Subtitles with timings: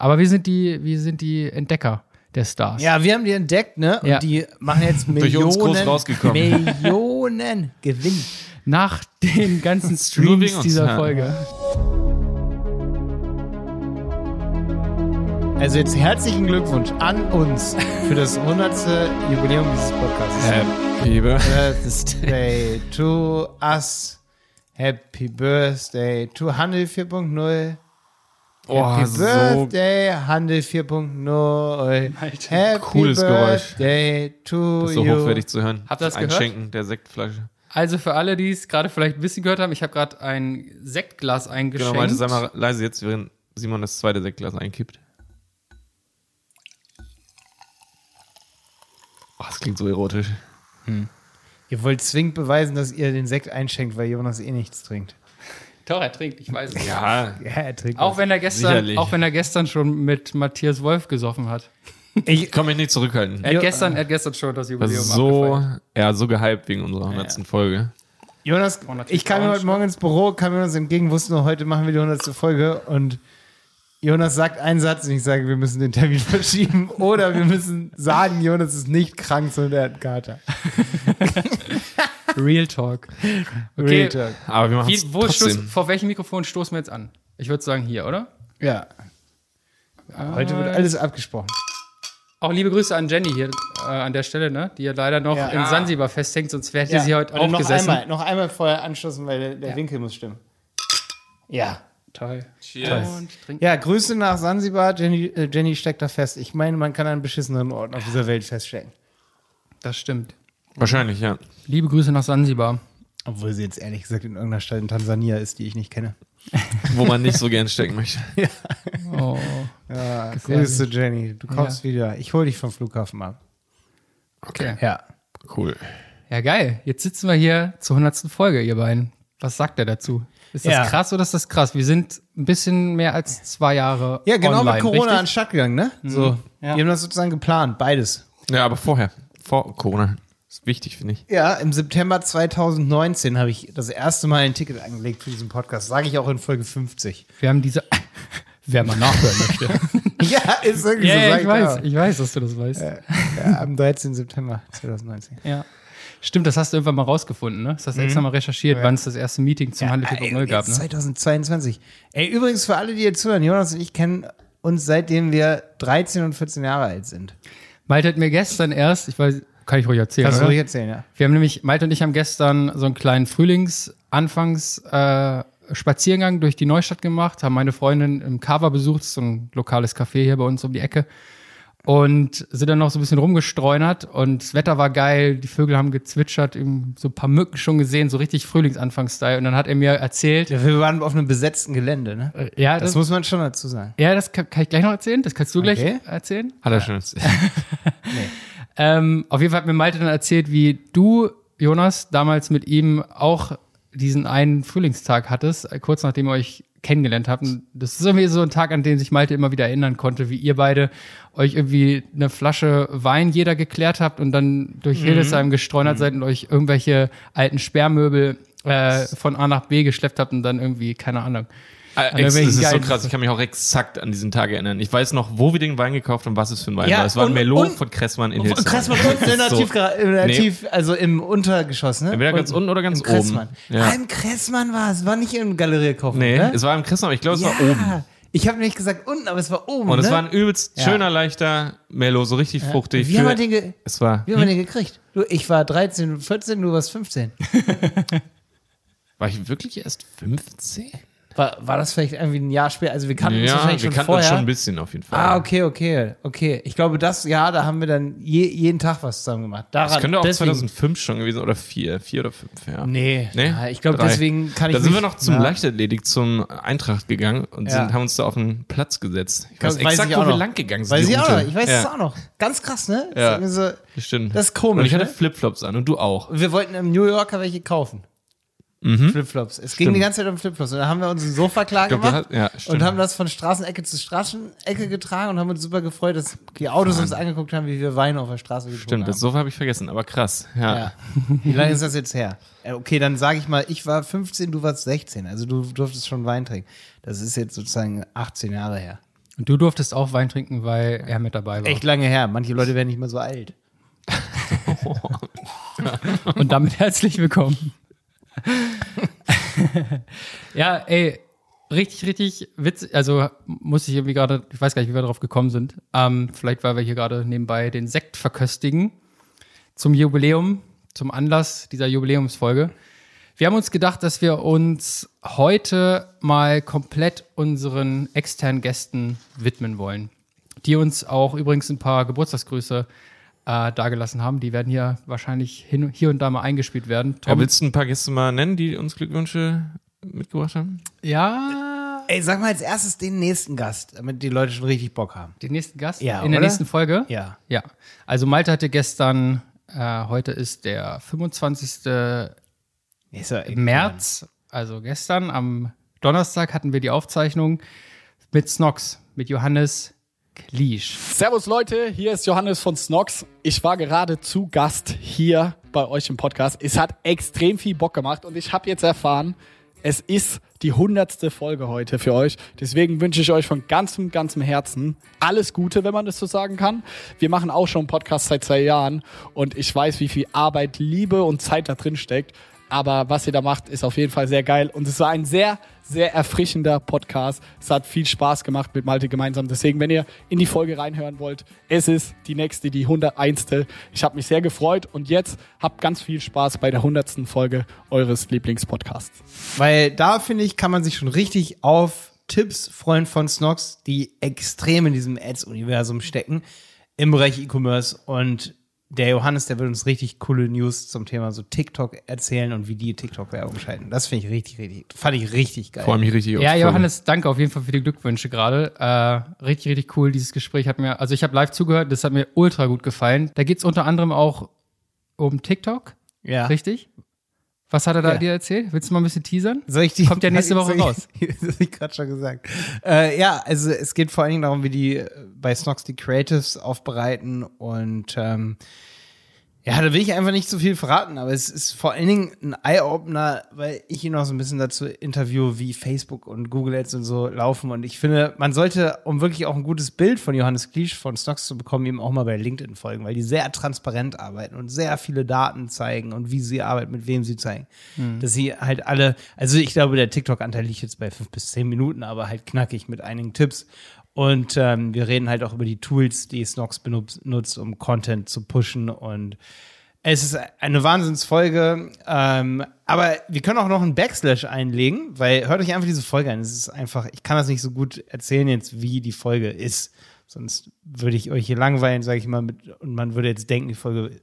[0.00, 2.04] Aber wir sind die, wir sind die Entdecker
[2.34, 2.80] der Stars.
[2.80, 3.98] Ja, wir haben die entdeckt, ne?
[4.00, 4.18] Und Ja.
[4.20, 6.64] die machen jetzt Durch uns groß Millionen, rausgekommen.
[6.82, 8.24] Millionen Gewinn.
[8.64, 10.96] Nach den ganzen Streams dieser ja.
[10.96, 11.34] Folge.
[15.58, 17.74] Also jetzt herzlichen Glückwunsch an uns
[18.06, 18.72] für das 100.
[19.32, 20.48] Jubiläum dieses Podcasts.
[20.48, 21.72] Happy Birthday.
[21.82, 24.20] Birthday to us.
[24.74, 27.76] Happy Birthday to Handel 4.0.
[28.70, 32.12] Oh, Happy so Birthday, Handel 4.0.
[32.50, 33.74] Happy Cooles Geräusch.
[33.76, 35.14] Birthday to das ist so you.
[35.14, 35.82] hochwertig zu hören.
[35.88, 36.32] Habt ihr das gehört?
[36.32, 37.48] Einschenken der Sektflasche.
[37.70, 40.70] Also für alle, die es gerade vielleicht ein bisschen gehört haben, ich habe gerade ein
[40.82, 41.96] Sektglas Genau, eingeschenkt.
[41.96, 44.98] meinte, sei mal leise jetzt, während Simon das zweite Sektglas einkippt.
[49.38, 50.26] Oh, das klingt so erotisch.
[51.70, 55.14] Ihr wollt zwingend beweisen, dass ihr den Sekt einschenkt, weil Jonas eh nichts trinkt.
[55.88, 56.86] Doch, er trinkt, ich weiß es.
[56.86, 57.98] Ja, Ja, er trinkt.
[57.98, 58.98] Auch wenn er gestern, Sicherlich.
[58.98, 61.70] auch wenn er gestern schon mit Matthias Wolf gesoffen hat.
[62.26, 63.42] ich kann mich nicht zurückhalten.
[63.42, 65.82] Er hat gestern, er hat gestern schon das Jubiläum ist so, abgefeiert.
[65.96, 67.46] ja, so gehypt wegen unserer 100.
[67.46, 67.90] Folge.
[68.44, 71.64] Jonas, natürlich ich kam mir heute Morgen ins Büro, kam Jonas entgegen, wusste nur, heute
[71.64, 72.34] machen wir die 100.
[72.34, 73.18] Folge und
[74.00, 77.90] Jonas sagt einen Satz und ich sage, wir müssen den Termin verschieben oder wir müssen
[77.96, 80.38] sagen, Jonas ist nicht krank, sondern er hat einen Kater.
[82.38, 83.08] Real Talk.
[83.22, 83.44] Real
[83.76, 84.34] Okay, Talk.
[84.46, 87.10] Aber wir machen es wo stoß, vor welchem Mikrofon stoßen wir jetzt an?
[87.36, 88.28] Ich würde sagen hier, oder?
[88.60, 88.86] Ja.
[90.34, 91.48] Heute wird alles abgesprochen.
[92.40, 93.50] Auch liebe Grüße an Jenny hier
[93.80, 94.70] äh, an der Stelle, ne?
[94.78, 95.48] die ja leider noch Ja.
[95.48, 97.90] in Sansibar festhängt, sonst wäre Ja, sie heute auch noch gesessen.
[97.90, 99.76] Einmal, noch einmal vorher anstoßen, weil der, der Ja.
[99.76, 100.38] Winkel muss stimmen.
[101.48, 101.82] Ja.
[102.12, 102.44] Toll.
[102.60, 103.24] Cheers.
[103.44, 103.60] Trink.
[103.62, 104.96] Ja, Grüße nach Sansibar.
[104.98, 106.36] Jenny, äh, Jenny steckt da fest.
[106.36, 108.92] Ich meine, man kann an beschissenen Orten auf dieser Welt feststecken.
[109.82, 110.34] Das stimmt.
[110.80, 111.38] Wahrscheinlich, ja.
[111.66, 112.78] Liebe Grüße nach Sansibar.
[113.24, 116.14] Obwohl sie jetzt ehrlich gesagt in irgendeiner Stadt in Tansania ist, die ich nicht kenne.
[116.94, 118.18] Wo man nicht so gern stecken möchte.
[119.12, 119.38] Oh.
[119.88, 120.34] Ja.
[120.34, 121.34] Grüße, Jenny.
[121.38, 122.18] Du kommst wieder.
[122.18, 123.40] Ich hole dich vom Flughafen ab.
[124.46, 124.76] Okay.
[124.80, 125.00] Ja.
[125.56, 125.76] Cool.
[126.30, 126.80] Ja, geil.
[126.84, 128.30] Jetzt sitzen wir hier zur 100.
[128.30, 129.12] Folge, ihr beiden.
[129.40, 130.22] Was sagt er dazu?
[130.52, 130.84] Ist das Ja.
[130.84, 131.74] krass oder ist das krass?
[131.74, 135.18] Wir sind ein bisschen mehr als zwei Jahre Ja, genau online, mit Corona richtig?
[135.20, 135.90] anstatt gegangen, ne?
[136.02, 136.36] So.
[136.60, 136.74] Ja.
[136.74, 138.26] Die haben das sozusagen geplant, beides.
[138.50, 139.10] Ja, aber vorher.
[139.42, 140.16] Vor Corona.
[140.48, 141.26] Ist wichtig, finde ich.
[141.28, 145.88] Ja, im September 2019 habe ich das erste Mal ein Ticket angelegt für diesen Podcast.
[145.88, 147.26] Sage ich auch in Folge 50.
[147.40, 147.84] Wir haben diese,
[148.66, 149.66] wer mal nachhören möchte.
[150.22, 151.20] ja, ist wirklich ja, so.
[151.20, 151.82] ja, ich weiß, auch.
[151.82, 152.80] ich weiß, dass du das weißt.
[152.80, 154.14] Ja, am 13.
[154.14, 155.36] September 2019.
[155.44, 155.66] Ja.
[156.22, 157.74] Stimmt, das hast du irgendwann mal rausgefunden, ne?
[157.74, 160.66] Das hast du extra mal recherchiert, wann es das erste Meeting zum Handel 4.0 gab,
[160.66, 160.72] ne?
[160.72, 161.78] 2022.
[162.12, 164.26] Ey, übrigens für alle, die jetzt zuhören, Jonas und ich kennen
[164.62, 167.34] uns seitdem wir 13 und 14 Jahre alt sind.
[167.86, 170.88] Malte hat mir gestern erst, ich weiß, kann ich ruhig erzählen, Kannst du ruhig erzählen,
[170.88, 171.04] ja.
[171.14, 176.56] Wir haben nämlich, Malte und ich haben gestern so einen kleinen Frühlingsanfangs äh, Spaziergang durch
[176.56, 180.44] die Neustadt gemacht, haben meine Freundin im Kava besucht, so ein lokales Café hier bei
[180.44, 181.06] uns um die Ecke.
[181.84, 185.76] Und sind dann noch so ein bisschen rumgestreunert und das Wetter war geil, die Vögel
[185.76, 189.38] haben gezwitschert, eben so ein paar Mücken schon gesehen, so richtig Frühlingsanfangsstyle.
[189.38, 192.32] Und dann hat er mir erzählt, Ja, Wir waren auf einem besetzten Gelände, ne?
[192.34, 193.94] äh, ja, Das das, muss man schon dazu sagen.
[193.98, 195.74] ja, das kann, kann ich gleich noch erzählen, das kannst du Okay.
[195.76, 196.52] gleich erzählen.
[196.60, 197.24] Hat er schon erzählt.
[198.78, 203.02] Ähm, auf jeden Fall hat mir Malte dann erzählt, wie du, Jonas, damals mit ihm
[203.02, 203.58] auch
[203.92, 207.42] diesen einen Frühlingstag hattest, äh, kurz nachdem ihr euch kennengelernt habt.
[207.42, 210.30] Und das ist irgendwie so ein Tag, an den sich Malte immer wieder erinnern konnte,
[210.30, 210.90] wie ihr beide
[211.34, 216.22] euch irgendwie eine Flasche Wein jeder geklärt habt und dann durch Hildesheim gestreunert seid und
[216.22, 221.22] euch irgendwelche alten Sperrmöbel äh, von A nach B geschleppt habt und dann irgendwie, keine
[221.22, 221.46] Ahnung.
[221.98, 223.04] Äh, das ist so krass.
[223.04, 224.80] Ich kann mich auch exakt an diesen Tag erinnern.
[224.80, 226.98] Ich weiß noch, wo wir den Wein gekauft haben, was es für ein Wein Ja,
[226.98, 227.06] war.
[227.06, 228.72] Es war ein Merlot und- von Kressmann in Und Hildesheim.
[228.72, 229.62] Kressmann unten So.
[230.02, 230.52] In der Nee.
[230.70, 232.12] Also im Untergeschoss, ne?
[232.12, 233.48] Entweder ganz unten oder ganz Im Kressmann.
[233.48, 233.76] oben.
[233.76, 233.84] Ja.
[233.86, 236.18] Ah, im Kressmann war es, war nicht im Galerie kaufen.
[236.18, 236.52] Nee, ne?
[236.54, 238.04] es war im Kressmann, aber ich glaube, es war oben.
[238.30, 239.88] Ich habe nicht gesagt unten, aber es war oben.
[239.88, 240.12] Und es ne?
[240.12, 240.84] war ein übelst Ja.
[240.84, 243.08] schöner, leichter Merlot, so richtig fruchtig.
[243.08, 245.00] Wie Für- haben wir den, ge es war, wie haben wir den gekriegt?
[245.14, 247.32] Du, ich war 13, 14, du warst 15.
[249.18, 250.92] war ich wirklich erst 15?
[251.38, 252.92] War, war das vielleicht irgendwie ein Jahr später?
[252.92, 254.24] Also wir kannten uns Ja, wahrscheinlich wir schon kannten vorher.
[254.24, 255.18] uns schon ein bisschen auf jeden Fall.
[255.18, 256.60] Ah, okay, okay, okay.
[256.64, 259.66] Ich glaube, das Jahr, da haben wir dann je, jeden Tag was zusammen gemacht.
[259.70, 262.86] Daran, Das könnte auch deswegen, 2005 schon gewesen oder 4, 4 oder 5, ja.
[262.86, 263.46] Nee, Nee?
[263.50, 265.42] ja, ich glaube, deswegen kann ich Da sind wir nicht- noch zum Ja.
[265.42, 267.76] Leichtathletik, zum Eintracht gegangen und Ja.
[267.76, 269.46] sind, haben uns da auf einen Platz gesetzt.
[269.54, 270.38] Ich weiß, Weiß exakt, ich wo auch wir noch.
[270.38, 270.98] lang gegangen sind.
[270.98, 271.40] Weiß ich auch noch.
[271.46, 271.80] Ich weiß ja.
[271.80, 272.16] es auch noch.
[272.38, 273.10] Ganz krass, ne?
[273.16, 273.38] Ja.
[273.38, 273.74] Das Das
[274.04, 274.34] stimmt.
[274.34, 275.10] Das ist komisch, Und ich hatte ne?
[275.10, 276.30] Flipflops an und du auch.
[276.30, 278.02] so, wir wollten im New Yorker welche kaufen.
[278.80, 279.58] Flipflops.
[279.58, 279.90] Es ging Mhm.
[279.90, 279.96] Stimmt.
[279.96, 280.72] die ganze Zeit um Flipflops.
[280.72, 283.12] Und dann haben wir uns ein Sofa klar glaub, gemacht hast- ja, und haben das
[283.14, 287.52] von Straßenecke zu Straßenecke getragen und haben uns super gefreut, dass die Autos uns angeguckt
[287.52, 289.20] haben, wie wir Wein auf der Straße getrunken Stimmt, das haben.
[289.20, 290.46] Sofa habe ich vergessen, aber krass.
[290.54, 290.78] Ja.
[290.78, 290.92] Ja.
[291.42, 292.38] Wie lange ist das jetzt her?
[292.62, 295.26] Äh, Okay, dann sage ich mal, ich war 15, du warst 16.
[295.26, 296.68] Also du durftest schon Wein trinken.
[297.02, 299.00] Das ist jetzt sozusagen 18 Jahre her.
[299.38, 301.66] Und du durftest auch Wein trinken, weil er mit dabei war.
[301.68, 302.28] Echt lange her.
[302.28, 303.54] Manche Leute werden nicht mehr so alt.
[306.36, 307.72] Und damit herzlich willkommen.
[310.54, 311.18] Ja, ey,
[311.70, 312.94] richtig, richtig witzig.
[312.94, 315.74] Also muss ich irgendwie gerade, ich weiß gar nicht, wie wir darauf gekommen sind.
[315.92, 318.92] Ähm, vielleicht, weil wir hier gerade nebenbei den Sekt verköstigen
[319.74, 320.62] zum Jubiläum,
[320.94, 322.70] zum Anlass dieser Jubiläumsfolge.
[323.36, 330.10] Wir haben uns gedacht, dass wir uns heute mal komplett unseren externen Gästen widmen wollen,
[330.66, 332.86] die uns auch übrigens ein paar Geburtstagsgrüße
[333.48, 334.40] äh, dagelassen haben.
[334.40, 337.16] Die werden hier wahrscheinlich hin, hier und da mal eingespielt werden.
[337.26, 339.64] Ja, willst du ein paar Gäste mal nennen, die uns Glückwünsche
[340.04, 340.82] mitgebracht haben?
[341.02, 341.64] ja,
[342.10, 345.34] Ey, sag mal als erstes den nächsten Gast, damit die Leute schon richtig Bock haben.
[345.42, 346.46] den nächsten Gast Ja, in der oder?
[346.46, 347.04] nächsten Folge.
[347.08, 347.36] Ja.
[347.48, 347.62] Ja,
[348.06, 351.86] also Malte hatte gestern, äh, heute ist der 25.
[353.12, 357.60] Ist März, also gestern am Donnerstag hatten wir die Aufzeichnung
[358.32, 359.92] mit Snox, mit Johannes
[360.46, 360.96] Kliesch.
[360.96, 363.26] Servus Leute, hier ist Johannes von Snox.
[363.42, 366.58] Ich war gerade zu Gast hier bei euch im Podcast.
[366.62, 369.34] Es hat extrem viel Bock gemacht und ich habe jetzt erfahren,
[369.82, 372.36] es ist die hundertste Folge heute für euch.
[372.58, 376.56] Deswegen wünsche ich euch von ganzem, ganzem Herzen alles Gute, wenn man das so sagen
[376.56, 376.82] kann.
[377.18, 379.02] Wir machen auch schon einen Podcast seit zwei Jahren
[379.34, 382.32] und ich weiß, wie viel Arbeit, Liebe und Zeit da drin steckt.
[382.68, 384.70] Aber was ihr da macht, ist auf jeden Fall sehr geil.
[384.72, 387.42] Und es war ein sehr, sehr erfrischender Podcast.
[387.60, 389.48] Es hat viel Spaß gemacht mit Malte gemeinsam.
[389.48, 393.46] Deswegen, wenn ihr in die Folge reinhören wollt, es ist die nächste, die 101.
[393.92, 397.26] Ich habe mich sehr gefreut und jetzt habt ganz viel Spaß bei der 100.
[397.26, 399.22] Folge eures Lieblingspodcasts.
[399.56, 404.12] Weil da, finde ich, kann man sich schon richtig auf Tipps freuen von Snox, die
[404.20, 406.42] extrem in diesem Ads-Universum stecken,
[406.98, 407.98] im Bereich E-Commerce.
[408.04, 408.54] Und
[408.90, 412.74] der Johannes, der wird uns richtig coole News zum Thema so TikTok erzählen und wie
[412.74, 413.90] die TikTok-Werbung schalten.
[413.90, 415.84] Das finde ich richtig, richtig, fand ich richtig geil.
[415.84, 416.54] Allem hier richtig Ja.
[416.54, 418.72] Johannes, danke auf jeden Fall für die Glückwünsche gerade.
[418.78, 420.10] Äh, richtig, richtig cool.
[420.10, 423.30] Dieses Gespräch hat mir, also ich habe live zugehört, das hat mir ultra gut gefallen.
[423.34, 424.48] Da geht's unter anderem auch
[425.16, 426.46] um TikTok, ja.
[426.46, 426.88] richtig?
[427.70, 428.18] Was hat er da Ja.
[428.18, 428.68] dir erzählt?
[428.72, 429.62] Willst du mal ein bisschen teasern?
[429.66, 431.06] Soll ich die, Kommt ja nächste Woche ich- raus.
[431.20, 432.48] Das habe ich gerade schon gesagt.
[432.84, 435.94] Äh, ja, also es geht vor allen Dingen darum, wie die äh, bei Snox die
[435.96, 438.56] Creatives aufbereiten und ähm,
[439.64, 442.32] ja, da will ich einfach nicht zu viel verraten, aber es ist vor allen Dingen
[442.42, 446.74] ein Eye-Opener, weil ich ihn noch so ein bisschen dazu interview, wie Facebook und Google
[446.74, 447.70] Ads und so laufen.
[447.70, 451.16] Und ich finde, man sollte, um wirklich auch ein gutes Bild von Johannes Kliesch von
[451.16, 454.68] Snox zu bekommen, ihm auch mal bei LinkedIn folgen, weil die sehr transparent arbeiten und
[454.68, 457.66] sehr viele Daten zeigen und wie sie arbeiten, mit wem sie zeigen.
[458.20, 461.68] Dass sie halt alle, also ich glaube, der TikTok-Anteil liegt jetzt bei fünf bis zehn
[461.68, 463.66] Minuten, aber halt knackig mit einigen Tipps.
[464.18, 468.28] Und ähm, wir reden halt auch über die Tools, die Snox benutzt, nutzt, um Content
[468.28, 468.90] zu pushen.
[468.90, 469.36] Und
[470.02, 471.92] es ist eine Wahnsinnsfolge.
[472.04, 476.32] Ähm, aber wir können auch noch einen Backslash einlegen, weil hört euch einfach diese Folge
[476.32, 476.40] an.
[476.40, 479.94] Es ist einfach, ich kann das nicht so gut erzählen jetzt, wie die Folge ist.
[480.26, 483.68] Sonst würde ich euch hier langweilen, sage ich mal, mit, und man würde jetzt denken,
[483.68, 484.20] die Folge,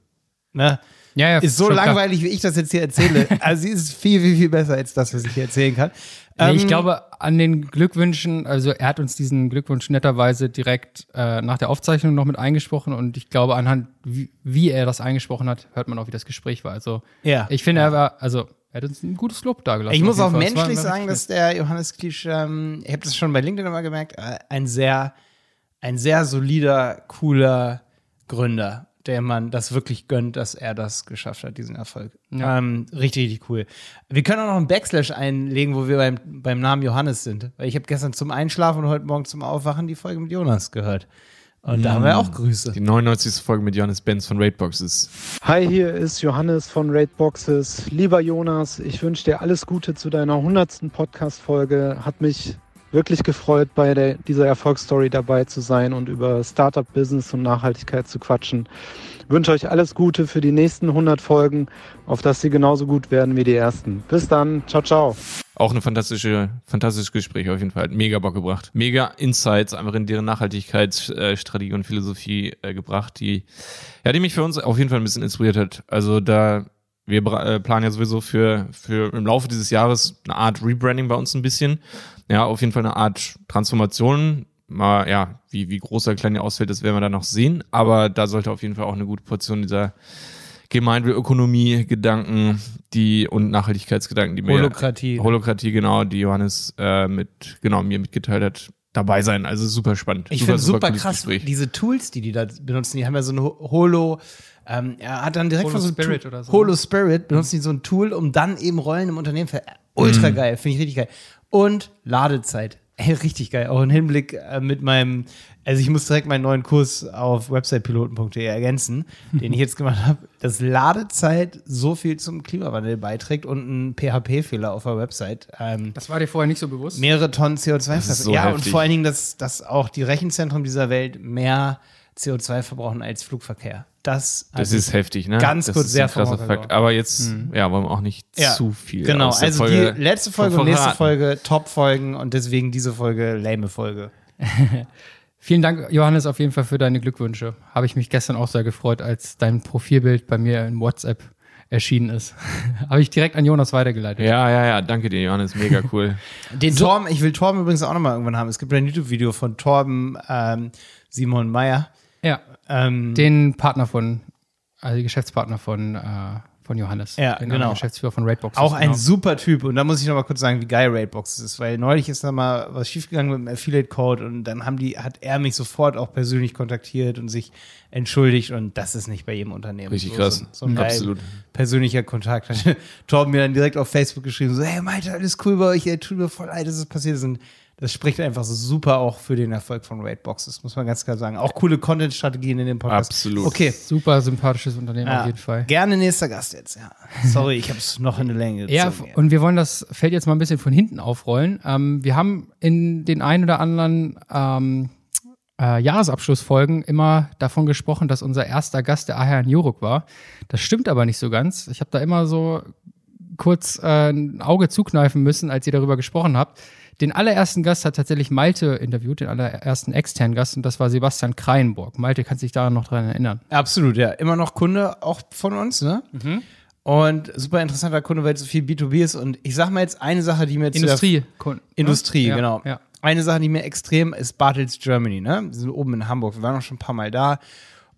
[0.52, 0.78] ne?
[1.14, 1.86] Ja, ja, ist so schon klar.
[1.86, 3.26] langweilig, wie ich das jetzt hier erzähle.
[3.40, 5.90] also sie ist viel, viel, viel besser als das, was ich hier erzählen kann.
[6.38, 11.06] Nee, ich Ähm, glaube, an den Glückwünschen, also er hat uns diesen Glückwunsch netterweise direkt
[11.14, 15.00] äh, nach der Aufzeichnung noch mit eingesprochen und ich glaube, anhand, wie, wie er das
[15.00, 16.72] eingesprochen hat, hört man auch, wie das Gespräch war.
[16.72, 17.46] Also Ja.
[17.50, 19.96] ich finde, er war, also er hat uns ein gutes Lob dagelassen.
[19.96, 20.40] Ich muss auch Fall.
[20.40, 24.18] Menschlich sagen, dass der Johannes Klisch, ähm, ich habe das schon bei LinkedIn immer gemerkt,
[24.18, 25.14] äh, ein sehr,
[25.80, 27.80] ein sehr solider, cooler
[28.28, 32.12] Gründer, der man das wirklich gönnt, dass er das geschafft hat, diesen Erfolg.
[32.30, 32.58] Ja.
[32.58, 33.66] Ähm, richtig, richtig cool.
[34.08, 37.50] Wir können auch noch einen Backslash einlegen, wo wir beim, beim Namen Johannes sind.
[37.56, 40.70] Weil ich habe gestern zum Einschlafen und heute Morgen zum Aufwachen die Folge mit Jonas
[40.70, 41.06] gehört.
[41.62, 42.70] Und da haben wir auch Grüße.
[42.70, 43.42] Die 99.
[43.42, 45.10] Folge mit Johannes Benz von Raidboxes.
[45.42, 47.90] Hi, hier ist Johannes von Raidboxes.
[47.90, 50.92] Lieber Jonas, ich wünsche dir alles Gute zu deiner 100.
[50.92, 51.98] Podcast-Folge.
[52.04, 52.56] Hat mich
[52.96, 58.18] wirklich gefreut, bei der, dieser Erfolgsstory dabei zu sein und über Startup-Business und Nachhaltigkeit zu
[58.18, 58.68] quatschen.
[59.28, 61.66] Wünsche euch alles Gute für die nächsten 100 Folgen,
[62.06, 64.02] auf dass sie genauso gut werden wie die ersten.
[64.08, 64.62] Bis dann.
[64.66, 65.16] Ciao, ciao.
[65.56, 67.88] Auch eine fantastische, fantastisches Gespräch auf jeden Fall.
[67.88, 68.70] Mega Bock gebracht.
[68.72, 73.44] Mega Insights einfach in deren Nachhaltigkeitsstrategie und Philosophie äh, gebracht, die,
[74.04, 75.84] ja, die mich für uns auf jeden Fall ein bisschen inspiriert hat.
[75.88, 76.64] Also da,
[77.06, 81.14] wir äh, planen ja sowieso für, für im Laufe dieses Jahres eine Art Rebranding bei
[81.14, 81.80] uns ein bisschen.
[82.28, 84.46] Ja, auf jeden Fall eine Art Transformation.
[84.68, 87.62] Mal, ja, wie, wie groß oder klein die ausfällt, das werden wir dann noch sehen.
[87.70, 89.94] Aber da sollte auf jeden Fall auch eine gute Portion dieser
[90.70, 92.60] Gemeinwohlökonomie-Gedanken,
[92.92, 95.20] die und Nachhaltigkeitsgedanken, die mir Holokratie.
[95.20, 99.46] Holokratie, genau, die Johannes äh, mit, genau, mir mitgeteilt hat, dabei sein.
[99.46, 100.28] Also super spannend.
[100.30, 101.44] Ich finde super cooles krass, Gespräch.
[101.44, 104.20] diese Tools, die die da benutzen, die haben ja so ein Ho- Holo,
[104.68, 106.52] ähm, er hat dann direkt Holo von so einem Spirit Tool, oder so.
[106.52, 109.62] Holo Spirit benutzen die so ein Tool, um dann eben Rollen im Unternehmen für
[109.94, 111.08] ultra geil, finde ich richtig geil.
[111.50, 112.78] Und Ladezeit.
[112.98, 113.66] Ey, richtig geil.
[113.66, 115.26] Auch ein Hinblick äh, mit meinem,
[115.66, 120.18] also ich muss direkt meinen neuen Kurs auf websitepiloten.de ergänzen, den ich jetzt gemacht habe,
[120.40, 125.48] dass Ladezeit so viel zum Klimawandel beiträgt und ein PHP-Fehler auf der Website.
[125.60, 126.98] Ähm, Das war dir vorher nicht so bewusst?
[126.98, 128.64] mehrere Tonnen CO2 ist so Ja, heftig.
[128.64, 131.80] und vor allen Dingen, dass, dass auch die Rechenzentren dieser Welt mehr
[132.18, 133.84] CO2 verbrauchen als Flugverkehr.
[134.06, 135.38] Das, Das also ist heftig, ne?
[135.38, 136.70] ganz das kurz ist sehr ein krasser Fakt.
[136.70, 139.04] Aber jetzt, ja, wollen wir auch nicht Ja, zu viel.
[139.04, 140.90] Genau, aus der also Folge die letzte Folge und nächste.
[140.90, 144.12] Folge Top-Folgen und deswegen diese Folge lame Folge.
[145.38, 147.54] Vielen Dank, Johannes, auf jeden Fall für deine Glückwünsche.
[147.74, 151.22] Habe ich mich gestern auch sehr gefreut, als dein Profilbild bei mir in WhatsApp
[151.68, 152.34] erschienen ist.
[152.88, 154.24] Habe ich direkt an Jonas weitergeleitet.
[154.24, 156.16] Ja, ja, ja, danke dir, Johannes, mega cool.
[156.52, 158.48] Den Torben, ich will Torben übrigens auch nochmal irgendwann haben.
[158.48, 160.70] Es gibt ein YouTube-Video von Torben ähm,
[161.08, 161.88] Simon Meyer.
[162.22, 164.20] Ja, Ähm, den Partner von,
[164.80, 166.00] also Geschäftspartner von, äh,
[166.66, 167.16] von Johannes.
[167.16, 167.70] Ja, den genau.
[167.70, 168.58] Geschäftsführer von Raidbox.
[168.58, 168.94] auch ein genau.
[168.94, 169.62] super Typ.
[169.62, 171.60] Und da muss ich noch mal kurz sagen, wie geil Raidbox ist.
[171.60, 175.18] Weil neulich ist da mal was schiefgegangen mit dem Affiliate-Code und dann haben die, hat
[175.20, 177.52] er mich sofort auch persönlich kontaktiert und sich
[177.92, 178.50] entschuldigt.
[178.50, 179.92] Und das ist nicht bei jedem Unternehmen.
[179.92, 180.38] Richtig so, krass.
[180.38, 181.18] So, so ein geil Absolut.
[181.52, 182.48] persönlicher Kontakt.
[182.48, 185.86] Hat Torben mir dann direkt auf Facebook geschrieben, so, hey Malte, alles cool bei euch,
[185.86, 187.22] ey, tut mir voll leid, dass es passiert ist.
[187.22, 187.38] Und
[187.78, 191.18] das spricht einfach so super auch für den Erfolg von Raidboxes, muss man ganz klar
[191.18, 191.36] sagen.
[191.36, 193.10] Auch coole Content-Strategien in dem Podcast.
[193.10, 193.46] Absolut.
[193.46, 193.70] Okay.
[193.70, 195.64] Super sympathisches Unternehmen Ja, auf jeden Fall.
[195.64, 196.90] Gerne nächster Gast jetzt, ja.
[197.24, 200.14] Sorry, ich habe es noch in der Länge Ja, gezogen, und wir wollen das Feld
[200.14, 201.60] jetzt mal ein bisschen von hinten aufrollen.
[201.66, 204.88] Ähm, wir haben in den ein oder anderen ähm,
[205.60, 210.06] äh, Jahresabschlussfolgen immer davon gesprochen, dass unser erster Gast der Aher Juruk war.
[210.48, 211.68] Das stimmt aber nicht so ganz.
[211.68, 212.62] Ich habe da immer so
[213.36, 216.58] kurz äh, ein Auge zukneifen müssen, als ihr darüber gesprochen habt.
[217.00, 221.36] Den allerersten Gast hat tatsächlich Malte interviewt, den allerersten externen Gast, und das war Sebastian
[221.36, 221.98] Kreinburg.
[221.98, 223.40] Malte, kannst dich daran noch dran erinnern?
[223.50, 224.10] Absolut, ja.
[224.12, 226.02] Immer noch Kunde auch von uns, ne?
[226.12, 226.42] Mhm.
[226.82, 229.14] Und super interessanter Kunde, weil es so viel B2B ist.
[229.16, 231.22] Und ich sag mal jetzt eine Sache, die mir der- Industrie.
[231.74, 232.62] Industrie, Ja, genau.
[232.64, 232.80] Ja.
[233.02, 235.42] Eine Sache, die mir extrem ist Bartels Germany, ne?
[235.46, 236.36] Wir sind oben in Hamburg.
[236.36, 237.38] Wir waren auch schon ein paar Mal da.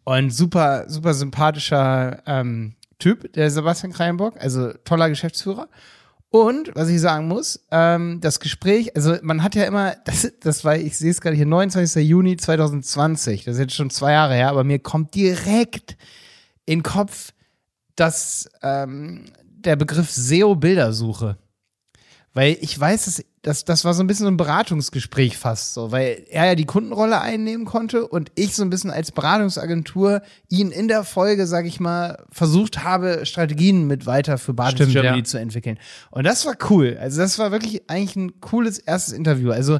[0.04, 4.34] Und super, super sympathischer ähm, Typ, der Sebastian Kreinburg.
[4.40, 5.68] Also toller Geschäftsführer.
[6.30, 10.64] Und was ich sagen muss, ähm, das Gespräch, also man hat ja immer, das, das
[10.64, 12.06] war, ich sehe es gerade hier, 29.
[12.06, 15.96] Juni 2020, das ist jetzt schon zwei Jahre her, aber mir kommt direkt
[16.66, 17.32] in den Kopf,
[17.96, 21.36] dass ähm, der Begriff SEO-Bildersuche.
[22.34, 25.90] Weil ich weiß, dass, dass das war so ein bisschen so ein Beratungsgespräch fast so,
[25.90, 30.70] weil er ja die Kundenrolle einnehmen konnte und ich so ein bisschen als Beratungsagentur ihn
[30.70, 35.24] in der Folge, sag ich mal, versucht habe, Strategien mit weiter für Stimmt, Germany ja.
[35.24, 35.78] zu entwickeln.
[36.10, 36.98] Und das war cool.
[37.00, 39.50] Also das war wirklich eigentlich ein cooles erstes Interview.
[39.50, 39.78] Also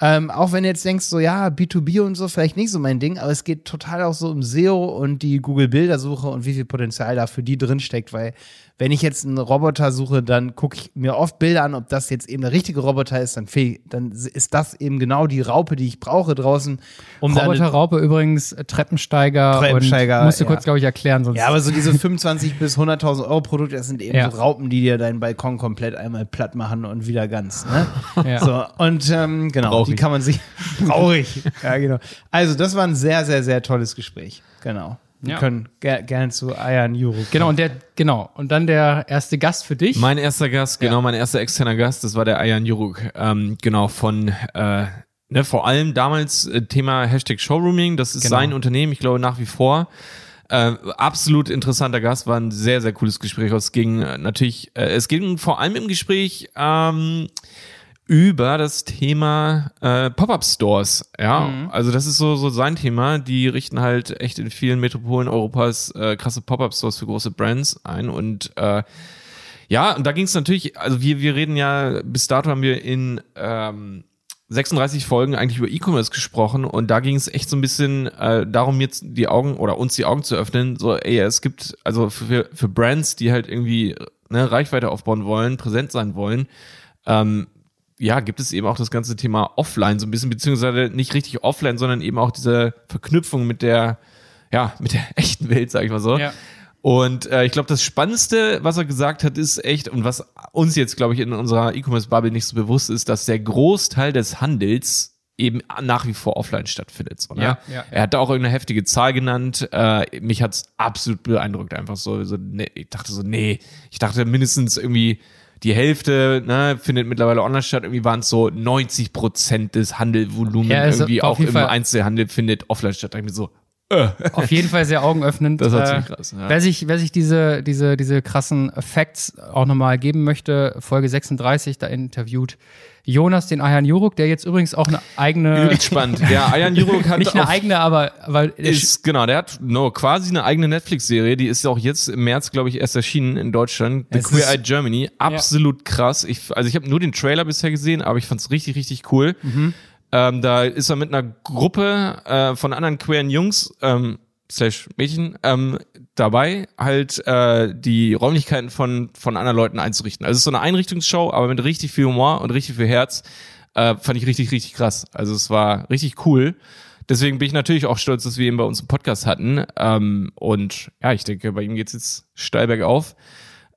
[0.00, 2.98] ähm, auch wenn du jetzt denkst, so ja, B2B und so, vielleicht nicht so mein
[2.98, 6.64] Ding, aber es geht total auch so um SEO und die Google-Bildersuche und wie viel
[6.64, 8.34] Potenzial da für die drinsteckt, weil
[8.76, 12.10] wenn ich jetzt einen Roboter suche, dann gucke ich mir oft Bilder an, ob das
[12.10, 15.76] jetzt eben der richtige Roboter ist, dann, fehl, dann ist das eben genau die Raupe,
[15.76, 16.80] die ich brauche draußen,
[17.20, 20.50] um Roboter Raupe übrigens äh, Treppensteiger, Treppensteiger, und musste ja.
[20.50, 23.86] kurz, glaube ich, erklären, sonst Ja, aber so diese 25 bis 100.000 Euro Produkte, das
[23.86, 24.28] sind eben Ja.
[24.28, 27.66] so Raupen, die dir deinen Balkon komplett einmal platt machen und wieder ganz.
[27.66, 27.86] Ne?
[28.24, 28.38] Ja.
[28.38, 30.00] So, und ähm, genau, Brauch die ich.
[30.00, 30.40] kann man sich.
[30.86, 31.42] Brauche ich.
[31.62, 31.98] Ja, genau.
[32.30, 34.42] Also, das war ein sehr, sehr, sehr tolles Gespräch.
[34.62, 34.98] Genau.
[35.24, 35.38] Wir Ja.
[35.38, 37.24] können ger gerne zu Ayan Juru.
[37.30, 38.30] Genau, und der, genau.
[38.34, 39.96] Und dann der erste Gast für dich.
[39.96, 43.88] Mein erster Gast, genau, mein erster externer Gast, das war der Ayan Juruk, ähm, genau,
[43.88, 44.86] von, äh,
[45.28, 48.36] ne, vor allem damals äh, Thema Hashtag Showrooming, das ist Genau.
[48.36, 49.88] sein Unternehmen, ich glaube nach wie vor.
[50.50, 53.50] Äh, absolut interessanter Gast, war ein sehr, sehr cooles Gespräch.
[53.50, 57.28] Es ging äh, natürlich, äh, es ging vor allem im Gespräch ähm,
[58.06, 61.10] über das Thema äh, Pop-up-Stores.
[61.18, 63.18] Ja, also das ist so, so sein Thema.
[63.18, 68.08] Die richten halt echt in vielen Metropolen Europas äh, krasse Pop-up-Stores für große Brands ein
[68.08, 68.82] und äh,
[69.68, 72.84] ja, und da ging es natürlich, also wir, wir reden ja, bis dato haben wir
[72.84, 74.04] in ähm,
[74.48, 78.46] 36 Folgen eigentlich über E-Commerce gesprochen und da ging es echt so ein bisschen äh,
[78.46, 80.76] darum, jetzt die Augen oder uns die Augen zu öffnen.
[80.76, 83.94] So, ey, es gibt also für, für Brands, die halt irgendwie
[84.28, 86.46] ne, Reichweite aufbauen wollen, präsent sein wollen,
[87.06, 87.46] ähm,
[87.98, 91.44] ja, gibt es eben auch das ganze Thema Offline so ein bisschen, beziehungsweise nicht richtig
[91.44, 93.98] Offline, sondern eben auch diese Verknüpfung mit der,
[94.52, 96.18] ja, mit der echten Welt, sag ich mal so.
[96.18, 96.32] Ja.
[96.82, 100.76] Und äh, ich glaube, das Spannendste, was er gesagt hat, ist echt, und was uns
[100.76, 105.14] jetzt, glaube ich, in unserer E-Commerce-Bubble nicht so bewusst ist, dass der Großteil des Handels
[105.36, 107.20] eben nach wie vor offline stattfindet.
[107.20, 107.42] So, ne?
[107.42, 107.84] Ja, ja, ja.
[107.90, 109.68] Er hat da auch irgendeine heftige Zahl genannt.
[109.72, 112.22] Äh, mich hat's absolut beeindruckt, einfach so.
[112.24, 113.60] so nee, ich dachte so, nee,
[113.90, 115.20] ich dachte mindestens irgendwie
[115.62, 117.84] die Hälfte ne, findet mittlerweile online statt.
[117.84, 122.28] Irgendwie waren es so 90 Prozent des Handelvolumens Ja, es irgendwie auch im Fall- Einzelhandel
[122.28, 123.14] findet offline statt.
[123.14, 123.50] Da ich mir so,
[124.32, 125.60] Auf jeden Fall sehr augenöffnend.
[125.60, 126.34] Das war Äh, ziemlich krass.
[126.36, 126.48] Ja.
[126.48, 131.78] Wer sich, wer sich diese, diese, diese krassen Facts auch nochmal geben möchte, Folge 36,
[131.78, 132.56] da interviewt
[133.06, 136.20] Jonas den Ayan Juruk, der jetzt übrigens auch eine eigene, Übelst spannend.
[136.30, 139.90] Ja, Ayan Juruk hat nicht eine auf- eigene, aber, der ist, genau, der hat no,
[139.90, 143.36] quasi eine eigene Netflix-Serie, die ist ja auch jetzt im März, glaube ich, erst erschienen
[143.36, 144.06] in Deutschland.
[144.10, 145.10] The Es Queer Eye Germany.
[145.18, 146.24] Absolut krass.
[146.24, 149.36] Ich, also ich habe nur den Trailer bisher gesehen, aber ich fand's richtig, richtig cool.
[150.14, 155.36] Ähm, da ist er mit einer Gruppe äh, von anderen queeren Jungs, ähm, slash Mädchen,
[155.42, 155.76] ähm,
[156.14, 160.24] dabei, halt äh, die Räumlichkeiten von, von anderen Leuten einzurichten.
[160.24, 163.24] Also es ist so eine Einrichtungsshow, aber mit richtig viel Humor und richtig viel Herz.
[163.74, 165.04] Äh, fand ich richtig, richtig krass.
[165.12, 166.54] Also es war richtig cool.
[167.08, 169.64] Deswegen bin ich natürlich auch stolz, dass wir ihn bei uns im Podcast hatten.
[169.76, 173.16] Ähm, und ja, ich denke, bei ihm geht's jetzt steil bergauf.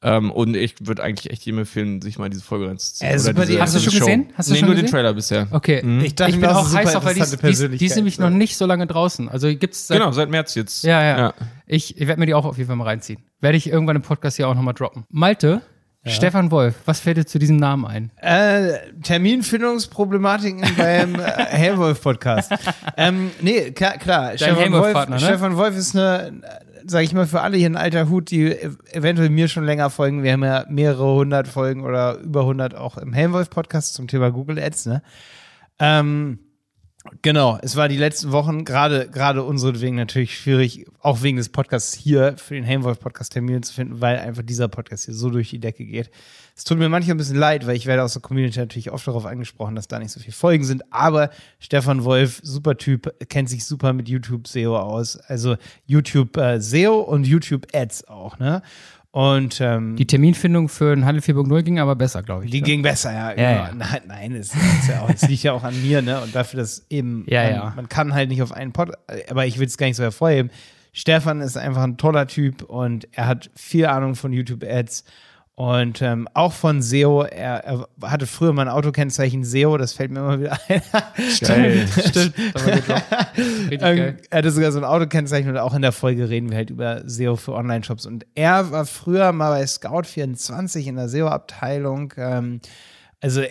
[0.03, 3.09] Ähm, und ich würde eigentlich echt jedem empfehlen, sich mal diese Folge reinzuziehen.
[3.11, 3.99] Äh, super, diese- die- Hast du schon Show.
[3.99, 4.29] gesehen?
[4.35, 4.85] Hast du nee, schon nur gesehen?
[4.87, 5.47] den Trailer bisher.
[5.51, 7.85] Okay, Ich dachte ich mir, bin auch heiß auf, weil die ist, die, ist, die
[7.85, 9.27] ist nämlich noch nicht so lange draußen.
[9.29, 10.83] Also gibt's seit, Genau, seit März jetzt.
[10.83, 11.17] Ja, ja.
[11.17, 11.33] ja.
[11.65, 13.19] Ich, ich werde mir die auch auf jeden Fall mal reinziehen.
[13.41, 15.05] Werde ich irgendwann im Podcast hier auch nochmal droppen.
[15.09, 15.61] Malte,
[16.05, 18.11] Stefan Wolf, was fällt dir zu diesem Namen ein?
[18.21, 22.51] Äh, Terminfindungsproblematiken beim äh, Helmwolf-Podcast.
[22.97, 24.37] ähm, nee, klar, klar.
[24.37, 25.19] Stefan Wolf, ne?
[25.19, 26.41] Stefan Wolf ist eine,
[26.87, 29.89] sag ich mal, für alle hier ein alter Hut, die ev- eventuell mir schon länger
[29.89, 30.23] folgen.
[30.23, 34.59] Wir haben ja mehrere hundert Folgen oder über hundert auch im Helmwolf-Podcast zum Thema Google
[34.59, 35.01] Ads, ne?
[35.79, 36.39] Ähm,
[37.21, 41.93] Genau, es war die letzten Wochen gerade gerade unseretwegen natürlich schwierig, auch wegen des Podcasts
[41.93, 45.49] hier für den Helmwolf Podcast Termine zu finden, weil einfach dieser Podcast hier so durch
[45.49, 46.09] die Decke geht.
[46.55, 49.07] Es tut mir manchmal ein bisschen leid, weil ich werde aus der Community natürlich oft
[49.07, 53.49] darauf angesprochen, dass da nicht so viele Folgen sind, aber Stefan Wolf, super Typ, kennt
[53.49, 58.61] sich super mit YouTube SEO aus, also YouTube äh, SEO und YouTube Ads auch, ne?
[59.17, 62.51] Und ähm, Die Terminfindung für ein Handel 4.0 ging aber besser, glaube ich.
[62.51, 62.67] die ne?
[62.67, 63.33] ging besser, ja.
[63.33, 63.49] genau.
[63.49, 63.71] ja.
[63.73, 64.53] Nein, nein, es,
[64.87, 66.21] ja auch, liegt ja auch an mir, ne?
[66.21, 67.73] Und dafür, dass eben, Ja, man, ja.
[67.75, 68.91] man kann halt nicht auf einen Pod,
[69.27, 70.51] aber ich will es gar nicht so hervorheben.
[70.93, 75.03] Stefan ist einfach ein toller Typ und er hat viel Ahnung von YouTube-Ads
[75.59, 77.23] und ähm, auch von SEO.
[77.23, 80.81] Er, er hatte früher mal ein Autokennzeichen SEO, das fällt mir immer wieder ein.
[81.41, 81.87] Geil.
[81.99, 82.35] Stimmt.
[83.35, 86.57] Richtig Ähm, er hatte sogar so ein Autokennzeichen und auch in der Folge reden wir
[86.57, 88.05] halt über SEO für Online-Shops.
[88.05, 92.13] Und er war früher mal bei Scout24 in der SEO-Abteilung.
[92.17, 92.61] Ähm,
[93.19, 93.49] also er,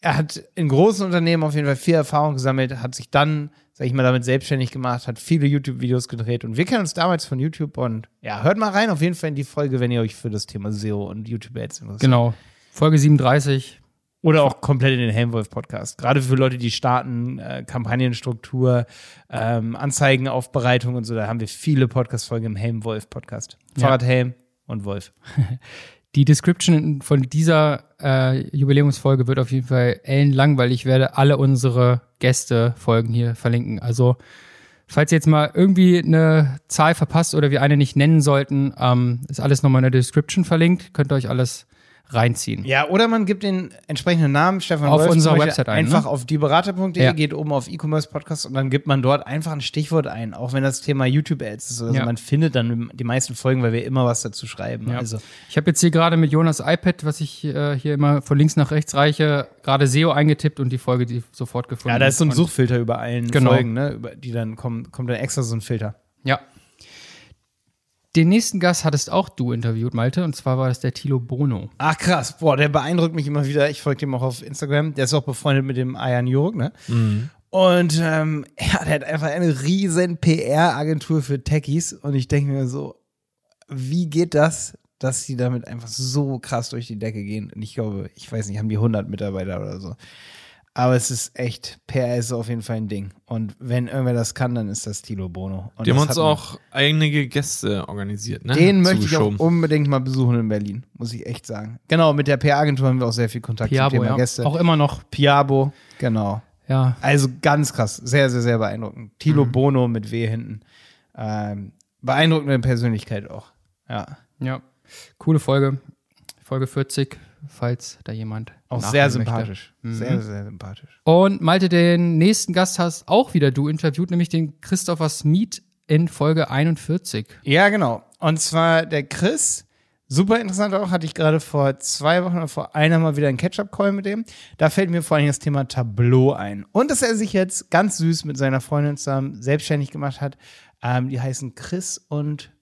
[0.00, 3.86] er hat in großen Unternehmen auf jeden Fall viel Erfahrung gesammelt, hat sich dann, sag
[3.86, 7.38] ich mal, damit selbstständig gemacht, hat viele YouTube-Videos gedreht und wir kennen uns damals von
[7.38, 10.14] YouTube und ja, hört mal rein auf jeden Fall in die Folge, wenn ihr euch
[10.14, 12.00] für das Thema SEO und YouTube-Ads interessiert.
[12.00, 12.34] Genau.
[12.70, 13.80] Folge 37.
[14.24, 15.98] Oder auch komplett in den Helmwolf-Podcast.
[15.98, 18.86] Gerade für Leute, die starten, äh, Kampagnenstruktur,
[19.28, 23.58] ähm, Anzeigenaufbereitung und so, da haben wir viele Podcast-Folgen im Helmwolf-Podcast.
[23.76, 23.86] Ja.
[23.86, 24.34] Fahrradhelm
[24.66, 25.12] und Wolf.
[26.14, 31.38] Die Description von dieser äh, Jubiläumsfolge wird auf jeden Fall ellenlang, weil ich werde alle
[31.38, 33.78] unsere Gäste-Folgen hier verlinken.
[33.78, 34.16] Also,
[34.86, 39.20] falls ihr jetzt mal irgendwie eine Zahl verpasst oder wir eine nicht nennen sollten, ähm,
[39.28, 40.92] ist alles nochmal in der Description verlinkt.
[40.92, 41.66] Könnt ihr euch alles
[42.08, 42.64] reinziehen.
[42.66, 46.10] Ja, oder man gibt den entsprechenden Namen, Stefan Auf Wolf, unserer Website ein, Einfach ne?
[46.10, 47.12] auf dieberater.de, Ja.
[47.12, 50.52] geht oben auf E-Commerce Podcast und dann gibt man dort einfach ein Stichwort ein, auch
[50.52, 51.80] wenn das Thema YouTube-Ads ist.
[51.82, 52.04] Also Ja.
[52.04, 54.90] man findet dann die meisten Folgen, weil wir immer was dazu schreiben.
[54.90, 54.98] Ja.
[54.98, 58.36] Also Ich habe jetzt hier gerade mit Jonas iPad, was ich äh, hier immer von
[58.36, 61.94] links nach rechts reiche, gerade SEO eingetippt und die Folge die sofort gefunden.
[61.94, 63.50] ja, da ist so ein Suchfilter über allen Genau.
[63.52, 63.92] Folgen, ne?
[63.92, 65.94] Über die dann kommen, kommt dann extra so ein Filter.
[66.24, 66.40] Ja.
[68.14, 71.70] Den nächsten Gast hattest auch du interviewt, Malte, und zwar war das der Tilo Bono.
[71.78, 73.70] Ach krass, boah, der beeindruckt mich immer wieder.
[73.70, 74.94] Ich folge dem auch auf Instagram.
[74.94, 76.72] Der ist auch befreundet mit dem Ayan Juruk, ne?
[77.48, 81.92] Und ähm, ja, der hat einfach eine riesen PR-Agentur für Techies.
[81.94, 82.96] Und ich denke mir so,
[83.68, 87.50] wie geht das, dass die damit einfach so krass durch die Decke gehen?
[87.54, 89.96] Und ich glaube, ich weiß nicht, haben die 100 Mitarbeiter oder so.
[90.74, 93.12] Aber es ist echt, PR ist auf jeden Fall ein Ding.
[93.26, 95.70] Und wenn irgendwer das kann, dann ist das Tilo Bono.
[95.76, 98.54] Und Die haben uns auch einige Gäste organisiert, ne?
[98.54, 101.78] den möchte ich auch unbedingt mal besuchen in Berlin, muss ich echt sagen.
[101.88, 104.16] Genau, mit der PR-Agentur haben wir auch sehr viel Kontakt zum Piabo, Thema ja.
[104.16, 104.46] Gäste.
[104.46, 105.02] Auch immer noch.
[105.10, 106.40] Piabo, genau.
[106.68, 106.96] Ja.
[107.02, 109.18] Also ganz krass, sehr, sehr, sehr beeindruckend.
[109.18, 109.52] Tilo Mhm.
[109.52, 110.60] Bono mit W hinten.
[111.14, 113.52] Ähm, beeindruckende Persönlichkeit auch.
[113.90, 114.06] Ja.
[114.40, 114.62] Ja.
[115.18, 115.78] Coole Folge.
[116.42, 118.52] Folge 40, falls da jemand.
[118.72, 119.74] Auch sehr sympathisch.
[119.82, 119.94] Mhm.
[119.94, 121.00] Sehr, sehr sympathisch.
[121.04, 126.08] Und Malte, den nächsten Gast hast auch wieder du interviewt, nämlich den Christopher Smith in
[126.08, 127.26] Folge 41.
[127.42, 128.02] Ja, genau.
[128.18, 129.66] Und zwar der Chris.
[130.08, 133.38] Super interessant auch, hatte ich gerade vor zwei Wochen oder vor einer mal wieder einen
[133.38, 134.26] Catch-up-Call mit dem.
[134.58, 136.66] Da fällt mir vor allem das Thema Tableau ein.
[136.72, 140.36] Und dass er sich jetzt ganz süß mit seiner Freundin zusammen selbstständig gemacht hat.
[140.82, 142.52] Ähm, die heißen Chris und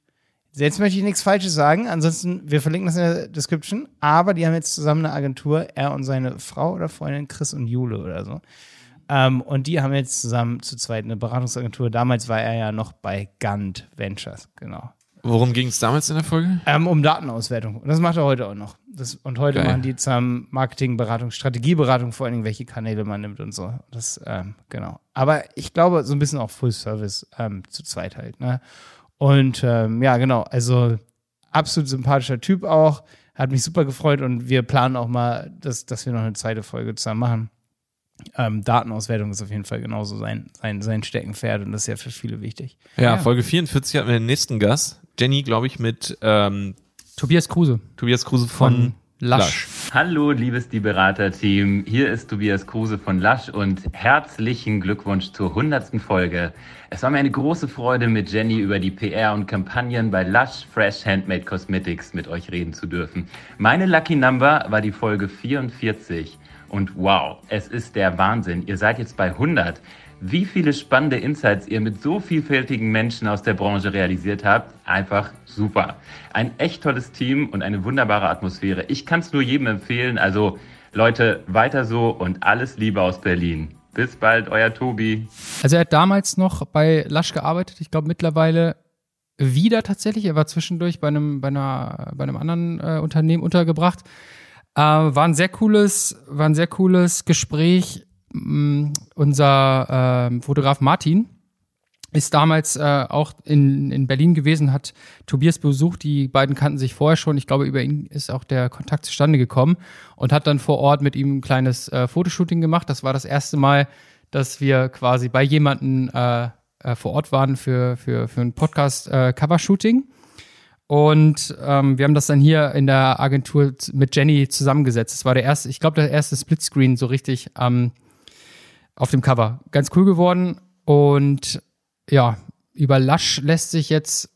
[0.55, 1.89] jetzt möchte ich nichts Falsches sagen.
[1.89, 3.89] Ansonsten, wir verlinken das in der Description.
[4.01, 7.67] Aber die haben jetzt zusammen eine Agentur, er und seine Frau oder Freundin Chris und
[7.67, 8.41] Jule oder so.
[9.09, 11.91] Ähm, und die haben jetzt zusammen zu zweit eine Beratungsagentur.
[11.91, 14.93] Damals war er ja noch bei Gant Ventures, genau.
[15.23, 16.61] Worum ging es damals in der Folge?
[16.65, 17.77] Ähm, um Datenauswertung.
[17.77, 18.77] Und das macht er heute auch noch.
[18.93, 19.67] Das, und heute Geil.
[19.67, 23.75] machen die zusammen Marketingberatung, Strategieberatung, vor allen Dingen, welche Kanäle man nimmt und so.
[23.91, 25.01] Das, ähm, genau.
[25.13, 28.41] Aber ich glaube, so ein bisschen auch Full Service ähm, zu zweit halt.
[28.41, 28.61] Ne?
[29.21, 30.45] Und ähm, ja, genau.
[30.45, 30.97] Also
[31.51, 33.05] absolut sympathischer Typ auch.
[33.35, 36.63] Hat mich super gefreut und wir planen auch mal, dass, dass wir noch eine zweite
[36.63, 37.51] Folge zusammen machen.
[38.37, 41.97] Ähm, Datenauswertung ist auf jeden Fall genauso sein, sein, sein Steckenpferd und das ist ja
[41.97, 42.79] für viele wichtig.
[42.97, 45.03] Ja, Folge 44 hatten wir den nächsten Gast.
[45.19, 46.75] Jenny, glaube ich, mit ähm,
[47.17, 49.67] Tobias Kruse Tobias Kruse von, von Lush.
[49.93, 51.85] Hallo, liebes Die Berater-Team.
[51.87, 56.01] Hier ist Tobias Kruse von Lush und herzlichen Glückwunsch zur 100.
[56.01, 56.55] Folge.
[56.89, 60.65] Es war mir eine große Freude, mit Jenny über die PR und Kampagnen bei Lush
[60.73, 63.29] Fresh Handmade Cosmetics mit euch reden zu dürfen.
[63.59, 66.39] Meine Lucky Number war die Folge 44.
[66.71, 68.67] Und wow, es ist der Wahnsinn.
[68.67, 69.83] Ihr seid jetzt bei 100.
[70.23, 75.33] Wie viele spannende Insights ihr mit so vielfältigen Menschen aus der Branche realisiert habt, einfach
[75.47, 75.97] super.
[76.35, 78.85] Ein echt tolles Team und eine wunderbare Atmosphäre.
[78.89, 80.19] Ich kann es nur jedem empfehlen.
[80.19, 80.59] Also
[80.93, 83.69] Leute, weiter so und alles Liebe aus Berlin.
[83.95, 85.27] Bis bald, euer Tobi.
[85.63, 87.81] Also er hat damals noch bei Lush gearbeitet.
[87.81, 88.77] Ich glaube mittlerweile
[89.39, 90.27] wieder tatsächlich.
[90.27, 94.01] Er war zwischendurch bei einem, bei einer, bei einem anderen äh, Unternehmen untergebracht.
[94.75, 98.07] Äh, war ein sehr cooles, war ein sehr cooles Gespräch.
[98.33, 101.29] Mm, unser ähm, Fotograf Martin
[102.13, 104.95] ist damals äh, auch in, in Berlin gewesen, hat
[105.27, 106.03] Tobias besucht.
[106.03, 107.37] Die beiden kannten sich vorher schon.
[107.37, 109.77] Ich glaube, über ihn ist auch der Kontakt zustande gekommen
[110.17, 112.91] und hat dann vor Ort mit ihm ein kleines äh, Fotoshooting gemacht.
[112.91, 113.87] Das war das erste Mal,
[114.31, 116.49] dass wir quasi bei jemanden äh,
[116.83, 120.05] äh, vor Ort waren für, für, für ein Podcast-Cover-Shooting.
[120.87, 125.15] Und ähm, wir haben das dann hier in der Agentur mit Jenny zusammengesetzt.
[125.15, 127.93] Das war der erste, ich glaube, der erste Splitscreen so richtig ähm,
[128.97, 129.61] auf dem Cover.
[129.71, 130.61] Ganz cool geworden.
[130.85, 131.63] Und
[132.09, 132.37] ja,
[132.73, 134.31] über Lush lässt sich jetzt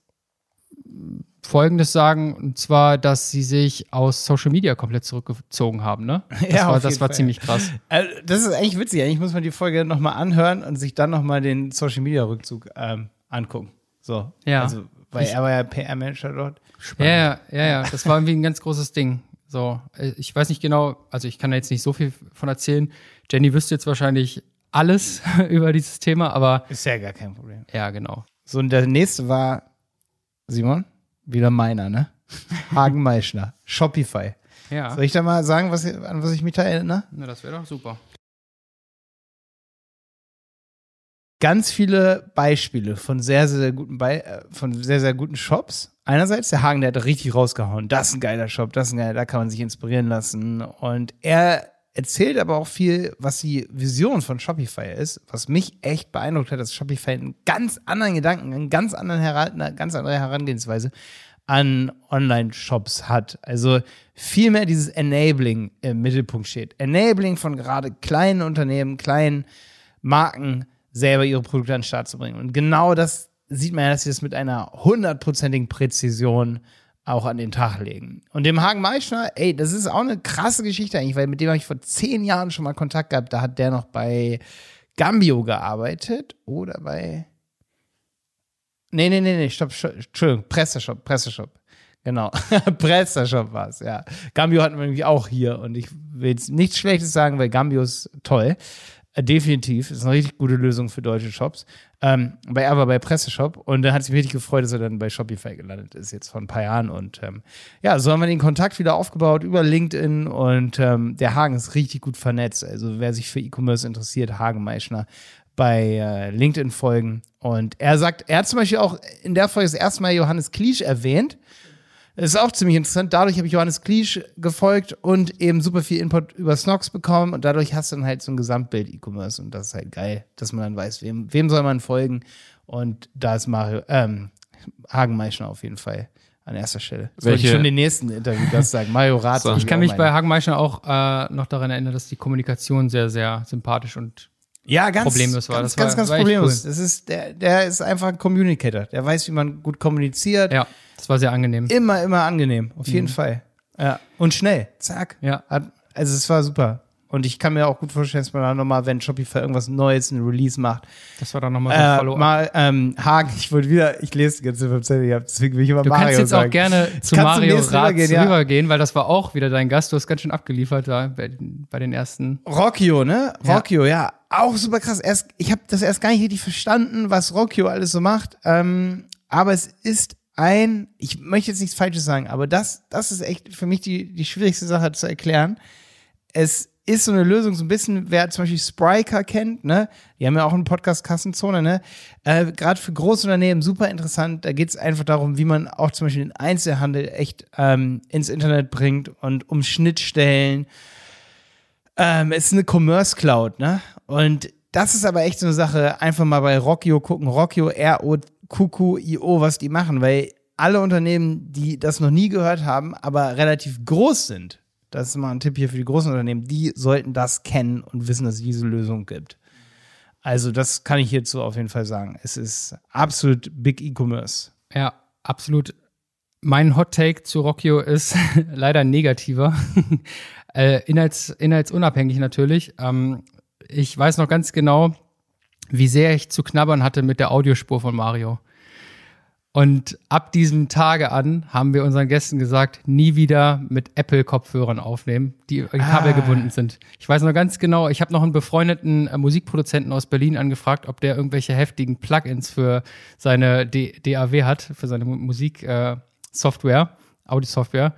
[1.43, 6.23] Folgendes sagen, und zwar, dass sie sich aus Social Media komplett zurückgezogen haben, ne?
[6.41, 7.17] Das Ja, war, das war Fall.
[7.17, 7.71] ziemlich krass.
[7.89, 9.03] Also, das ist eigentlich witzig.
[9.03, 12.69] Eigentlich muss man die Folge nochmal anhören und sich dann nochmal den Social Media Rückzug
[12.77, 13.73] ähm, angucken.
[14.01, 14.33] So.
[14.47, 14.63] Ja.
[14.63, 16.61] Also, weil er war ja PR-Manager dort.
[16.99, 19.23] Ja, ja, ja, ja, das war irgendwie ein ganz großes Ding.
[19.55, 22.49] So, äh, ich weiß nicht genau, also ich kann da jetzt nicht so viel von
[22.49, 22.91] erzählen.
[23.31, 27.65] Jenny wüsste jetzt wahrscheinlich alles über dieses Thema, aber Ist ja gar kein Problem.
[27.73, 28.25] ja, genau.
[28.45, 29.71] So, und der nächste war,
[30.49, 30.85] Simon,
[31.25, 32.11] wieder meiner, ne?
[32.75, 34.35] Hagen Meischner, Shopify.
[34.71, 37.05] Ja, Soll ich da mal sagen, was, an was ich mich da erinnere?
[37.13, 37.97] Na, das wäre doch super.
[41.39, 45.94] ganz viele Beispiele von sehr, sehr guten Be äh, von sehr, sehr guten Shops.
[46.07, 47.89] Einerseits, der Hagen, der hat richtig rausgehauen.
[47.89, 50.61] Das ist ein geiler Shop, das ist ein geiler, da kann man sich inspirieren lassen.
[50.61, 56.13] Und er erzählt aber auch viel, was die Vision von Shopify ist, was mich echt
[56.13, 60.19] beeindruckt hat, dass Shopify einen ganz anderen Gedanken, einen ganz anderen Hera eine ganz andere
[60.19, 60.91] Herangehensweise
[61.47, 63.39] an Online-Shops hat.
[63.43, 63.81] Also
[64.15, 66.75] viel mehr dieses Enabling im Mittelpunkt steht.
[66.79, 69.45] Enabling von gerade kleinen Unternehmen, kleinen
[70.03, 72.39] Marken selber ihre Produkte an den Start zu bringen.
[72.39, 76.61] Und genau das sieht man ja, dass sie das mit einer hundertprozentigen Präzision
[77.05, 78.23] auch an den Tag legen.
[78.33, 81.49] Und dem Hagen Meischner, ey, das ist auch eine krasse Geschichte eigentlich, weil mit dem
[81.49, 83.33] habe ich vor zehn Jahren schon mal Kontakt gehabt.
[83.33, 84.39] Da hat der noch bei
[84.97, 87.27] Gambio gearbeitet oder bei.
[88.91, 91.51] Nee, nee, nee, nee, stopp, Entschuldigung, Presseshop, Presseshop.
[92.05, 92.31] Genau.
[92.79, 94.05] Presseshop war es, ja.
[94.35, 97.83] Gambio hatten wir nämlich auch hier und ich will jetzt nichts Schlechtes sagen, weil Gambio
[97.83, 98.57] ist toll.
[99.15, 99.91] Äh, definitiv.
[99.91, 101.67] Ist eine richtig gute Lösung für deutsche Shops.
[102.03, 104.99] Ähm, bei, er war bei Presseshop und da hat sich wirklich gefreut, dass er dann
[104.99, 106.91] bei Shopify gelandet ist, jetzt vor ein paar Jahren.
[106.91, 107.43] Und ähm,
[107.83, 111.77] ja, so haben wir den Kontakt wieder aufgebaut über LinkedIn und ähm, der Hagen ist
[111.77, 112.65] richtig gut vernetzt.
[112.65, 115.07] Also wer sich für E-Commerce interessiert, Hagen Meischner
[115.57, 117.23] bei äh, LinkedIn folgen.
[117.39, 120.51] Und er sagt, er hat zum Beispiel auch in der Folge das erste Mal Johannes
[120.51, 121.39] Kliesch erwähnt.
[122.17, 123.13] Das ist auch ziemlich interessant.
[123.13, 127.33] Dadurch habe ich Johannes Kliesch gefolgt und eben super viel Input über Snox bekommen.
[127.35, 129.43] Und dadurch hast du dann halt so ein Gesamtbild E-Commerce.
[129.43, 132.21] Und das ist halt geil, dass man dann weiß, wem, wem soll man folgen.
[132.67, 134.31] Und da ist Mario, ähm,
[134.89, 136.09] Hagen Meischner auf jeden Fall
[136.45, 137.11] an erster Stelle.
[137.17, 138.93] Das wollte ich Welche- schon den nächsten Interviewgast sagen.
[138.93, 139.43] Mario Rath.
[139.43, 139.57] So.
[139.57, 143.11] Ich kann mich bei Hagen Meischner auch äh, noch daran erinnern, dass die Kommunikation sehr,
[143.11, 144.31] sehr sympathisch und
[144.67, 145.61] ja, ganz, problemlos war.
[145.61, 146.63] Ganz, Das war- ganz, ganz war echt problemlos.
[146.65, 146.71] cool.
[146.71, 148.83] Das ist, der, der ist einfach ein Communicator.
[148.87, 150.53] Der weiß, wie man gut kommuniziert.
[150.53, 150.67] ja,
[151.05, 151.67] das war sehr angenehm.
[151.67, 152.73] Immer, immer angenehm.
[152.79, 153.43] Auf jeden Fall.
[153.79, 154.01] Ja.
[154.17, 154.69] Und schnell.
[154.79, 155.19] Zack.
[155.21, 155.43] Ja.
[155.49, 156.81] Also es war super.
[157.09, 160.11] Und ich kann mir auch gut vorstellen, dass man dann nochmal, wenn Shopify irgendwas Neues,
[160.13, 160.89] ein Release macht,
[161.21, 162.19] Das war dann nochmal so ein äh, Follow-up.
[162.19, 165.69] mal, ähm, Hagen, ich wollte wieder, ich lese die ganze Webseite, ja, deswegen will ich
[165.71, 166.49] immer Du Mario kannst jetzt sagen.
[166.49, 168.23] auch gerne zu Kannst du Mario Ratz rübergehen, ja.
[168.23, 169.93] rübergehen, weil das war auch wieder dein Gast.
[169.93, 171.31] Du hast ganz schön abgeliefert da bei,
[171.69, 172.41] bei den ersten.
[172.49, 173.35] Rockio, ne?
[173.45, 173.57] Ja.
[173.57, 174.11] Rockio, ja.
[174.31, 175.01] Auch super krass.
[175.01, 178.39] Erst, ich habe das erst gar nicht richtig verstanden, was Rockio alles so macht.
[178.45, 183.21] Ähm, aber es ist ein, ich möchte jetzt nichts Falsches sagen, aber das, das ist
[183.21, 185.59] echt für mich die, die schwierigste Sache zu erklären.
[186.33, 189.89] Es ist so eine Lösung, so ein bisschen, wer zum Beispiel Spryker kennt, ne?
[190.19, 191.81] Die haben ja auch einen Podcast Kassenzone, ne?
[192.25, 194.45] Äh, Gerade für Großunternehmen super interessant.
[194.45, 198.29] Da geht es einfach darum, wie man auch zum Beispiel den Einzelhandel echt ähm, ins
[198.29, 200.67] Internet bringt und um Schnittstellen.
[201.97, 203.81] Ähm, es ist eine Commerce Cloud, ne?
[204.07, 207.71] Und das ist aber echt so eine Sache, einfach mal bei Rockio gucken, Rockio,
[208.45, 213.85] R-O-Q-Q-I-O, was die machen, weil alle Unternehmen, die das noch nie gehört haben, aber relativ
[213.85, 217.43] groß sind, das ist mal ein Tipp hier für die großen Unternehmen, die sollten das
[217.43, 219.39] kennen und wissen, dass es diese Lösung gibt.
[220.23, 222.19] Also das kann ich hierzu auf jeden Fall sagen.
[222.23, 224.53] Es ist absolut Big E-Commerce.
[224.73, 225.75] Ja, absolut.
[226.41, 228.15] Mein Hot Take zu Rockio ist
[228.55, 229.55] leider negativer.
[230.55, 232.75] äh, inhalts, inhaltsunabhängig natürlich.
[232.79, 233.25] Ähm,
[233.69, 234.95] ich weiß noch ganz genau,
[235.71, 238.39] wie sehr ich zu knabbern hatte mit der Audiospur von Mario.
[239.57, 245.35] Und ab diesem Tage an haben wir unseren Gästen gesagt, nie wieder mit Apple-Kopfhörern aufnehmen,
[245.49, 246.81] die kabelgebunden sind.
[246.99, 250.89] Ich weiß noch ganz genau, ich habe noch einen befreundeten äh, Musikproduzenten aus Berlin angefragt,
[250.89, 252.83] ob der irgendwelche heftigen Plugins für
[253.17, 257.95] seine D DAW hat, für seine Musiksoftware, äh, Software, Audio-Software,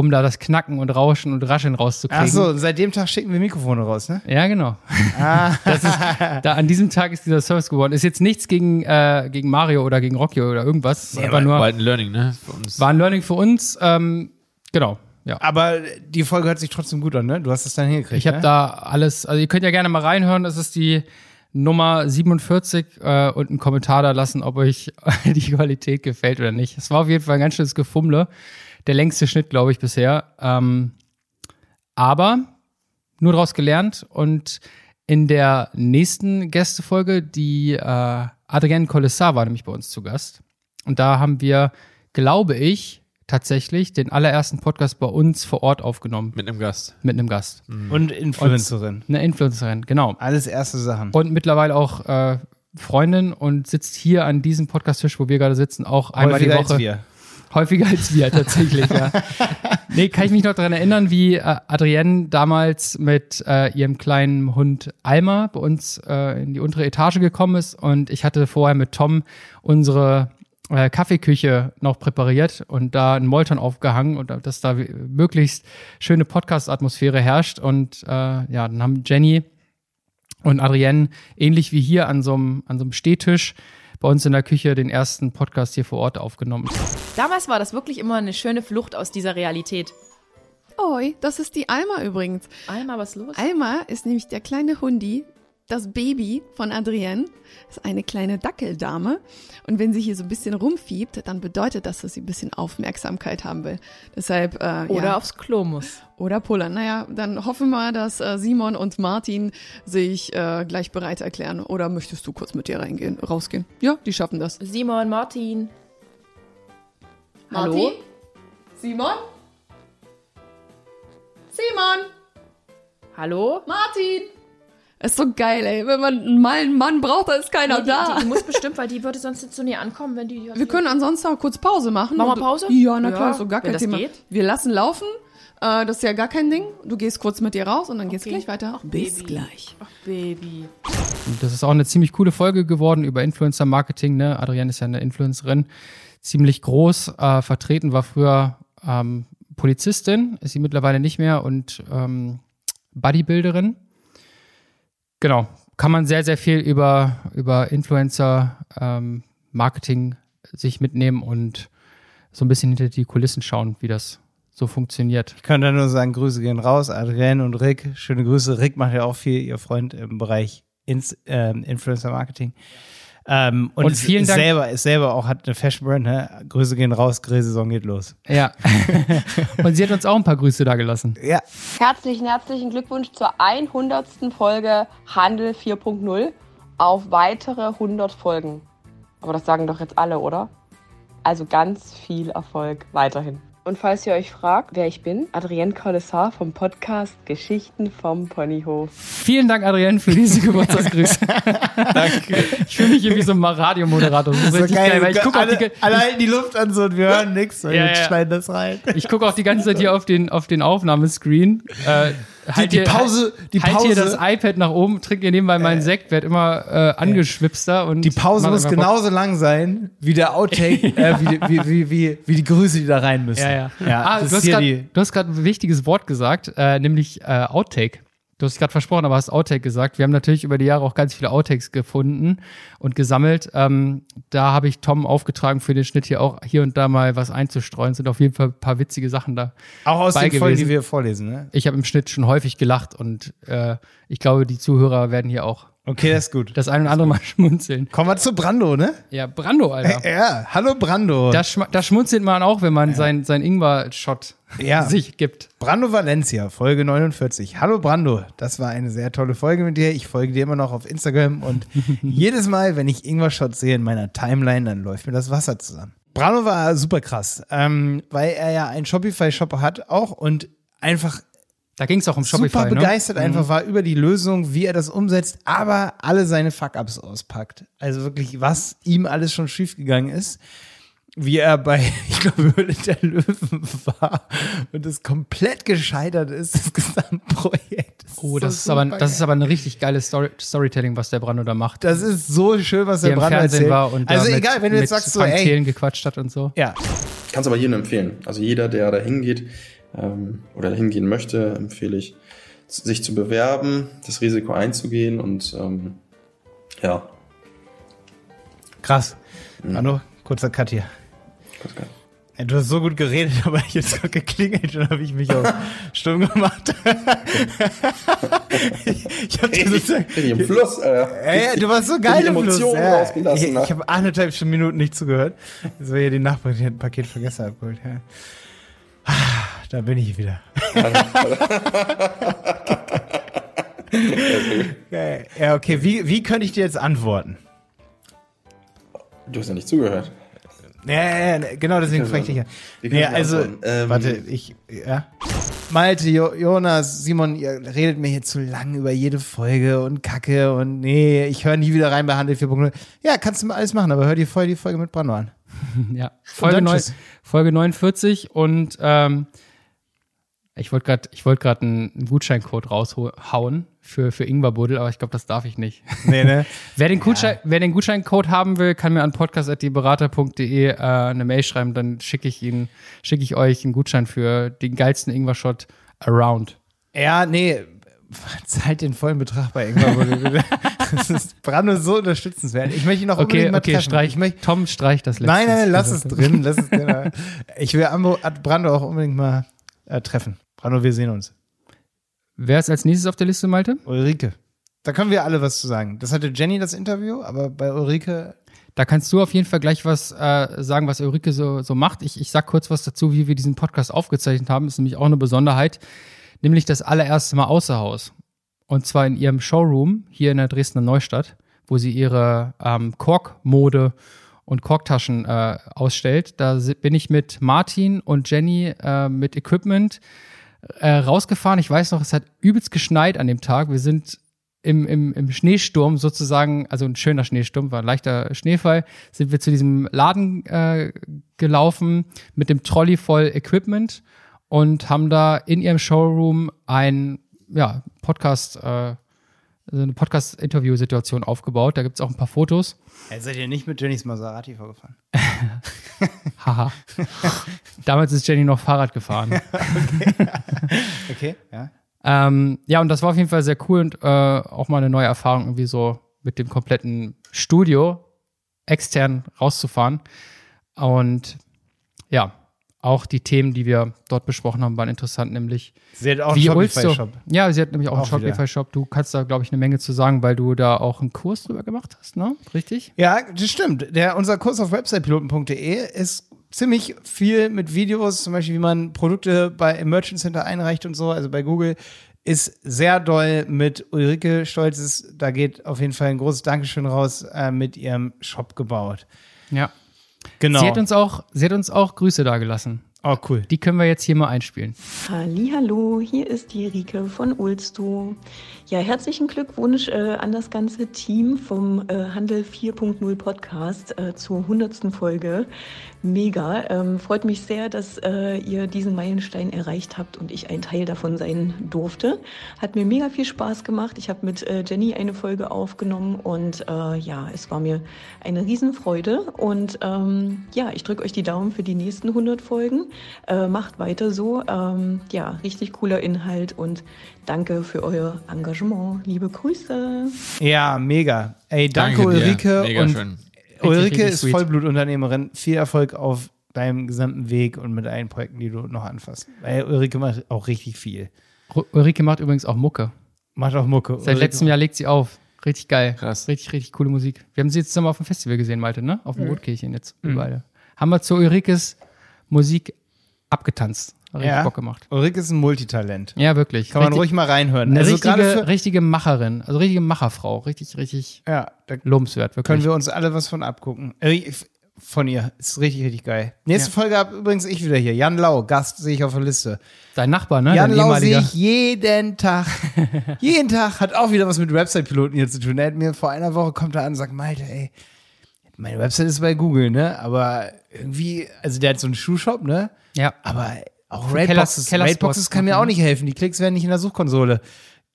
[0.00, 2.24] um da das Knacken und Rauschen und Rascheln rauszukriegen.
[2.24, 4.22] Ach so, seit dem Tag schicken wir Mikrofone raus, ne?
[4.26, 4.76] Ja, genau.
[5.64, 5.98] Das ist,
[6.42, 7.92] da, an diesem Tag ist dieser Service geworden.
[7.92, 11.14] Ist jetzt nichts gegen, äh, gegen Mario oder gegen Rocky oder irgendwas.
[11.14, 12.34] Ja, aber nur war ein Learning, ne?
[12.44, 12.80] Für uns.
[12.80, 13.78] war ein Learning für uns.
[13.82, 14.30] Ähm,
[14.72, 14.98] genau.
[15.24, 15.36] Ja.
[15.40, 17.42] Aber die Folge hört sich trotzdem gut an, ne?
[17.42, 18.18] Du hast es dann hingekriegt.
[18.18, 18.42] Ich habe ne?
[18.42, 20.42] da alles, also ihr könnt ja gerne mal reinhören.
[20.42, 21.02] Das ist die
[21.52, 24.92] Nummer 47 äh, und einen Kommentar da lassen, ob euch
[25.24, 26.78] die Qualität gefällt oder nicht.
[26.78, 28.28] Es war auf jeden Fall ein ganz schönes Gefummle.
[28.86, 30.34] Der längste Schnitt, glaube ich, bisher.
[30.40, 30.92] Ähm,
[31.94, 32.44] aber
[33.20, 34.60] nur daraus gelernt und
[35.06, 40.40] in der nächsten Gästefolge, die äh, Adrienne Collessar war nämlich bei uns zu Gast.
[40.84, 41.72] Und da haben wir,
[42.12, 46.96] glaube ich, tatsächlich den allerersten Podcast bei uns vor Ort aufgenommen Mit einem Gast.
[47.02, 47.62] mit einem Gast.
[47.68, 49.02] Und Influencerin.
[49.08, 50.16] Eine Influencerin, genau.
[50.18, 51.10] Alles erste Sachen.
[51.12, 52.38] Und mittlerweile auch äh,
[52.74, 56.58] Freundin und sitzt hier an diesem Podcast-Tisch, wo wir gerade sitzen, auch einmal Häufiger die
[56.58, 56.78] als Woche.
[56.78, 56.98] wir.
[57.52, 59.10] Häufiger als wir, tatsächlich, ja.
[59.88, 64.54] Nee, kann ich mich noch daran erinnern, wie äh, Adrienne damals mit äh, ihrem kleinen
[64.54, 68.74] Hund Alma bei uns äh, in die untere Etage gekommen ist und ich hatte vorher
[68.74, 69.24] mit Tom
[69.62, 70.30] unsere
[70.70, 75.66] äh, Kaffeeküche noch präpariert und da einen Molton aufgehangen und dass da möglichst
[75.98, 79.42] schöne Podcast-Atmosphäre herrscht und äh, ja, dann haben Jenny
[80.44, 83.54] und Adrienne ähnlich wie hier an so einem an so einem Stehtisch
[84.00, 86.68] bei uns in der Küche den ersten Podcast hier vor Ort aufgenommen.
[87.16, 89.92] Damals war das wirklich immer eine schöne Flucht aus dieser Realität.
[90.78, 92.48] Oi, das ist die Alma übrigens.
[92.66, 93.36] Alma, was ist los?
[93.36, 95.24] Alma ist nämlich der kleine Hundi,
[95.70, 97.26] das Baby von Adrienne.
[97.68, 99.20] Ist eine kleine Dackeldame.
[99.66, 102.52] Und wenn sie hier so ein bisschen rumfiebt, dann bedeutet das, dass sie ein bisschen
[102.52, 103.78] Aufmerksamkeit haben will.
[104.16, 105.16] Deshalb, äh, Oder ja.
[105.16, 106.02] aufs Klo muss.
[106.16, 106.74] Oder pullern.
[106.74, 109.52] Naja, dann hoffen wir, dass äh, Simon und Martin
[109.84, 111.60] sich äh, gleich bereit erklären.
[111.60, 113.64] Oder möchtest du kurz mit dir reingehen, rausgehen?
[113.80, 114.58] Ja, die schaffen das.
[114.60, 115.68] Simon, Martin.
[117.48, 117.72] Martin?
[117.72, 117.92] Hallo?
[118.76, 119.14] Simon?
[121.50, 122.10] Simon?
[123.16, 123.62] Hallo?
[123.66, 124.39] Martin!
[125.02, 125.86] Ist so geil, ey.
[125.86, 128.16] Wenn man mal einen Mann braucht, da ist keiner Nee, die, da.
[128.16, 130.50] die, die muss bestimmt, weil die würde sonst nicht zu näher ankommen, wenn die.
[130.54, 132.18] wir können ansonsten auch kurz Pause machen.
[132.18, 132.66] Machen wir Pause?
[132.70, 133.96] Ja, na Ja, klar, ist so gar kein das Thema.
[133.96, 134.10] geht.
[134.28, 135.06] Wir lassen laufen.
[135.62, 136.64] Äh, das ist ja gar kein Ding.
[136.84, 138.30] Du gehst kurz mit dir raus und dann geht's Okay.
[138.34, 138.74] gleich weiter.
[138.76, 139.26] Ach, Bis Baby.
[139.26, 139.74] gleich.
[139.80, 140.68] Ach, Baby.
[141.26, 144.16] Und das ist auch eine ziemlich coole Folge geworden über Influencer-Marketing.
[144.16, 144.38] Ne?
[144.38, 145.64] Adrienne ist ja eine Influencerin,
[146.20, 149.24] ziemlich groß äh, vertreten, war früher ähm,
[149.56, 152.40] Polizistin, ist sie mittlerweile nicht mehr und ähm,
[152.94, 153.76] Bodybuilderin.
[155.20, 160.16] Genau, kann man sehr, sehr viel über, über Influencer-Marketing
[160.52, 161.70] sich mitnehmen und
[162.32, 165.34] so ein bisschen hinter die Kulissen schauen, wie das so funktioniert.
[165.36, 167.90] Ich kann da nur sagen, Grüße gehen raus, Adrienne und Rick.
[167.94, 168.58] Schöne Grüße.
[168.58, 172.52] Rick macht ja auch viel, ihr Freund im Bereich Ins, ähm, Influencer Marketing.
[173.26, 176.04] Ähm, und Und ist, vielen ist Dank- selber, ist selber auch, hat eine Fashion Brand,
[176.04, 176.44] ne?
[176.48, 178.16] Grüße gehen raus, Grillsaison geht los.
[178.26, 178.52] Ja.
[179.62, 181.14] und sie hat uns auch ein paar Grüße da gelassen.
[181.22, 181.40] Ja,
[181.78, 184.06] Herzlichen, herzlichen Glückwunsch zur 100.
[184.36, 186.32] Folge Handel 4.0
[186.78, 188.62] auf weitere 100 Folgen.
[189.20, 190.48] Aber das sagen doch jetzt alle, oder?
[191.22, 193.40] Also ganz viel Erfolg weiterhin.
[193.70, 198.90] Und falls ihr euch fragt, wer ich bin, Adrienne Collessar vom Podcast Geschichten vom Ponyhof.
[198.92, 201.20] Vielen Dank, Adrienne, für diese Geburtstagsgrüße.
[201.94, 202.42] Danke.
[202.66, 204.34] Ich fühle mich irgendwie so ein Radiomoderator.
[204.34, 206.74] Das ist richtig geil, weil ich gucke alle, auch die, alle halten die Luft an
[206.74, 207.62] so und wir hören nichts.
[207.62, 207.94] Ja, Ja, ja.
[207.94, 208.80] schneiden das rein.
[208.96, 211.62] ich gucke auch die ganze Zeit hier auf den, auf den Aufnahmescreen.
[211.86, 212.10] Äh,
[212.50, 215.58] halt die hier- Pause- die halt hier Pause- das iPad nach oben, trinke hier nebenbei
[215.58, 218.84] meinen Sekt, werd immer äh, angeschwipster und Die Pause muss einfach Bock.
[218.84, 222.78] genauso lang sein wie der Outtake, äh, wie, die- wie, wie, wie, wie die Grüße,
[222.80, 223.42] die da rein müssen.
[223.42, 223.70] Ja, ja.
[223.86, 224.84] ja ah, das du, hast grad, die.
[224.92, 228.00] du hast gerade ein wichtiges Wort gesagt, äh, nämlich äh, Outtake.
[228.40, 229.98] Du hast gerade versprochen, aber hast Outtake gesagt.
[229.98, 232.38] Wir haben natürlich über die Jahre auch ganz viele Outtakes gefunden
[232.78, 233.50] und gesammelt.
[233.52, 237.16] Ähm, da habe ich Tom aufgetragen, für den Schnitt hier auch hier und da mal
[237.16, 237.92] was einzustreuen.
[237.92, 239.52] Sind auf jeden Fall ein paar witzige Sachen da.
[239.84, 241.48] Auch aus den Folgen, die wir vorlesen, ne?
[241.52, 243.76] Ich habe im Schnitt schon häufig gelacht und äh,
[244.08, 246.56] ich glaube, die Zuhörer werden hier auch Okay, das ist gut.
[246.56, 247.88] das ein oder andere Mal schmunzeln.
[247.90, 248.92] Kommen wir zu Brando, ne?
[249.10, 250.08] Ja, Brando, Alter.
[250.08, 251.32] Ja, hallo Brando.
[251.32, 254.82] Da, da schmunzelt man auch, wenn man sein, sein Ingwer-Shot Ja.
[254.88, 255.48] sich gibt.
[255.58, 257.60] Brando Valencia, Folge 49.
[257.60, 259.90] Hallo Brando, das war eine sehr tolle Folge mit dir.
[259.92, 261.66] Ich folge dir immer noch auf Instagram und
[262.02, 265.94] jedes Mal, wenn ich Ingwer-Shots sehe in meiner Timeline, dann läuft mir das Wasser zusammen.
[266.12, 270.48] Brando war super krass, ähm, weil er ja einen Shopify-Shop hat auch und
[270.80, 271.20] einfach
[271.80, 272.50] Da ging es auch um Shopify.
[272.50, 272.74] super ne?
[272.74, 277.64] begeistert einfach war über die Lösung, wie er das umsetzt, aber alle seine Fuck-Ups auspackt.
[277.78, 280.40] Also wirklich, was ihm alles schon schiefgegangen ist.
[281.16, 284.28] Wie er bei, ich glaube, Höhle der Löwen war
[284.72, 288.04] und es komplett gescheitert ist, das Gesamtprojekt.
[288.16, 291.20] Oh, so das ist, aber, das ist aber ein richtig geiles Story Storytelling, was der
[291.20, 291.84] Brando da macht.
[291.84, 293.70] das ist so schön, was der Brando erzählt.
[293.70, 296.18] war und da also mit, egal, wenn du mit jetzt sagst so, ey, gequatscht hat
[296.18, 296.52] und so.
[296.56, 296.74] ja,
[297.32, 298.18] Kann es aber jedem empfehlen.
[298.26, 299.46] Also jeder, der da hingeht
[299.96, 302.14] ähm, oder hingehen möchte, empfehle ich,
[302.66, 305.94] sich zu bewerben, das Risiko einzugehen und ähm,
[306.82, 307.08] ja,
[308.82, 309.16] krass.
[309.62, 310.84] Brando, kurzer Cut hier.
[311.74, 311.86] geil.
[312.36, 315.44] Ey, Du hast so gut geredet, aber jetzt gerade geklingelt und habe ich mich auch
[315.92, 316.74] stumm gemacht.
[318.86, 320.04] ich ich habe sozusagen.
[320.04, 320.78] Richtig im Fluss.
[320.82, 322.58] Ja, ja, du warst so geil im Fluss.
[322.60, 323.00] Ja.
[323.00, 323.62] rausgelassen, Ich, ne?
[323.64, 325.34] ich habe anderthalb schon Minuten nicht zugehört.
[325.78, 327.78] Das war hier die Nachbarin, die hat ein Paket von gestern abgeholt.
[327.84, 328.00] Ja.
[329.70, 330.40] Da bin ich wieder.
[335.38, 335.82] Ja, okay.
[335.82, 337.38] Wie, wie könnte ich dir jetzt antworten?
[339.28, 340.10] Du hast ja nicht zugehört.
[340.86, 342.46] Ja, ja, ja, genau deswegen frage ich dich kann
[342.82, 343.44] Nee, also?
[343.62, 345.06] Ähm, warte, ich, ja.
[345.70, 350.52] Malte, jo Jonas, Simon, ihr redet mir hier zu lang über jede Folge und Kacke
[350.52, 352.72] und nee, ich höre nie wieder rein bei Handel 4.0.
[353.02, 355.30] Ja, kannst du mal alles machen, aber hör dir vorher die Folge mit Brando an.
[355.94, 356.12] Ja.
[356.24, 356.94] Folge, dann neun, tschüss.
[357.22, 359.26] Folge 49 und ähm,
[360.60, 365.46] ich wollte gerade gerade einen, Gutscheincode raushauen für, für Ingwerbuddel, aber ich glaube, das darf
[365.46, 365.82] ich nicht.
[366.04, 366.44] Nee, ne?
[366.76, 371.42] Wer den, Gutschein, wer den Gutscheincode haben will, kann mir an podcast.deberater.de äh, eine Mail
[371.42, 372.68] schreiben, dann schicke ich ihn,
[373.02, 375.66] schicke ich euch einen Gutschein für den geilsten Ingwer-Shot
[376.00, 376.58] around.
[376.94, 377.60] Ja, nee,
[378.44, 380.44] zahlt den vollen Betrag bei Ingwer.
[380.94, 382.74] das ist Brando so unterstützenswert.
[382.74, 383.84] Ich möchte ihn noch Okay, unbedingt mal okay, treffen.
[383.84, 385.32] streich, Ich möchte, Tom streicht das letzte.
[385.32, 387.12] nein, nein, nein, lass es drin, lass es drin.
[387.56, 389.46] Ich will Ambo, Brando auch unbedingt mal
[389.86, 390.38] äh, treffen.
[390.60, 391.34] Brando, wir sehen uns.
[392.36, 393.78] Wer ist als nächstes auf der Liste, Malte?
[393.86, 394.34] Ulrike.
[394.82, 395.98] Da können wir alle was zu sagen.
[395.98, 398.34] Das hatte Jenny das Interview, aber bei Ulrike,
[398.74, 402.02] Da kannst du auf jeden Fall gleich was äh, sagen, was Ulrike so, so macht.
[402.02, 404.66] Ich, ich sag kurz was dazu, wie wir diesen Podcast aufgezeichnet haben.
[404.68, 405.80] ist nämlich auch eine Besonderheit.
[406.42, 408.12] Nämlich das allererste Mal außer Haus.
[408.66, 413.92] Und zwar in ihrem Showroom hier in der Dresdner Neustadt, wo sie ihre ähm, Korkmode
[414.44, 416.40] und Korktaschen äh, ausstellt.
[416.40, 420.00] Da bin ich mit Martin und Jenny äh, mit Equipment
[420.78, 421.58] äh, rausgefahren.
[421.58, 423.70] Ich weiß noch, es hat übelst geschneit an dem Tag.
[423.70, 424.18] Wir sind
[424.62, 429.40] im, im, im Schneesturm sozusagen, also ein schöner Schneesturm, war ein leichter Schneefall, sind wir
[429.40, 430.92] zu diesem Laden äh,
[431.38, 434.02] gelaufen mit dem Trolley voll Equipment
[434.48, 438.96] und haben da in ihrem Showroom ein ja, Podcast, äh,
[439.72, 441.76] so eine Podcast-Interview-Situation aufgebaut.
[441.76, 442.76] Da gibt's auch ein paar Fotos.
[443.08, 444.96] Ey, seid ihr nicht mit Jennys Maserati vorgefahren?
[446.44, 446.72] Haha.
[447.84, 449.40] Damals ist Jenny noch Fahrrad gefahren.
[451.10, 451.70] Okay, ja.
[452.02, 454.88] Ähm, ja, und das war auf jeden Fall sehr cool und äh, auch mal eine
[454.88, 458.04] neue Erfahrung, irgendwie so mit dem kompletten Studio
[458.64, 460.00] extern rauszufahren.
[460.76, 461.36] Und
[462.08, 462.32] ja,
[462.82, 466.42] auch die Themen, die wir dort besprochen haben, waren interessant, nämlich Sie hat auch einen.
[466.42, 467.10] Shopify-Shop.
[467.26, 468.28] Ja, sie hat nämlich auch, einen Auch wieder.
[468.28, 468.72] Shopify-Shop.
[468.72, 471.42] Du kannst da, glaube ich, eine Menge zu sagen, weil du da auch einen Kurs
[471.42, 472.36] drüber gemacht hast, ne?
[472.54, 472.92] Richtig?
[472.96, 473.94] Ja, das stimmt.
[473.94, 479.50] Der, unser Kurs auf websitepiloten.de ist ziemlich viel mit Videos, zum Beispiel, wie man Produkte
[479.50, 481.76] bei im Merchant Center einreicht und so, also bei Google,
[482.24, 485.14] ist sehr doll mit Ulrike Stolzes.
[485.16, 489.06] Da geht auf jeden Fall ein großes Dankeschön raus äh, mit ihrem Shop gebaut.
[489.50, 489.70] Ja.
[490.40, 490.60] Genau.
[490.60, 492.82] Sie hat uns auch, sie hat uns auch Grüße dagelassen.
[493.02, 493.40] Oh, cool.
[493.50, 494.74] Die können wir jetzt hier mal einspielen.
[495.08, 498.14] Hallo, hier ist die Rike von Ulsto.
[498.66, 504.40] Ja, herzlichen Glückwunsch äh, an das ganze Team vom äh, Handel 4.0 Podcast äh, zur
[504.40, 504.94] 100.
[504.94, 505.46] Folge.
[506.02, 506.64] Mega.
[506.68, 510.84] Ähm, freut mich sehr, dass äh, ihr diesen Meilenstein erreicht habt und ich ein Teil
[510.84, 512.20] davon sein durfte.
[512.60, 513.96] Hat mir mega viel Spaß gemacht.
[513.96, 517.80] Ich habe mit äh, Jenny eine Folge aufgenommen und äh, ja, es war mir
[518.22, 519.22] eine Riesenfreude.
[519.22, 522.89] Und ähm, ja, ich drücke euch die Daumen für die nächsten 100 Folgen.
[523.26, 524.42] Äh, macht weiter so.
[524.46, 526.84] Ähm, ja, richtig cooler Inhalt und
[527.26, 529.06] danke für euer Engagement.
[529.06, 530.08] Liebe Grüße.
[530.40, 531.34] Ja, mega.
[531.48, 532.22] Ey, danke, Danke dir.
[532.24, 532.62] Ulrike.
[532.66, 533.18] Mega und schön.
[533.62, 534.32] Ulrike richtig ist sweet.
[534.32, 535.30] Vollblutunternehmerin.
[535.34, 539.28] Viel Erfolg auf deinem gesamten Weg und mit allen Projekten, die du noch anfasst.
[539.42, 541.10] Weil Ulrike macht auch richtig viel.
[541.50, 542.90] Ru- Ulrike macht übrigens auch Mucke.
[543.34, 543.98] Macht auch Mucke.
[544.00, 545.18] Seit Ulrike- letztem Jahr legt sie auf.
[545.46, 545.94] Richtig geil.
[545.98, 546.28] Krass.
[546.28, 547.24] Richtig, richtig coole Musik.
[547.34, 549.00] Wir haben sie jetzt zusammen auf dem Festival gesehen, Malte, ne?
[549.04, 549.30] Auf dem Mhm.
[549.30, 549.94] Rotkirchen jetzt.
[550.02, 550.44] Wir beide.
[550.76, 551.76] Haben wir zu Ulrikes
[552.28, 552.74] Musik
[553.30, 553.94] abgetanzt.
[554.12, 554.42] Hat richtig Ja.
[554.42, 554.86] Bock gemacht.
[554.90, 556.14] Ulrike ist ein Multitalent.
[556.16, 556.70] Ja, wirklich.
[556.70, 557.70] Kann man Richtig- ruhig mal reinhören.
[557.70, 559.42] Eine Also richtige, für, richtige Macherin.
[559.42, 560.38] Also richtige Macherfrau.
[560.38, 562.44] Richtig, richtig ja, da lobenswert, wirklich.
[562.44, 563.94] können wir uns alle was von abgucken.
[564.00, 564.32] Äh,
[564.82, 565.30] von ihr.
[565.38, 566.32] Ist richtig, richtig geil.
[566.44, 567.94] Nächste Folge hab übrigens ich wieder hier.
[567.94, 569.60] Jan Lau, Gast sehe ich auf der Liste.
[569.94, 570.56] Dein Nachbar, ne?
[570.56, 572.46] Jan Dein Lau sehe ich jeden Tag.
[573.20, 575.58] jeden Tag hat auch wieder was mit Website-Piloten hier zu tun.
[575.58, 577.70] Er hat mir vor einer Woche kommt er an und sagt, Malte, ey,
[578.60, 579.98] meine Website ist bei Google, ne?
[579.98, 582.70] Aber irgendwie, also der hat so einen Schuhshop, ne?
[582.96, 583.14] Ja.
[583.22, 583.56] Aber
[583.88, 586.06] auch Für Raidboxes, Keller- Raidboxes kann mir auch nicht helfen.
[586.06, 587.40] Die Klicks werden nicht in der Suchkonsole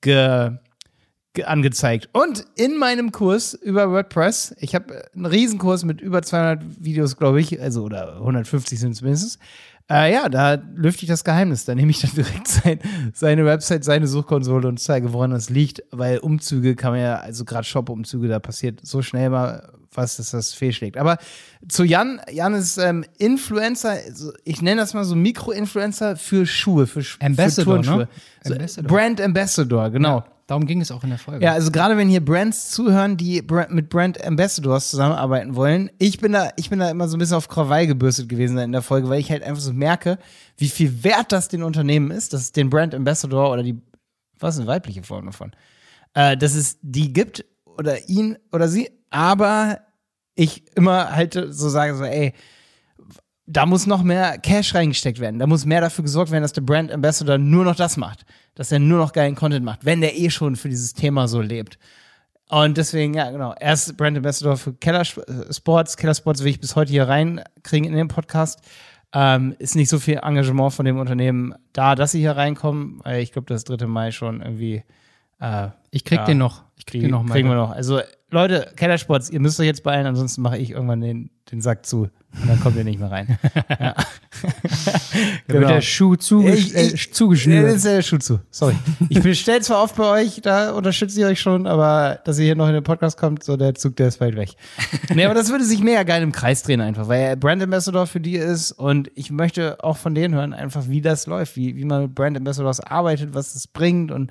[0.02, 0.52] ge,
[1.34, 2.10] ge, angezeigt.
[2.14, 7.40] Und in meinem Kurs über WordPress, ich habe einen Riesenkurs mit über 200 Videos, glaube
[7.40, 9.40] ich, also oder 150 sind es mindestens.
[9.90, 11.64] Äh, ja, da lüfte ich das Geheimnis.
[11.66, 12.80] Da nehme ich dann direkt sein,
[13.14, 15.84] seine Website, seine Suchkonsole und zeige, woran das liegt.
[15.92, 20.32] Weil Umzüge kann man ja, also gerade Shop-Umzüge, da passiert so schnell mal was, dass
[20.32, 20.98] das fehlschlägt.
[20.98, 21.18] Aber
[21.68, 23.98] zu Jan, Jan ist ähm, Influencer,
[24.44, 28.08] ich nenne das mal so Mikro-Influencer für Schuhe, für, Sch- Ambassador, für Turnschuhe.
[28.46, 28.54] ne?
[28.54, 28.88] Ambassador.
[28.90, 30.18] Brand Ambassador, genau.
[30.20, 31.44] Ja, darum ging es auch in der Folge.
[31.44, 36.34] Ja, also gerade wenn hier Brands zuhören, die mit Brand Ambassadors zusammenarbeiten wollen, ich bin
[36.34, 39.10] da, ich bin da immer so ein bisschen auf Krawall gebürstet gewesen in der Folge,
[39.10, 40.20] weil ich halt einfach so merke,
[40.58, 43.82] wie viel wert das den Unternehmen ist, dass es den Brand Ambassador oder die,
[44.40, 45.52] was ist eine weibliche Form davon,
[46.14, 49.80] äh, dass es die gibt oder ihn oder sie, aber
[50.36, 52.34] ich immer halt so sage so, ey,
[53.48, 55.40] da muss noch mehr Cash reingesteckt werden.
[55.40, 58.26] Da muss mehr dafür gesorgt werden, dass der Brand Ambassador nur noch das macht.
[58.56, 61.42] Dass er nur noch geilen Content macht, wenn der eh schon für dieses Thema so
[61.42, 61.78] lebt.
[62.50, 63.54] Und deswegen, ja, genau.
[63.60, 65.98] Er ist Brand Ambassador für Keller Sports.
[65.98, 68.60] Keller Sports will ich bis heute hier reinkriegen in den Podcast.
[69.14, 73.32] Ähm, ist nicht so viel Engagement von dem Unternehmen da, dass sie hier reinkommen, ich
[73.32, 73.86] glaube, das 3.
[73.88, 74.84] Mai schon irgendwie.
[75.40, 76.64] Äh, Ich krieg ja, den noch.
[76.78, 77.34] Ich krieg den noch mal.
[77.34, 77.72] Kriegen wir noch.
[77.72, 78.02] Also,
[78.36, 82.10] Leute, Kellersports, ihr müsst euch jetzt beeilen, ansonsten mache ich irgendwann den, den Sack zu.
[82.42, 83.40] Und dann kommt ihr nicht mehr rein.
[83.80, 83.96] ja.
[85.48, 86.80] Da wird der Schuh zugesch Genau.
[86.82, 87.72] Ich- äh, ich- zugeschnürt.
[87.74, 88.42] Ist der Schuh zu.
[88.52, 88.76] Sorry.
[89.08, 92.56] Ich bestelle zwar oft bei euch, da unterstütze ich euch schon, aber dass ihr hier
[92.56, 94.50] noch in den Podcast kommt, so der Zug, der ist weit weg.
[95.14, 98.06] nee, aber das würde sich mega geil im Kreis drehen einfach, weil er Brand Ambassador
[98.06, 101.78] für die ist und ich möchte auch von denen hören, einfach wie das läuft, wie,
[101.78, 104.30] wie man mit Brand Ambassadors arbeitet, was das bringt und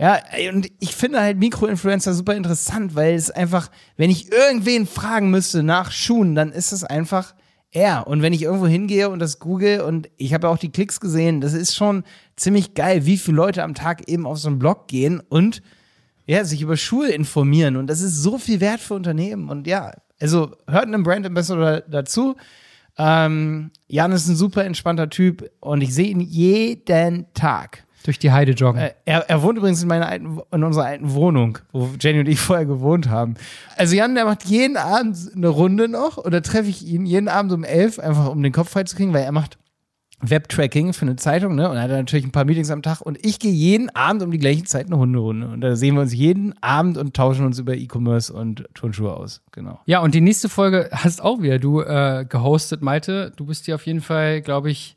[0.00, 0.18] ja,
[0.50, 5.62] und ich finde halt Mikroinfluencer super interessant, weil es einfach, wenn ich irgendwen fragen müsste
[5.62, 7.34] nach Schuhen, dann ist es einfach
[7.70, 8.06] er.
[8.06, 11.00] Und wenn ich irgendwo hingehe und das google und ich habe ja auch die Klicks
[11.00, 14.58] gesehen, das ist schon ziemlich geil, wie viele Leute am Tag eben auf so einen
[14.58, 15.60] Blog gehen und
[16.24, 17.76] ja, sich über Schuhe informieren.
[17.76, 19.50] Und das ist so viel wert für Unternehmen.
[19.50, 22.36] Und ja, also hört einen Brand Ambassador dazu.
[22.96, 27.84] Ähm, Jan ist ein super entspannter Typ und ich sehe ihn jeden Tag.
[28.04, 28.80] Durch die Heide joggen.
[28.80, 32.28] Äh, Er, er wohnt übrigens in, meiner alten, in unserer alten Wohnung, wo Jenny und
[32.28, 33.34] ich vorher gewohnt haben.
[33.76, 37.52] Also Jan, der macht jeden Abend eine Runde noch oder treffe ich ihn jeden Abend
[37.52, 39.58] um elf, einfach um den Kopf frei zu kriegen, weil er macht
[40.22, 41.70] Webtracking für eine Zeitung, ne?
[41.70, 44.30] Und er hat natürlich ein paar Meetings am Tag und ich gehe jeden Abend um
[44.30, 45.48] die gleiche Zeit eine Hunderunde.
[45.48, 49.40] Und da sehen wir uns jeden Abend und tauschen uns über E-Commerce und Turnschuhe aus.
[49.52, 49.80] Genau.
[49.86, 53.32] Ja, und die nächste Folge hast auch wieder du äh, gehostet, Malte.
[53.36, 54.94] Du bist hier auf jeden Fall, glaube ich,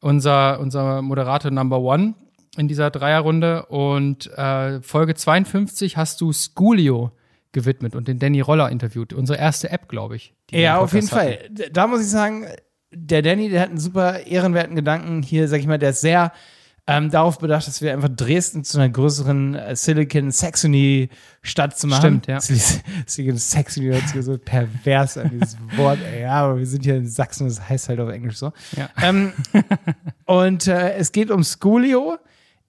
[0.00, 2.14] unser, unser Moderator Number One
[2.56, 3.66] in dieser Dreierrunde.
[3.66, 7.12] Und äh, Folge 52 hast du Schoolio
[7.52, 9.12] gewidmet und den Danny Roller interviewt.
[9.12, 10.34] Unsere erste App, glaube ich.
[10.50, 11.34] Ja, auf jeden Fall.
[11.44, 11.54] hatten.
[11.54, 12.46] D- Da muss ich sagen,
[12.92, 16.32] der Danny, der hat einen super ehrenwerten Gedanken hier, sag ich mal, der ist sehr
[16.86, 21.08] ähm, darauf bedacht, dass wir einfach Dresden zu einer größeren äh, Silicon Saxony
[21.42, 22.20] Stadt zu machen.
[22.22, 22.40] Stimmt, ja.
[23.06, 26.96] Silicon Saxony hört sich so pervers an, dieses Wort, ey, ja, aber wir sind hier
[26.96, 28.52] in Sachsen, das heißt halt auf Englisch so.
[28.76, 28.90] Ja.
[29.02, 29.32] Ähm,
[30.26, 32.18] und äh, es geht um Schoolio.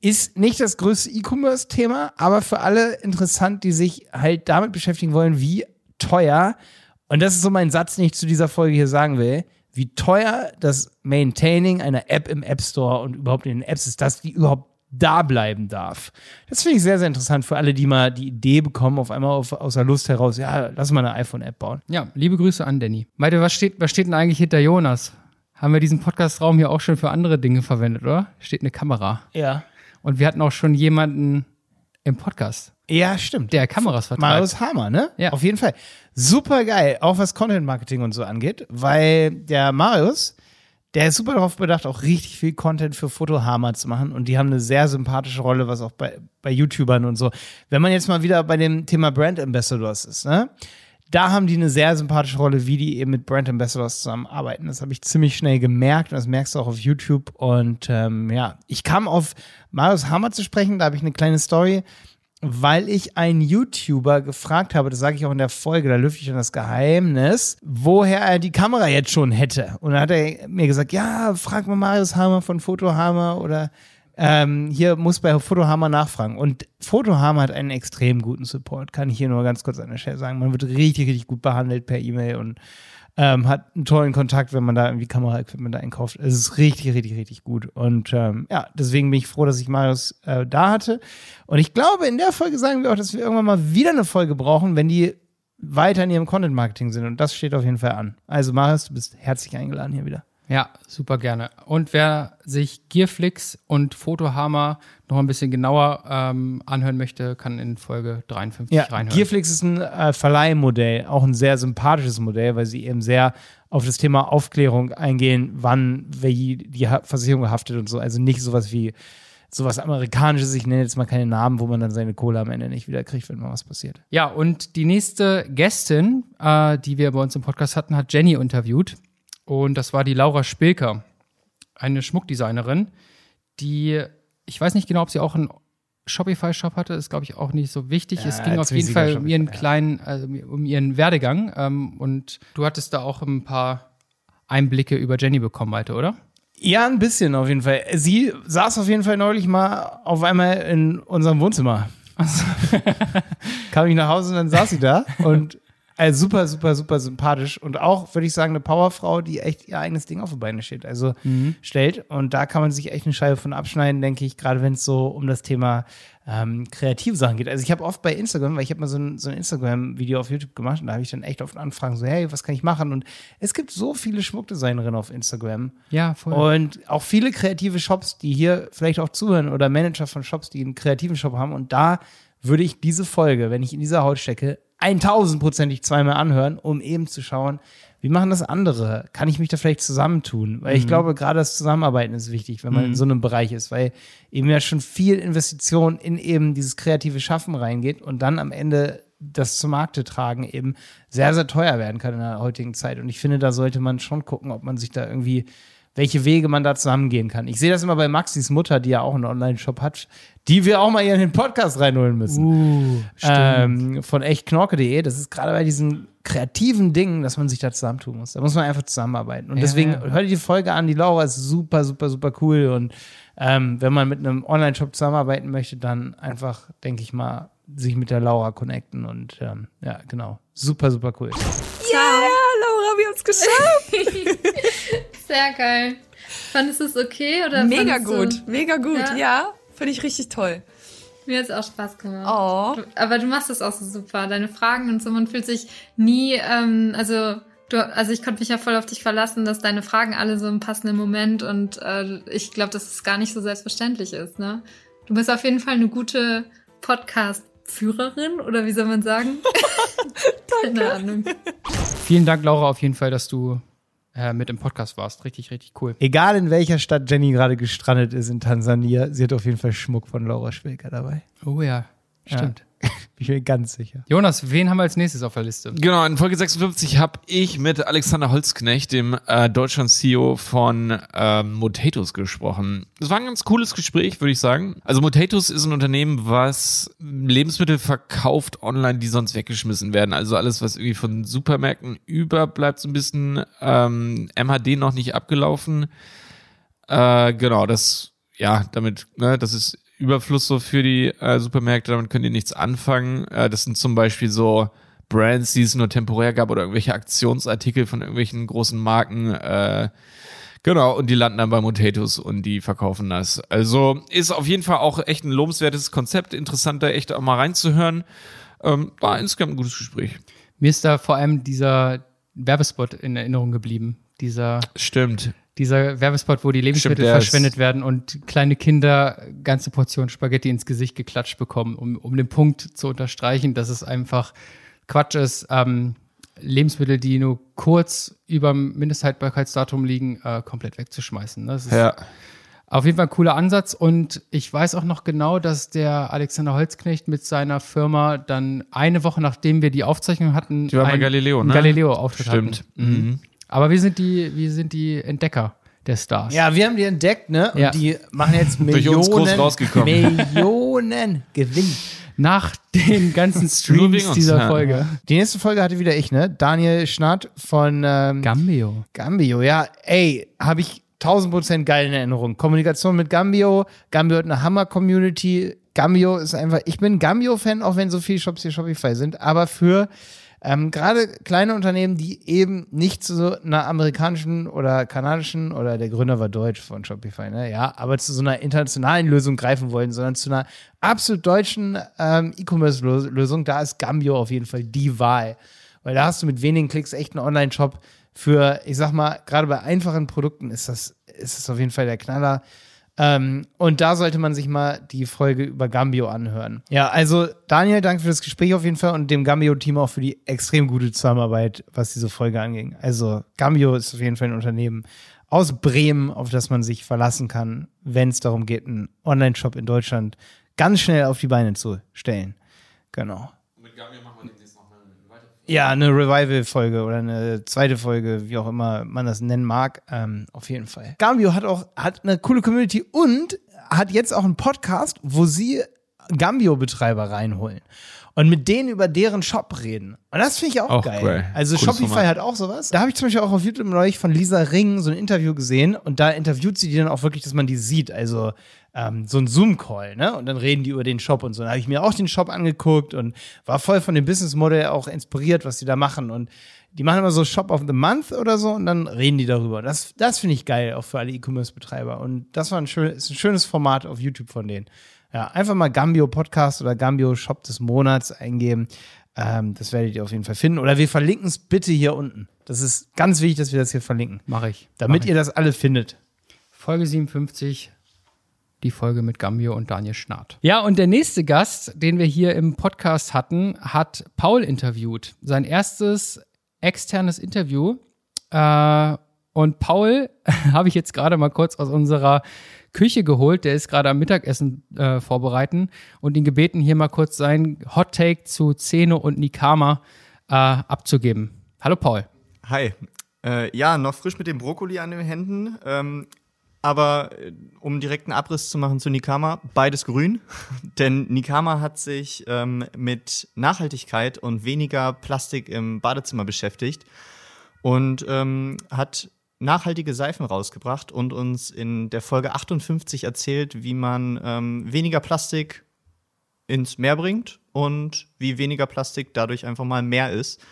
[0.05, 5.39] Ist nicht das größte E-Commerce-Thema, aber für alle interessant, die sich halt damit beschäftigen wollen,
[5.39, 5.65] wie
[5.97, 6.55] teuer,
[7.07, 9.95] und das ist so mein Satz, den ich zu dieser Folge hier sagen will, wie
[9.95, 14.21] teuer das Maintaining einer App im App Store und überhaupt in den Apps ist, dass
[14.21, 16.11] die überhaupt da bleiben darf.
[16.49, 19.31] Das finde ich sehr, sehr interessant für alle, die mal die Idee bekommen, auf einmal
[19.31, 21.81] auf, aus der Lust heraus, ja, lass mal eine iPhone-App bauen.
[21.87, 23.07] Ja, liebe Grüße an Danny.
[23.17, 25.13] Malte, was steht, was steht denn eigentlich hinter Jonas?
[25.55, 28.27] Haben wir diesen Podcast-Raum hier auch schon für andere Dinge verwendet, oder?
[28.37, 29.23] Steht eine Kamera.
[29.33, 29.63] Ja.
[30.05, 31.45] Und wir hatten auch schon jemanden
[32.03, 33.51] im Podcast, Ja, stimmt.
[33.53, 34.21] der Kameras vertreibt.
[34.21, 35.09] Marius Hammer, ne?
[35.17, 35.31] Ja.
[35.33, 35.73] Auf jeden Fall.
[36.13, 40.35] Super geil, auch was Content Marketing und so angeht, weil der Marius,
[40.93, 44.37] der ist super darauf bedacht, auch richtig viel Content für Fotohammer zu machen und die
[44.37, 47.31] haben eine sehr sympathische Rolle, was auch bei, bei YouTubern und so.
[47.71, 50.51] Wenn man jetzt mal wieder bei dem Thema Brand Ambassadors ist, ne?
[51.11, 54.67] Da haben die eine sehr sympathische Rolle, wie die eben mit Brand Ambassadors zusammenarbeiten.
[54.67, 57.31] Das habe ich ziemlich schnell gemerkt und das merkst du auch auf YouTube.
[57.35, 59.33] Und ähm, ja, ich kam auf
[59.71, 61.83] Marius Hammer zu sprechen, da habe ich eine kleine Story
[62.41, 66.21] weil ich einen YouTuber gefragt habe, das sage ich auch in der Folge, da lüfte
[66.21, 69.77] ich dann das Geheimnis, woher er die Kamera jetzt schon hätte.
[69.79, 73.71] Und dann hat er mir gesagt, ja, frag mal Marius Hammer von Fotohammer oder
[74.17, 76.37] ähm, hier muss bei Fotohammer nachfragen.
[76.37, 79.97] Und Fotohammer hat einen extrem guten Support, kann ich hier nur ganz kurz an der
[79.97, 80.39] Stelle sagen.
[80.39, 82.59] Man wird richtig, richtig gut behandelt per E-Mail und
[83.17, 86.17] ähm, hat einen tollen Kontakt, wenn man da irgendwie Kameraequipment einkauft.
[86.17, 87.67] Es ist richtig, richtig, richtig gut.
[87.73, 90.99] Und ähm, ja, deswegen bin ich froh, dass ich Marius äh, da hatte.
[91.45, 94.05] Und ich glaube, in der Folge sagen wir auch, dass wir irgendwann mal wieder eine
[94.05, 95.15] Folge brauchen, wenn die
[95.57, 97.05] weiter in ihrem Content-Marketing sind.
[97.05, 98.17] Und das steht auf jeden Fall an.
[98.27, 100.25] Also Marius, du bist herzlich eingeladen hier wieder.
[100.47, 101.49] Ja, super gerne.
[101.65, 104.79] Und wer sich Gearflix und Fotohammer
[105.09, 109.15] noch ein bisschen genauer ähm, anhören möchte, kann in Folge 53 Ja, reinhören.
[109.15, 113.33] Gearflix ist ein äh, Verleihmodell, auch ein sehr sympathisches Modell, weil sie eben sehr
[113.69, 117.99] auf das Thema Aufklärung eingehen, wann wie die Versicherung haftet und so.
[117.99, 118.93] Also nicht sowas wie
[119.49, 122.67] sowas Amerikanisches, ich nenne jetzt mal keine Namen, wo man dann seine Kohle am Ende
[122.69, 124.01] nicht wieder kriegt, wenn mal was passiert.
[124.09, 128.33] Ja, und die nächste Gästin, äh, die wir bei uns im Podcast hatten, hat Jenny
[128.33, 128.97] interviewt.
[129.45, 131.03] Und das war die Laura Spilker,
[131.75, 132.87] eine Schmuckdesignerin,
[133.59, 134.01] die,
[134.45, 135.49] ich weiß nicht genau, ob sie auch einen
[136.07, 138.23] Shopify-Shop hatte, ist, glaube ich, auch nicht so wichtig.
[138.23, 141.51] Ja, es ging auf jeden Fall um ihren kleinen, also um ihren Werdegang.
[141.55, 143.91] Ähm, und du hattest da auch ein paar
[144.47, 146.15] Einblicke über Jenny bekommen, Malte, oder?
[146.57, 147.83] Ja, ein bisschen auf jeden Fall.
[147.93, 151.89] Sie saß auf jeden Fall neulich mal auf einmal in unserem Wohnzimmer.
[153.71, 155.59] Kam ich nach Hause und dann saß sie da und
[155.97, 159.79] also super, super, super sympathisch und auch, würde ich sagen, eine Powerfrau, die echt ihr
[159.79, 160.85] eigenes Ding auf die Beine steht.
[160.85, 161.13] Also
[161.61, 164.73] stellt und da kann man sich echt eine Scheibe von abschneiden, denke ich, gerade wenn
[164.73, 165.85] es so um das Thema
[166.27, 167.47] ähm, kreative Sachen geht.
[167.47, 170.19] Also ich habe oft bei Instagram, weil ich habe mal so ein, so ein Instagram-Video
[170.19, 172.55] auf YouTube gemacht und da habe ich dann echt oft Anfragen so, hey, was kann
[172.55, 172.91] ich machen?
[172.91, 173.05] Und
[173.39, 175.71] es gibt so viele Schmuckdesignerinnen auf Instagram.
[175.91, 176.33] Ja, voll.
[176.33, 180.61] Und auch viele kreative Shops, die hier vielleicht auch zuhören oder Manager von Shops, die
[180.61, 181.53] einen kreativen Shop haben.
[181.53, 181.99] Und da
[182.41, 187.07] würde ich diese Folge, wenn ich in dieser Haut stecke, 1000%ig zweimal anhören, um eben
[187.07, 187.59] zu schauen,
[188.01, 189.05] wie machen das andere?
[189.13, 190.59] Kann ich mich da vielleicht zusammentun?
[190.61, 193.71] Weil ich glaube, gerade das Zusammenarbeiten ist wichtig, wenn man in so einem Bereich ist,
[193.71, 193.93] weil
[194.31, 199.03] eben ja schon viel Investition in eben dieses kreative Schaffen reingeht und dann am Ende
[199.19, 200.75] das zum Markte tragen eben
[201.09, 202.99] sehr, sehr teuer werden kann in der heutigen Zeit.
[202.99, 205.45] Und ich finde, da sollte man schon gucken, ob man sich da irgendwie,
[205.95, 207.47] welche Wege man da zusammengehen kann.
[207.47, 210.07] Ich sehe das immer bei Maxis Mutter, die ja auch einen Online-Shop hat,
[210.47, 212.45] die wir auch mal hier in den Podcast reinholen müssen.
[212.45, 215.01] Uh, ähm, von echtknorke.de.
[215.01, 218.33] Das ist gerade bei diesen kreativen Dingen, dass man sich da zusammentun muss.
[218.33, 219.51] Da muss man einfach zusammenarbeiten.
[219.51, 220.01] Und Ja, deswegen ja.
[220.01, 220.87] hört ihr die Folge an.
[220.87, 222.67] Die Laura ist super, super, super cool.
[222.67, 222.93] Und
[223.37, 228.11] ähm, wenn man mit einem Online-Shop zusammenarbeiten möchte, dann einfach, denke ich mal, sich mit
[228.11, 229.05] der Laura connecten.
[229.05, 230.39] Und ähm, ja, genau.
[230.53, 231.31] Super, super cool.
[231.91, 231.99] Ja,
[232.61, 234.39] Laura, wir haben es geschafft.
[235.27, 235.95] Sehr geil.
[236.27, 237.43] Fandest du es okay?
[237.47, 238.97] Oder Mega gut, mega gut.
[238.97, 239.15] Ja?
[239.15, 240.63] Ja, finde ich richtig toll.
[241.25, 242.27] Mir hat es auch Spaß gemacht.
[242.27, 242.81] Oh.
[242.95, 244.27] Aber du machst es auch so super.
[244.27, 245.67] Deine Fragen und so, man fühlt sich
[245.97, 249.81] nie, ähm, also du, also ich konnte mich ja voll auf dich verlassen, dass deine
[249.81, 253.41] Fragen alle so im passenden Moment und äh, ich glaube, dass es gar nicht so
[253.41, 254.61] selbstverständlich ist, ne?
[255.07, 256.45] Du bist auf jeden Fall eine gute
[256.81, 259.37] Podcast-Führerin oder wie soll man sagen?
[260.63, 261.25] Keine Ahnung.
[262.05, 263.59] Vielen Dank, Laura, auf jeden Fall, dass du
[264.15, 265.25] äh, mit im Podcast warst.
[265.25, 265.95] Richtig, richtig cool.
[265.99, 269.73] Egal in welcher Stadt Jenny gerade gestrandet ist in Tansania, sie hat auf jeden Fall
[269.73, 271.21] Schmuck von Laura Schwilker dabei.
[271.45, 271.85] Oh ja,
[272.25, 272.64] stimmt.
[273.17, 274.03] Ich bin ganz sicher.
[274.09, 275.73] Jonas, wen haben wir als nächstes auf der Liste?
[275.73, 282.13] Genau, in Folge 56 habe ich mit Alexander Holzknecht, dem äh, Deutschland-CEO von ähm, Motatos,
[282.13, 282.85] gesprochen.
[282.99, 284.81] Das war ein ganz cooles Gespräch, würde ich sagen.
[284.83, 290.13] Also Motatos ist ein Unternehmen, was Lebensmittel verkauft online, die sonst weggeschmissen werden.
[290.13, 295.87] Also alles, was irgendwie von Supermärkten überbleibt, so ein bisschen ähm, MHD noch nicht abgelaufen.
[296.87, 302.09] Äh, genau, das, ja, damit, ne, das ist Überfluss so für die äh, Supermärkte, damit
[302.09, 303.25] könnt ihr nichts anfangen.
[303.29, 304.69] Äh, das sind zum Beispiel so
[305.09, 309.33] Brands, die es nur temporär gab oder irgendwelche Aktionsartikel von irgendwelchen großen Marken.
[309.33, 309.89] Äh,
[310.63, 313.39] genau, und die landen dann bei Motatos und die verkaufen das.
[313.49, 317.35] Also ist auf jeden Fall auch echt ein lobenswertes Konzept, interessant da echt auch mal
[317.35, 318.03] reinzuhören.
[318.63, 320.17] Ähm, war insgesamt ein gutes Gespräch.
[320.59, 323.97] Mir ist da vor allem dieser Werbespot in Erinnerung geblieben.
[324.21, 325.33] Dieser, Stimmt.
[325.57, 330.65] Dieser Werbespot, wo die Lebensmittel Stimmt, verschwendet werden und kleine Kinder ganze Portionen Spaghetti ins
[330.65, 334.33] Gesicht geklatscht bekommen, um, um den Punkt zu unterstreichen, dass es einfach
[334.87, 335.95] Quatsch ist, ähm,
[336.41, 341.45] Lebensmittel, die nur kurz über dem Mindesthaltbarkeitsdatum liegen, äh, komplett wegzuschmeißen.
[341.45, 341.53] ne?
[341.53, 341.95] Das ist Ja.
[342.67, 346.53] auf jeden Fall ein cooler Ansatz und ich weiß auch noch genau, dass der Alexander
[346.53, 350.99] Holzknecht mit seiner Firma dann eine Woche nachdem wir die Aufzeichnung hatten, Die bei ein-
[350.99, 351.53] Galileo, ne?
[351.53, 352.59] Galileo-Auftritt Stimmt.
[352.59, 352.67] hatten.
[352.75, 352.91] Mhm.
[353.07, 353.19] Mhm.
[353.47, 356.33] Aber wir sind die, wir sind die Entdecker der Stars.
[356.33, 357.51] Ja, wir haben die entdeckt, ne?
[357.51, 357.71] Und Ja.
[357.71, 360.15] die machen jetzt Durch Millionen, uns groß rausgekommen.
[360.15, 361.71] Millionen Gewinn.
[362.17, 364.47] Nach den ganzen Streams uns, dieser ja.
[364.47, 364.85] Folge.
[365.09, 366.29] Die nächste Folge hatte wieder ich, ne?
[366.29, 368.85] Daniel Schnatt von ähm, Gambio.
[368.93, 369.67] Gambio, ja.
[369.83, 372.37] Ey, habe ich 1000 Prozent geil in Erinnerung.
[372.37, 373.65] Kommunikation mit Gambio.
[373.91, 375.57] Gambio hat eine Hammer-Community.
[375.73, 379.45] Gambio ist einfach, ich bin Gambio-Fan, auch wenn so viele Shops hier Shopify sind, aber
[379.45, 379.89] für
[380.45, 385.89] ähm, gerade kleine Unternehmen, die eben nicht zu so einer amerikanischen oder kanadischen oder der
[385.89, 387.49] Gründer war deutsch von Shopify, ne?
[387.49, 390.45] Ja, aber zu so einer internationalen Lösung greifen wollen, sondern zu einer
[390.81, 395.35] absolut deutschen ähm, E-Commerce-Lösung, da ist Gambio auf jeden Fall die Wahl.
[395.81, 397.79] Weil da hast du mit wenigen Klicks echt einen Online-Shop
[398.13, 401.87] für, ich sag mal, gerade bei einfachen Produkten ist das, ist das auf jeden Fall
[401.87, 402.43] der Knaller.
[402.97, 406.63] Ähm, und da sollte man sich mal die Folge über Gambio anhören.
[406.69, 410.01] Ja, also Daniel, danke für das Gespräch auf jeden Fall und dem Gambio-Team auch für
[410.01, 412.75] die extrem gute Zusammenarbeit, was diese Folge anging.
[412.81, 414.83] Also Gambio ist auf jeden Fall ein Unternehmen
[415.27, 419.65] aus Bremen, auf das man sich verlassen kann, wenn es darum geht, einen Online-Shop in
[419.65, 420.15] Deutschland
[420.55, 422.35] ganz schnell auf die Beine zu stellen.
[422.93, 423.29] Genau.
[425.47, 430.25] Ja, eine Revival-Folge oder eine zweite Folge, wie auch immer man das nennen mag, ähm,
[430.33, 430.95] auf jeden Fall.
[430.97, 433.37] Gambio hat auch hat eine coole Community und
[433.69, 435.61] hat jetzt auch einen Podcast, wo sie
[436.17, 437.61] Gambio-Betreiber reinholen
[438.13, 439.97] und mit denen über deren Shop reden.
[440.11, 441.03] Und das finde ich auch, Auch geil.
[441.03, 441.31] geil.
[441.33, 442.07] Also Cooles Shopify Format.
[442.07, 442.69] hat auch sowas.
[442.69, 445.33] Da habe ich zum Beispiel auch auf YouTube neulich von Lisa Ring so ein Interview
[445.35, 447.91] gesehen und da interviewt sie die dann auch wirklich, dass man die sieht.
[447.91, 448.31] Also
[448.75, 450.15] ähm, so ein Zoom-Call, ne?
[450.15, 451.43] Und dann reden die über den Shop und so.
[451.43, 453.15] Da habe ich mir auch den Shop angeguckt und
[453.45, 456.11] war voll von dem Businessmodell auch inspiriert, was die da machen.
[456.11, 456.29] Und
[456.73, 459.61] die machen immer so Shop of the Month oder so und dann reden die darüber.
[459.61, 462.01] Das, das finde ich geil, auch für alle E-Commerce-Betreiber.
[462.01, 464.65] Und das war ein, schön, ist ein schönes Format auf YouTube von denen.
[465.13, 468.67] Ja, einfach mal Gambio Podcast oder Gambio Shop des Monats eingeben.
[469.15, 470.59] Ähm, das werdet ihr auf jeden Fall finden.
[470.59, 472.27] Oder wir verlinken es bitte hier unten.
[472.43, 474.19] Das ist ganz wichtig, dass wir das hier verlinken.
[474.25, 474.67] Mache ich.
[474.77, 475.97] Damit Mach ihr das alle findet.
[476.51, 477.71] Folge 57,
[478.65, 480.39] die Folge mit Gambio und Daniel Schnarrt.
[480.41, 485.13] Ja, und der nächste Gast, den wir hier im Podcast hatten, hat Paul interviewt.
[485.21, 486.19] Sein erstes
[486.61, 487.77] externes Interview.
[488.31, 488.97] Äh,
[489.33, 490.09] und Paul
[490.51, 492.23] habe ich jetzt gerade mal kurz aus unserer
[492.73, 493.45] Küche geholt.
[493.45, 495.69] Der ist gerade am Mittagessen äh, vorbereiten
[496.01, 499.83] und ihn gebeten, hier mal kurz seinen Hot Take zu Zeno und Nikama
[500.27, 501.43] äh, abzugeben.
[501.61, 502.07] Hallo Paul.
[502.47, 502.73] Hi.
[503.23, 505.59] Äh, ja, noch frisch mit dem Brokkoli an den Händen.
[505.63, 506.07] Ähm,
[506.65, 510.19] aber äh, um direkt einen Abriss zu machen zu Nikama, beides grün.
[510.79, 516.83] Denn Nikama hat sich ähm, mit Nachhaltigkeit und weniger Plastik im Badezimmer beschäftigt
[517.61, 524.19] und ähm, hat nachhaltige Seifen rausgebracht und uns in der Folge 58 erzählt, wie man
[524.23, 525.65] ähm, weniger Plastik
[526.47, 530.43] ins Meer bringt und wie weniger Plastik dadurch einfach mal mehr ist.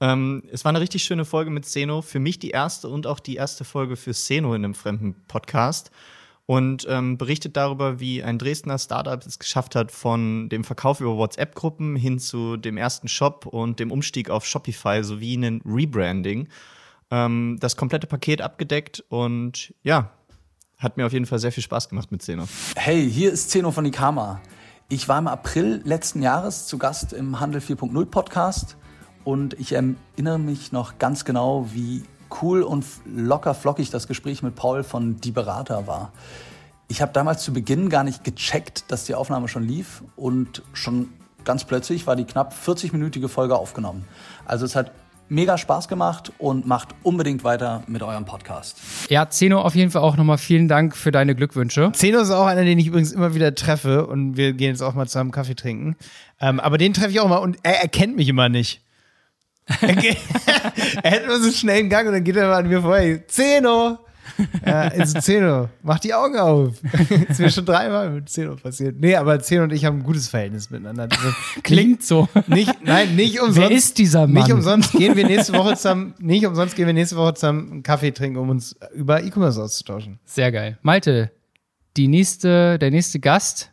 [0.00, 2.02] Ähm, es war eine richtig schöne Folge mit Seno.
[2.02, 5.90] Für mich die erste und auch die erste Folge für Seno in einem fremden Podcast.
[6.46, 11.16] Und ähm, berichtet darüber, wie ein Dresdner Startup es geschafft hat, von dem Verkauf über
[11.16, 16.48] WhatsApp-Gruppen hin zu dem ersten Shop und dem Umstieg auf Shopify sowie ein Rebranding.
[17.10, 20.10] Ähm, das komplette Paket abgedeckt und ja,
[20.76, 22.46] hat mir auf jeden Fall sehr viel Spaß gemacht mit Seno.
[22.76, 24.42] Hey, hier ist Zeno von Ikama.
[24.90, 28.76] Ich war im April letzten Jahres zu Gast im Handel 4.0 Podcast
[29.24, 32.04] und ich erinnere mich noch ganz genau, wie
[32.42, 36.12] cool und locker flockig das Gespräch mit Paul von Die Berater war.
[36.88, 41.08] Ich habe damals zu Beginn gar nicht gecheckt, dass die Aufnahme schon lief und schon
[41.44, 44.04] ganz plötzlich war die knapp 40-minütige Folge aufgenommen.
[44.44, 44.92] Also es hat
[45.28, 48.78] mega Spaß gemacht und macht unbedingt weiter mit eurem Podcast.
[49.08, 51.90] Ja, Zeno, auf jeden Fall auch nochmal vielen Dank für deine Glückwünsche.
[51.92, 54.94] Zeno ist auch einer, den ich übrigens immer wieder treffe und wir gehen jetzt auch
[54.94, 55.96] mal zusammen Kaffee trinken.
[56.40, 58.82] Ähm, aber den treffe ich auch mal und er erkennt mich immer nicht.
[59.80, 60.18] Er, geht-
[61.02, 63.22] er hat immer so schnell einen Gang und dann geht er mal an mir vorbei.
[63.28, 63.98] Zeno!
[64.66, 66.74] Ja, also Zeno, mach die Augen auf.
[67.28, 68.96] ist mir schon dreimal mit Zeno passiert.
[68.98, 71.04] Nee, aber Zeno und ich haben ein gutes Verhältnis miteinander.
[71.04, 71.28] Also
[71.62, 72.28] Klingt so.
[72.48, 73.58] Nicht, nein, nicht umsonst.
[73.60, 74.42] Wer ist dieser Mann?
[74.42, 77.82] Nicht umsonst gehen wir nächste Woche zusammen, nicht umsonst gehen wir nächste Woche zusammen einen
[77.84, 80.18] Kaffee trinken, um uns über E-Commerce auszutauschen.
[80.24, 80.78] Sehr geil.
[80.82, 81.30] Malte,
[81.96, 83.72] die nächste, der nächste Gast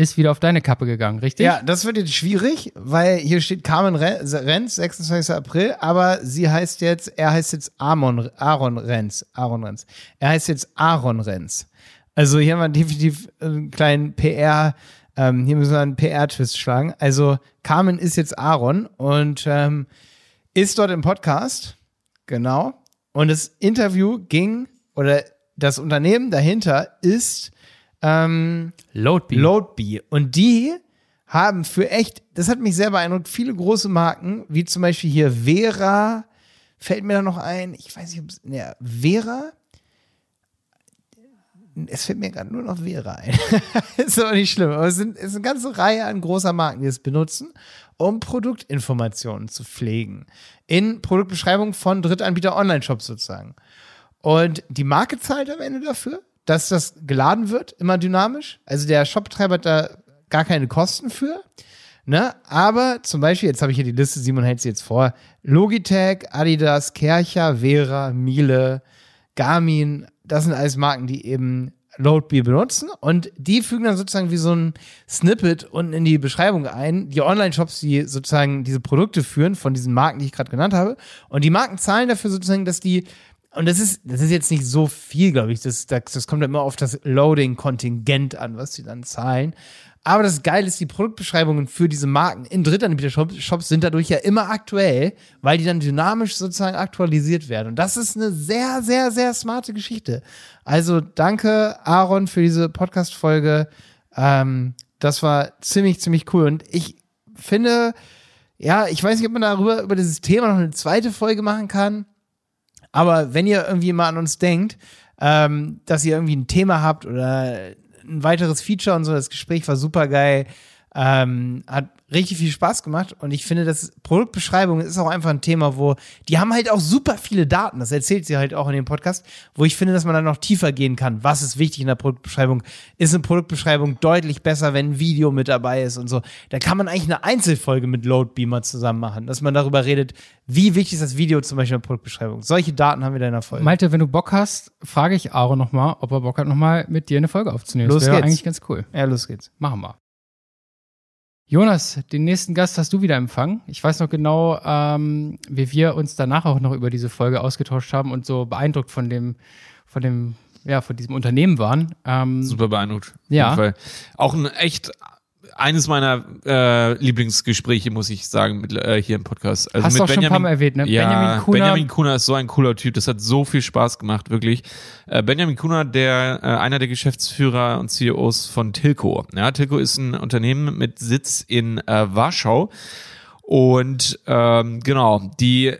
[0.00, 1.44] ist wieder auf deine Kappe gegangen, richtig?
[1.44, 5.34] Ja, das wird jetzt schwierig, weil hier steht Carmen Re- Renz, 26.
[5.34, 9.26] April, aber sie heißt jetzt, er heißt jetzt Amon, Aaron Renz.
[9.34, 9.86] Aaron Renz.
[10.18, 11.66] Er heißt jetzt Aaron Renz.
[12.14, 14.74] Also hier haben wir definitiv einen kleinen PR,
[15.16, 16.94] ähm, hier müssen wir einen PR-Twist schlagen.
[16.98, 19.86] Also Carmen ist jetzt Aaron und ähm,
[20.54, 21.76] ist dort im Podcast.
[22.26, 22.74] Genau.
[23.12, 25.24] Und das Interview ging, oder
[25.56, 27.50] das Unternehmen dahinter ist
[28.02, 29.36] ähm, Loadbee.
[29.36, 30.02] Loadbee.
[30.10, 30.74] Und die
[31.26, 35.30] haben für echt, das hat mich sehr beeindruckt, viele große Marken, wie zum Beispiel hier
[35.30, 36.24] Vera,
[36.78, 39.52] fällt mir da noch ein, ich weiß nicht, ob es, ne, Vera,
[41.86, 43.38] es fällt mir gerade nur noch Vera ein.
[43.96, 46.82] ist aber nicht schlimm, aber es, sind, es ist eine ganze Reihe an großer Marken,
[46.82, 47.52] die es benutzen,
[47.96, 50.26] um Produktinformationen zu pflegen.
[50.66, 53.54] In Produktbeschreibung von Drittanbieter-Online-Shops sozusagen.
[54.20, 56.20] Und die Marke zahlt am Ende dafür,
[56.50, 58.58] dass das geladen wird, immer dynamisch.
[58.66, 59.90] Also der Shopbetreiber hat da
[60.30, 61.44] gar keine Kosten für.
[62.06, 62.34] Ne?
[62.48, 66.24] Aber zum Beispiel, jetzt habe ich hier die Liste, Simon hält sie jetzt vor: Logitech,
[66.32, 68.82] Adidas, Kercher, Vera, Miele,
[69.36, 74.36] Garmin, das sind alles Marken, die eben Loadbee benutzen und die fügen dann sozusagen wie
[74.36, 74.74] so ein
[75.08, 79.92] Snippet unten in die Beschreibung ein, die Online-Shops, die sozusagen diese Produkte führen von diesen
[79.92, 80.96] Marken, die ich gerade genannt habe.
[81.28, 83.04] Und die Marken zahlen dafür sozusagen, dass die
[83.54, 85.60] und das ist, das ist jetzt nicht so viel, glaube ich.
[85.60, 89.54] Das, das, das kommt immer auf das Loading-Kontingent an, was sie dann zahlen.
[90.02, 94.48] Aber das Geile ist, die Produktbeschreibungen für diese Marken in Drittanbieter-Shops sind dadurch ja immer
[94.48, 97.68] aktuell, weil die dann dynamisch sozusagen aktualisiert werden.
[97.68, 100.22] Und das ist eine sehr, sehr, sehr smarte Geschichte.
[100.64, 103.68] Also danke, Aaron, für diese Podcast-Folge.
[104.16, 106.46] Ähm, das war ziemlich, ziemlich cool.
[106.46, 106.96] Und ich
[107.34, 107.92] finde,
[108.56, 111.68] ja, ich weiß nicht, ob man darüber, über dieses Thema noch eine zweite Folge machen
[111.68, 112.06] kann.
[112.92, 114.78] Aber wenn ihr irgendwie mal an uns denkt,
[115.20, 119.66] ähm, dass ihr irgendwie ein Thema habt oder ein weiteres Feature und so, das Gespräch
[119.68, 120.46] war super geil,
[120.94, 125.40] ähm, hat richtig viel Spaß gemacht und ich finde, das Produktbeschreibung ist auch einfach ein
[125.40, 125.94] Thema, wo
[126.28, 129.24] die haben halt auch super viele Daten, das erzählt sie halt auch in dem Podcast,
[129.54, 131.22] wo ich finde, dass man dann noch tiefer gehen kann.
[131.22, 132.64] Was ist wichtig in der Produktbeschreibung?
[132.98, 136.22] Ist eine Produktbeschreibung deutlich besser, wenn ein Video mit dabei ist und so.
[136.48, 140.14] Da kann man eigentlich eine Einzelfolge mit Loadbeamer zusammen machen, dass man darüber redet,
[140.48, 142.42] wie wichtig ist das Video zum Beispiel in der Produktbeschreibung.
[142.42, 143.64] Solche Daten haben wir da in der Folge.
[143.64, 147.08] Malte, wenn du Bock hast, frage ich Aaron nochmal, ob er Bock hat, nochmal mit
[147.08, 147.90] dir eine Folge aufzunehmen.
[147.90, 148.26] Los das wäre geht's.
[148.26, 148.84] eigentlich ganz cool.
[148.92, 149.52] Ja, los geht's.
[149.58, 149.94] Machen wir.
[151.54, 153.60] Jonas, den nächsten Gast hast du wieder empfangen.
[153.66, 157.92] Ich weiß noch genau, ähm, wie wir uns danach auch noch über diese Folge ausgetauscht
[157.92, 159.34] haben und so beeindruckt von dem,
[159.84, 161.92] von dem, ja, von diesem Unternehmen waren.
[162.04, 163.08] Ähm, Super beeindruckt.
[163.16, 163.46] auf Ja.
[163.46, 163.74] jeden Fall.
[164.16, 164.92] Auch ein echt
[165.56, 169.74] eines meiner äh, Lieblingsgespräche, muss ich sagen, mit, äh, hier im Podcast.
[169.74, 170.88] Also Hast du auch schon ein paar Mal erwähnt, ne?
[170.88, 172.94] Ja, Benjamin Kuhner- Benjamin Kuhner ist so ein cooler Typ.
[172.94, 174.62] Das hat so viel Spaß gemacht, wirklich.
[175.06, 179.26] Äh, Benjamin Kuhner, der äh, einer der Geschäftsführer und CEOs von Tilco.
[179.34, 182.70] Ja, Tilco ist ein Unternehmen mit Sitz in äh, Warschau.
[183.42, 185.74] Und ähm, genau, die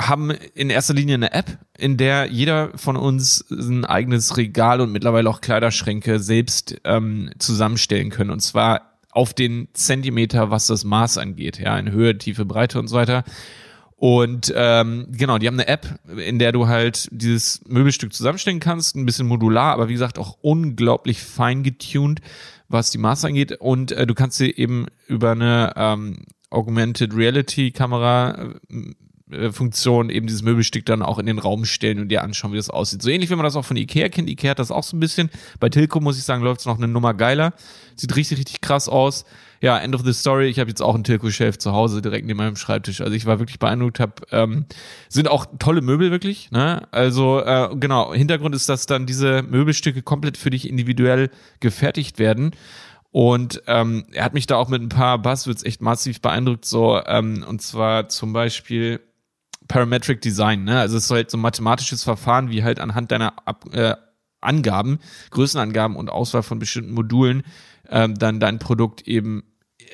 [0.00, 4.90] haben in erster Linie eine App, in der jeder von uns ein eigenes Regal und
[4.90, 8.30] mittlerweile auch Kleiderschränke selbst ähm, zusammenstellen können.
[8.30, 12.88] Und zwar auf den Zentimeter, was das Maß angeht, ja, in Höhe, Tiefe, Breite und
[12.88, 13.24] so weiter.
[14.02, 18.96] Und ähm, genau, die haben eine App, in der du halt dieses Möbelstück zusammenstellen kannst,
[18.96, 22.20] ein bisschen modular, aber wie gesagt auch unglaublich fein getuned,
[22.68, 23.52] was die Maße angeht.
[23.60, 28.94] Und äh, du kannst sie eben über eine ähm, Augmented Reality Kamera äh,
[29.52, 32.70] Funktion eben dieses Möbelstück dann auch in den Raum stellen und dir anschauen, wie das
[32.70, 33.02] aussieht.
[33.02, 34.28] So ähnlich wie man das auch von Ikea kennt.
[34.28, 35.30] Ikea hat das auch so ein bisschen.
[35.60, 37.52] Bei Tilco muss ich sagen, läuft es noch eine Nummer geiler.
[37.96, 39.24] Sieht richtig, richtig krass aus.
[39.60, 40.48] Ja, End of the Story.
[40.48, 43.00] Ich habe jetzt auch einen Tilco-Shelf zu Hause direkt neben meinem Schreibtisch.
[43.00, 44.00] Also ich war wirklich beeindruckt.
[44.00, 44.66] Hab, ähm,
[45.08, 46.50] sind auch tolle Möbel wirklich.
[46.50, 46.86] Ne?
[46.90, 51.30] Also äh, genau, Hintergrund ist, dass dann diese Möbelstücke komplett für dich individuell
[51.60, 52.56] gefertigt werden.
[53.12, 56.64] Und ähm, er hat mich da auch mit ein paar Buzzwords echt massiv beeindruckt.
[56.64, 59.00] So ähm, und zwar zum Beispiel
[59.72, 60.80] Parametric Design, ne?
[60.80, 63.94] Also es ist halt so ein mathematisches Verfahren, wie halt anhand deiner Ab äh,
[64.42, 64.98] Angaben,
[65.30, 67.42] Größenangaben und Auswahl von bestimmten Modulen
[67.88, 69.44] ähm, dann dein Produkt eben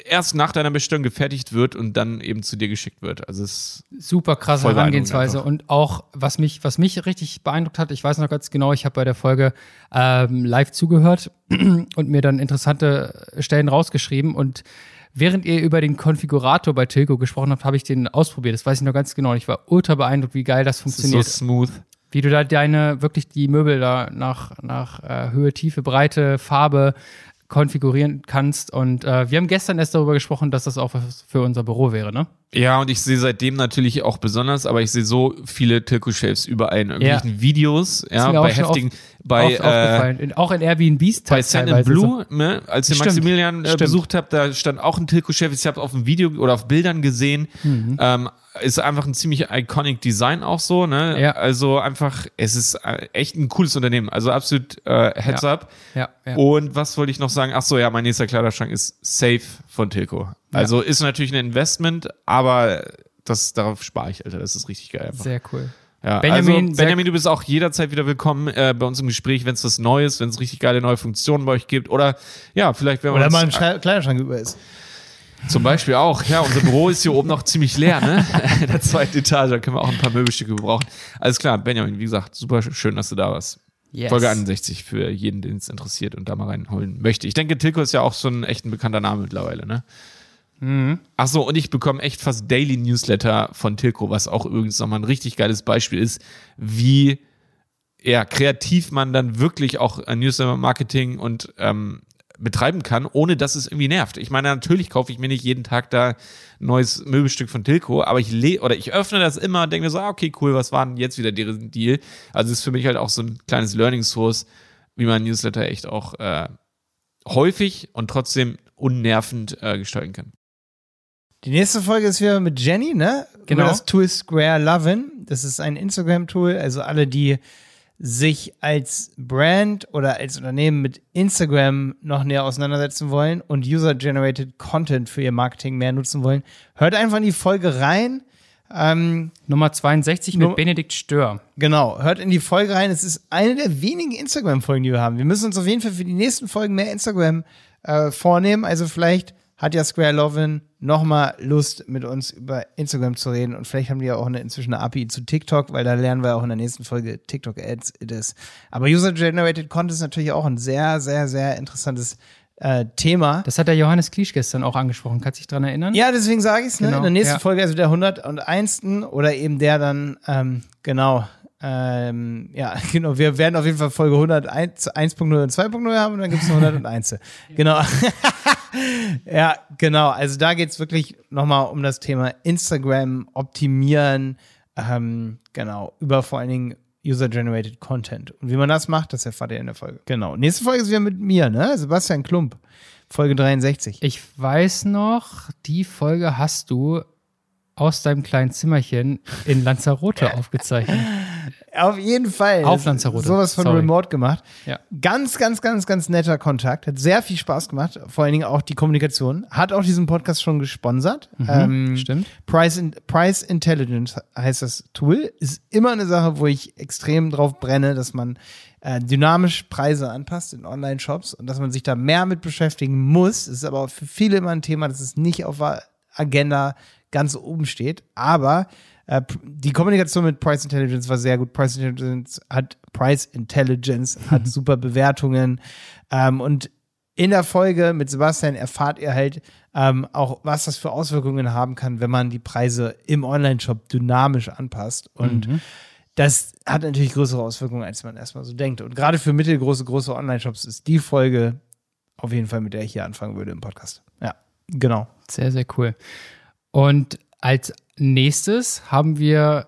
[0.05, 3.29] erst nach deiner Bestellung gefertigt wird und dann eben zu dir geschickt wird.
[3.29, 7.93] Also es ist super krasse Herangehensweise und auch was mich was mich richtig beeindruckt hat,
[7.93, 9.53] ich weiß noch ganz genau, ich habe bei der Folge
[9.93, 14.65] ähm, live zugehört und mir dann interessante Stellen rausgeschrieben und
[15.15, 18.55] während ihr über den Konfigurator bei Tilco gesprochen habt, habe ich den ausprobiert.
[18.55, 19.35] Das weiß ich noch ganz genau.
[19.35, 21.25] Ich war ultra beeindruckt, wie geil das funktioniert.
[21.25, 21.71] so smooth.
[22.11, 26.95] Wie du da deine, wirklich die Möbel da nach, nach äh, Höhe, Tiefe, Breite, Farbe
[27.49, 28.73] konfigurieren kannst.
[28.73, 31.93] Und äh, wir haben gestern erst darüber gesprochen, dass das auch was für unser Büro
[31.93, 32.27] wäre, ne?
[32.55, 36.81] Ja, und ich sehe seitdem natürlich auch besonders, aber ich sehe so viele Tilco-Shelves überall
[36.81, 37.41] in irgendwelchen ja.
[37.41, 38.91] Videos, ja, bei heftigen,
[39.23, 42.35] bei oft äh, in, auch in Airbnbs bei Sand and Blue, so.
[42.35, 45.53] ne, als ihr Maximilian äh, besucht habt, da stand auch ein Tilco-Shelf.
[45.53, 47.49] Ich habe auf dem Video oder auf Bildern gesehen.
[47.65, 47.99] Mhm.
[48.01, 48.31] Ähm,
[48.61, 51.21] ist einfach ein ziemlich iconic Design auch so, ne?
[51.21, 51.33] Ja.
[51.33, 54.09] Also einfach, es ist äh, echt ein cooles Unternehmen.
[54.09, 55.53] Also absolut äh, Heads ja.
[55.53, 55.73] up.
[55.95, 56.37] Ja, ja.
[56.37, 57.53] Und was wollte ich noch sagen?
[57.55, 60.29] Ach so, ja, mein nächster Kleiderschrank ist safe von Tilco.
[60.53, 62.85] Also ist natürlich ein Investment, aber
[63.25, 64.39] das, darauf spare ich, Alter.
[64.39, 65.09] Das ist richtig geil.
[65.09, 65.25] Einfach.
[65.25, 65.69] Sehr cool.
[66.03, 69.45] Ja, Benjamin, also, Benjamin, du bist auch jederzeit wieder willkommen äh, bei uns im Gespräch,
[69.45, 71.91] wenn es was Neues, wenn es richtig geile neue Funktionen bei euch gibt.
[71.91, 72.17] Oder
[72.55, 73.23] ja, vielleicht wenn man.
[73.23, 74.57] Oder mal ein Kleiderschrank über ist.
[75.47, 76.25] Zum Beispiel auch.
[76.25, 78.27] Ja, unser Büro ist hier oben noch ziemlich leer, ne?
[78.61, 80.87] In der zweiten Etage, da können wir auch ein paar Möbelstücke gebrauchen.
[81.21, 83.61] Alles klar, Benjamin, wie gesagt, super schön, dass du da warst.
[83.93, 84.11] Yes.
[84.11, 87.27] Folge 61 für jeden, den es interessiert und da mal reinholen möchte.
[87.27, 89.85] Ich denke, Tilko ist ja auch so ein echt ein bekannter Name mittlerweile, ne?
[90.61, 90.99] Mhm.
[91.17, 95.01] Ach so, und ich bekomme echt fast Daily Newsletter von Tilko, was auch übrigens nochmal
[95.01, 96.21] ein richtig geiles Beispiel ist,
[96.57, 97.21] wie
[98.03, 102.03] ja, kreativ man dann wirklich auch Newsletter-Marketing und ähm,
[102.39, 104.17] betreiben kann, ohne dass es irgendwie nervt.
[104.17, 106.17] Ich meine, natürlich kaufe ich mir nicht jeden Tag da ein
[106.61, 109.91] neues Möbelstück von Tilco, aber ich le oder ich öffne das immer und denke mir
[109.91, 111.99] so, ah, okay, cool, was war denn jetzt wieder deren Deal?
[112.33, 114.47] Also ist für mich halt auch so ein kleines Learning Source,
[114.97, 116.49] wie man Newsletter echt auch äh,
[117.27, 120.33] häufig und trotzdem unnervend äh, gestalten kann.
[121.45, 123.27] Die nächste Folge ist wieder mit Jenny, ne?
[123.47, 123.63] Genau.
[123.63, 125.11] Über das Tool Square Lovin.
[125.27, 126.57] Das ist ein Instagram-Tool.
[126.57, 127.39] Also alle, die
[127.99, 135.09] sich als Brand oder als Unternehmen mit Instagram noch näher auseinandersetzen wollen und User-Generated Content
[135.09, 136.45] für ihr Marketing mehr nutzen wollen,
[136.75, 138.23] hört einfach in die Folge rein.
[138.73, 141.41] Ähm, Nummer 62 mit Benedikt Stör.
[141.57, 142.91] Genau, hört in die Folge rein.
[142.91, 145.17] Es ist eine der wenigen Instagram-Folgen, die wir haben.
[145.17, 147.45] Wir müssen uns auf jeden Fall für die nächsten Folgen mehr Instagram
[147.83, 148.65] äh, vornehmen.
[148.67, 153.57] Also vielleicht hat ja Square Lovin nochmal Lust, mit uns über Instagram zu reden.
[153.57, 156.23] Und vielleicht haben die ja auch eine, inzwischen eine API zu TikTok, weil da lernen
[156.23, 158.35] wir auch in der nächsten Folge TikTok Ads it is.
[158.71, 162.17] Aber User-Generated Content ist natürlich auch ein sehr, sehr, sehr interessantes
[162.61, 163.43] äh, Thema.
[163.45, 165.21] Das hat der Johannes Kliesch gestern auch angesprochen.
[165.21, 165.93] Kannst du dich dran erinnern?
[165.95, 166.81] Ja, deswegen sage ich es.
[166.81, 166.89] Ne?
[166.89, 167.39] Genau, In der nächsten ja.
[167.41, 168.83] Folge, also der 101.
[169.11, 171.27] oder eben der dann, ähm, genau,
[171.61, 176.21] ähm, ja, genau, wir werden auf jeden Fall Folge 101, 1.0 und 2.0 haben und
[176.21, 177.17] dann gibt es 101.
[177.57, 177.81] genau.
[179.25, 180.11] Ja, genau.
[180.11, 184.39] Also da geht es wirklich nochmal um das Thema Instagram optimieren,
[184.77, 188.33] ähm, genau, über vor allen Dingen User-Generated Content.
[188.33, 190.01] Und wie man das macht, das erfahrt ihr in der Folge.
[190.07, 190.37] Genau.
[190.37, 191.77] Nächste Folge ist wieder mit mir, ne?
[191.79, 192.57] Sebastian Klump.
[193.11, 194.03] Folge 63.
[194.03, 197.03] Ich weiß noch, die Folge hast du
[197.75, 200.99] aus deinem kleinen Zimmerchen in Lanzarote aufgezeichnet.
[201.75, 202.65] Auf jeden Fall.
[202.65, 203.27] Auf Lanzarote.
[203.27, 203.79] Sowas von Sorry.
[203.79, 204.45] Remote gemacht.
[204.67, 204.79] Ja.
[205.01, 206.87] Ganz, ganz, ganz, ganz netter Kontakt.
[206.87, 208.01] Hat sehr viel Spaß gemacht.
[208.09, 209.47] Vor allen Dingen auch die Kommunikation.
[209.51, 211.29] Hat auch diesen Podcast schon gesponsert.
[211.39, 212.27] Mhm, ähm, stimmt.
[212.47, 215.33] Price, in, Price Intelligence heißt das Tool.
[215.41, 218.39] Ist immer eine Sache, wo ich extrem drauf brenne, dass man
[218.81, 223.47] äh, dynamisch Preise anpasst in Online-Shops und dass man sich da mehr mit beschäftigen muss.
[223.47, 225.83] Es ist aber für viele immer ein Thema, das ist nicht auf der
[226.15, 226.75] Agenda
[227.11, 228.03] ganz oben steht.
[228.15, 228.69] Aber
[229.09, 231.53] äh, die Kommunikation mit Price Intelligence war sehr gut.
[231.53, 235.61] Price Intelligence hat Price Intelligence hat super Bewertungen
[236.11, 236.71] ähm, und
[237.17, 239.43] in der Folge mit Sebastian erfahrt ihr halt
[239.75, 244.49] ähm, auch, was das für Auswirkungen haben kann, wenn man die Preise im Online-Shop dynamisch
[244.49, 245.11] anpasst.
[245.15, 245.61] Und Mhm.
[246.15, 248.81] das hat natürlich größere Auswirkungen, als man erstmal so denkt.
[248.83, 251.61] Und gerade für mittelgroße, große Online-Shops ist die Folge
[252.19, 254.03] auf jeden Fall, mit der ich hier anfangen würde im Podcast.
[254.23, 254.37] Ja,
[254.69, 255.09] genau.
[255.29, 255.97] Sehr, sehr cool.
[256.71, 259.67] Und als nächstes haben wir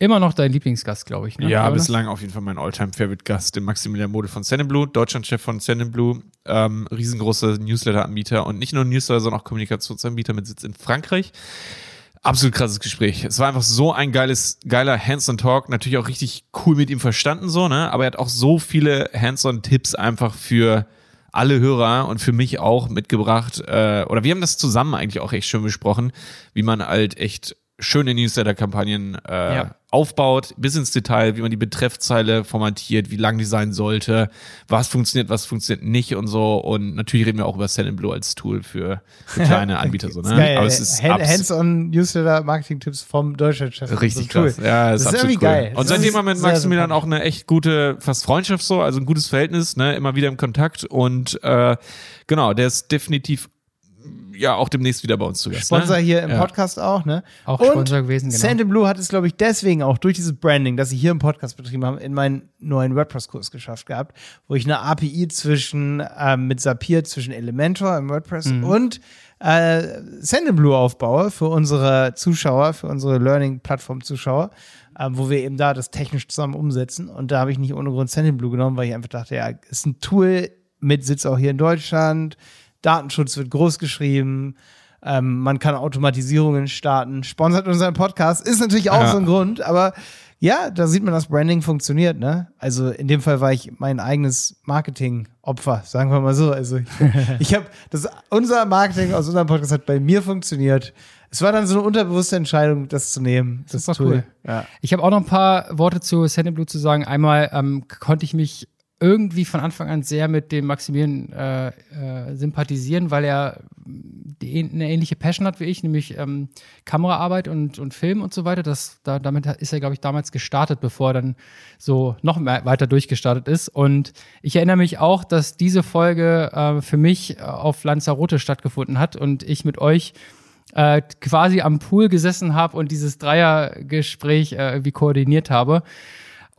[0.00, 1.38] immer noch deinen Lieblingsgast, glaube ich.
[1.38, 1.48] Ne?
[1.48, 1.82] Ja, Jonas?
[1.82, 5.60] bislang auf jeden Fall mein Alltime-Favorite-Gast, den Maximilian Mode von Blue, Deutschlandchef von
[5.92, 11.32] Blue, ähm, riesengroßer Newsletter-Anbieter und nicht nur Newsletter, sondern auch Kommunikationsanbieter mit Sitz in Frankreich.
[12.22, 13.24] Absolut krasses Gespräch.
[13.24, 15.68] Es war einfach so ein geiles, geiler Hands-on-Talk.
[15.68, 17.90] Natürlich auch richtig cool mit ihm verstanden, so, ne?
[17.92, 20.86] Aber er hat auch so viele Hands-on-Tipps einfach für
[21.32, 23.60] alle Hörer und für mich auch mitgebracht.
[23.60, 26.12] Äh, oder wir haben das zusammen eigentlich auch echt schön besprochen,
[26.54, 29.74] wie man halt echt schöne Newsletter-Kampagnen äh, Ja.
[29.90, 34.30] Aufbaut, bis ins Detail, wie man die Betreffzeile formatiert, wie lang die sein sollte,
[34.68, 36.58] was funktioniert, was funktioniert nicht und so.
[36.58, 40.10] Und natürlich reden wir auch über Send Blue als Tool für, für kleine Anbieter.
[40.10, 40.36] so, Ist ne?
[40.36, 40.56] geil.
[40.58, 44.00] Aber es ist Hands-on Newsletter-Marketing-Tipps vom Deutschlandchef.
[44.00, 44.46] Richtig So cool.
[44.46, 44.64] krass.
[44.64, 45.52] Ja, das, ist absolut irgendwie cool.
[45.52, 45.72] geil.
[45.74, 49.00] Und seitdem ist haben wir mit Maximilian auch eine echt gute, fast Freundschaft so, also
[49.00, 51.76] ein gutes Verhältnis, ne, immer wieder im Kontakt und äh,
[52.26, 53.48] genau, der ist definitiv
[54.40, 55.66] ja auch demnächst wieder bei uns zu Gast.
[55.66, 56.02] Sponsor ne?
[56.02, 56.38] hier im ja.
[56.38, 57.22] Podcast auch, ne?
[57.44, 58.40] Auch und Sponsor gewesen, genau.
[58.40, 61.18] Sand Blue hat es, glaube ich, deswegen auch durch dieses Branding, das sie hier im
[61.18, 64.16] Podcast betrieben haben, in meinen neuen WordPress-Kurs geschafft gehabt,
[64.48, 68.64] wo ich eine API zwischen ähm, mit Zapier zwischen Elementor im WordPress Mhm.
[68.64, 69.00] und
[69.38, 74.50] äh, Sendinblue aufbaue für unsere Zuschauer, für unsere Learning-Plattform-Zuschauer,
[74.98, 77.08] ähm, wo wir eben da das technisch zusammen umsetzen.
[77.08, 79.86] Und da habe ich nicht ohne Grund Sendinblue genommen, weil ich einfach dachte, ja, ist
[79.86, 82.36] ein Tool mit Sitz auch hier in Deutschland,
[82.82, 84.56] Datenschutz wird groß geschrieben,
[85.02, 89.10] ähm, man kann Automatisierungen starten, sponsert unseren Podcast, ist natürlich auch Ja.
[89.12, 89.94] so ein Grund, aber
[90.42, 92.48] ja, da sieht man, dass Branding funktioniert, ne?
[92.58, 96.50] Also in dem Fall war ich mein eigenes Marketing-Opfer, sagen wir mal so.
[96.50, 96.86] Also ich,
[97.38, 100.94] ich habe das, unser Marketing aus unserem Podcast hat bei mir funktioniert.
[101.30, 103.64] Es war dann so eine unterbewusste Entscheidung, das zu nehmen.
[103.70, 104.06] Das, war Tool.
[104.06, 104.24] cool.
[104.46, 104.64] Ja.
[104.80, 107.04] Ich habe auch noch ein paar Worte zu Sand Blue zu sagen.
[107.04, 108.66] Einmal ähm, konnte ich mich
[109.00, 113.62] irgendwie von Anfang an sehr mit dem Maximilian äh, äh, sympathisieren, weil er
[114.42, 116.48] eine ähnliche Passion hat wie ich, nämlich ähm,
[116.84, 118.62] Kameraarbeit und, und Film und so weiter.
[118.62, 121.36] Das, da, damit ist er, glaube ich, damals gestartet, bevor er dann
[121.78, 123.68] so noch mehr weiter durchgestartet ist.
[123.68, 128.98] Und ich erinnere mich auch, dass diese Folge äh, für mich äh, auf Lanzarote stattgefunden
[128.98, 130.12] hat und ich mit euch
[130.74, 135.82] äh, quasi am Pool gesessen habe und dieses Dreiergespräch äh, irgendwie koordiniert habe.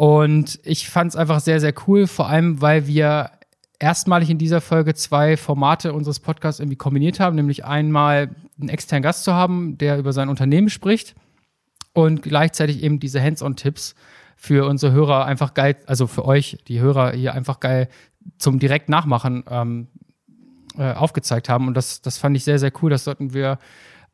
[0.01, 3.29] Und ich fand es einfach sehr, sehr cool, vor allem, weil wir
[3.77, 9.03] erstmalig in dieser Folge zwei Formate unseres Podcasts irgendwie kombiniert haben, nämlich einmal einen externen
[9.03, 11.13] Gast zu haben, der über sein Unternehmen spricht
[11.93, 13.93] und gleichzeitig eben diese Hands-on-Tipps
[14.35, 17.87] für unsere Hörer einfach geil, also für euch, die Hörer hier einfach geil
[18.39, 19.87] zum direkt Nachmachen ähm,
[20.79, 21.67] äh, aufgezeigt haben.
[21.67, 22.89] Und das, das fand ich sehr, sehr cool.
[22.89, 23.59] Das sollten wir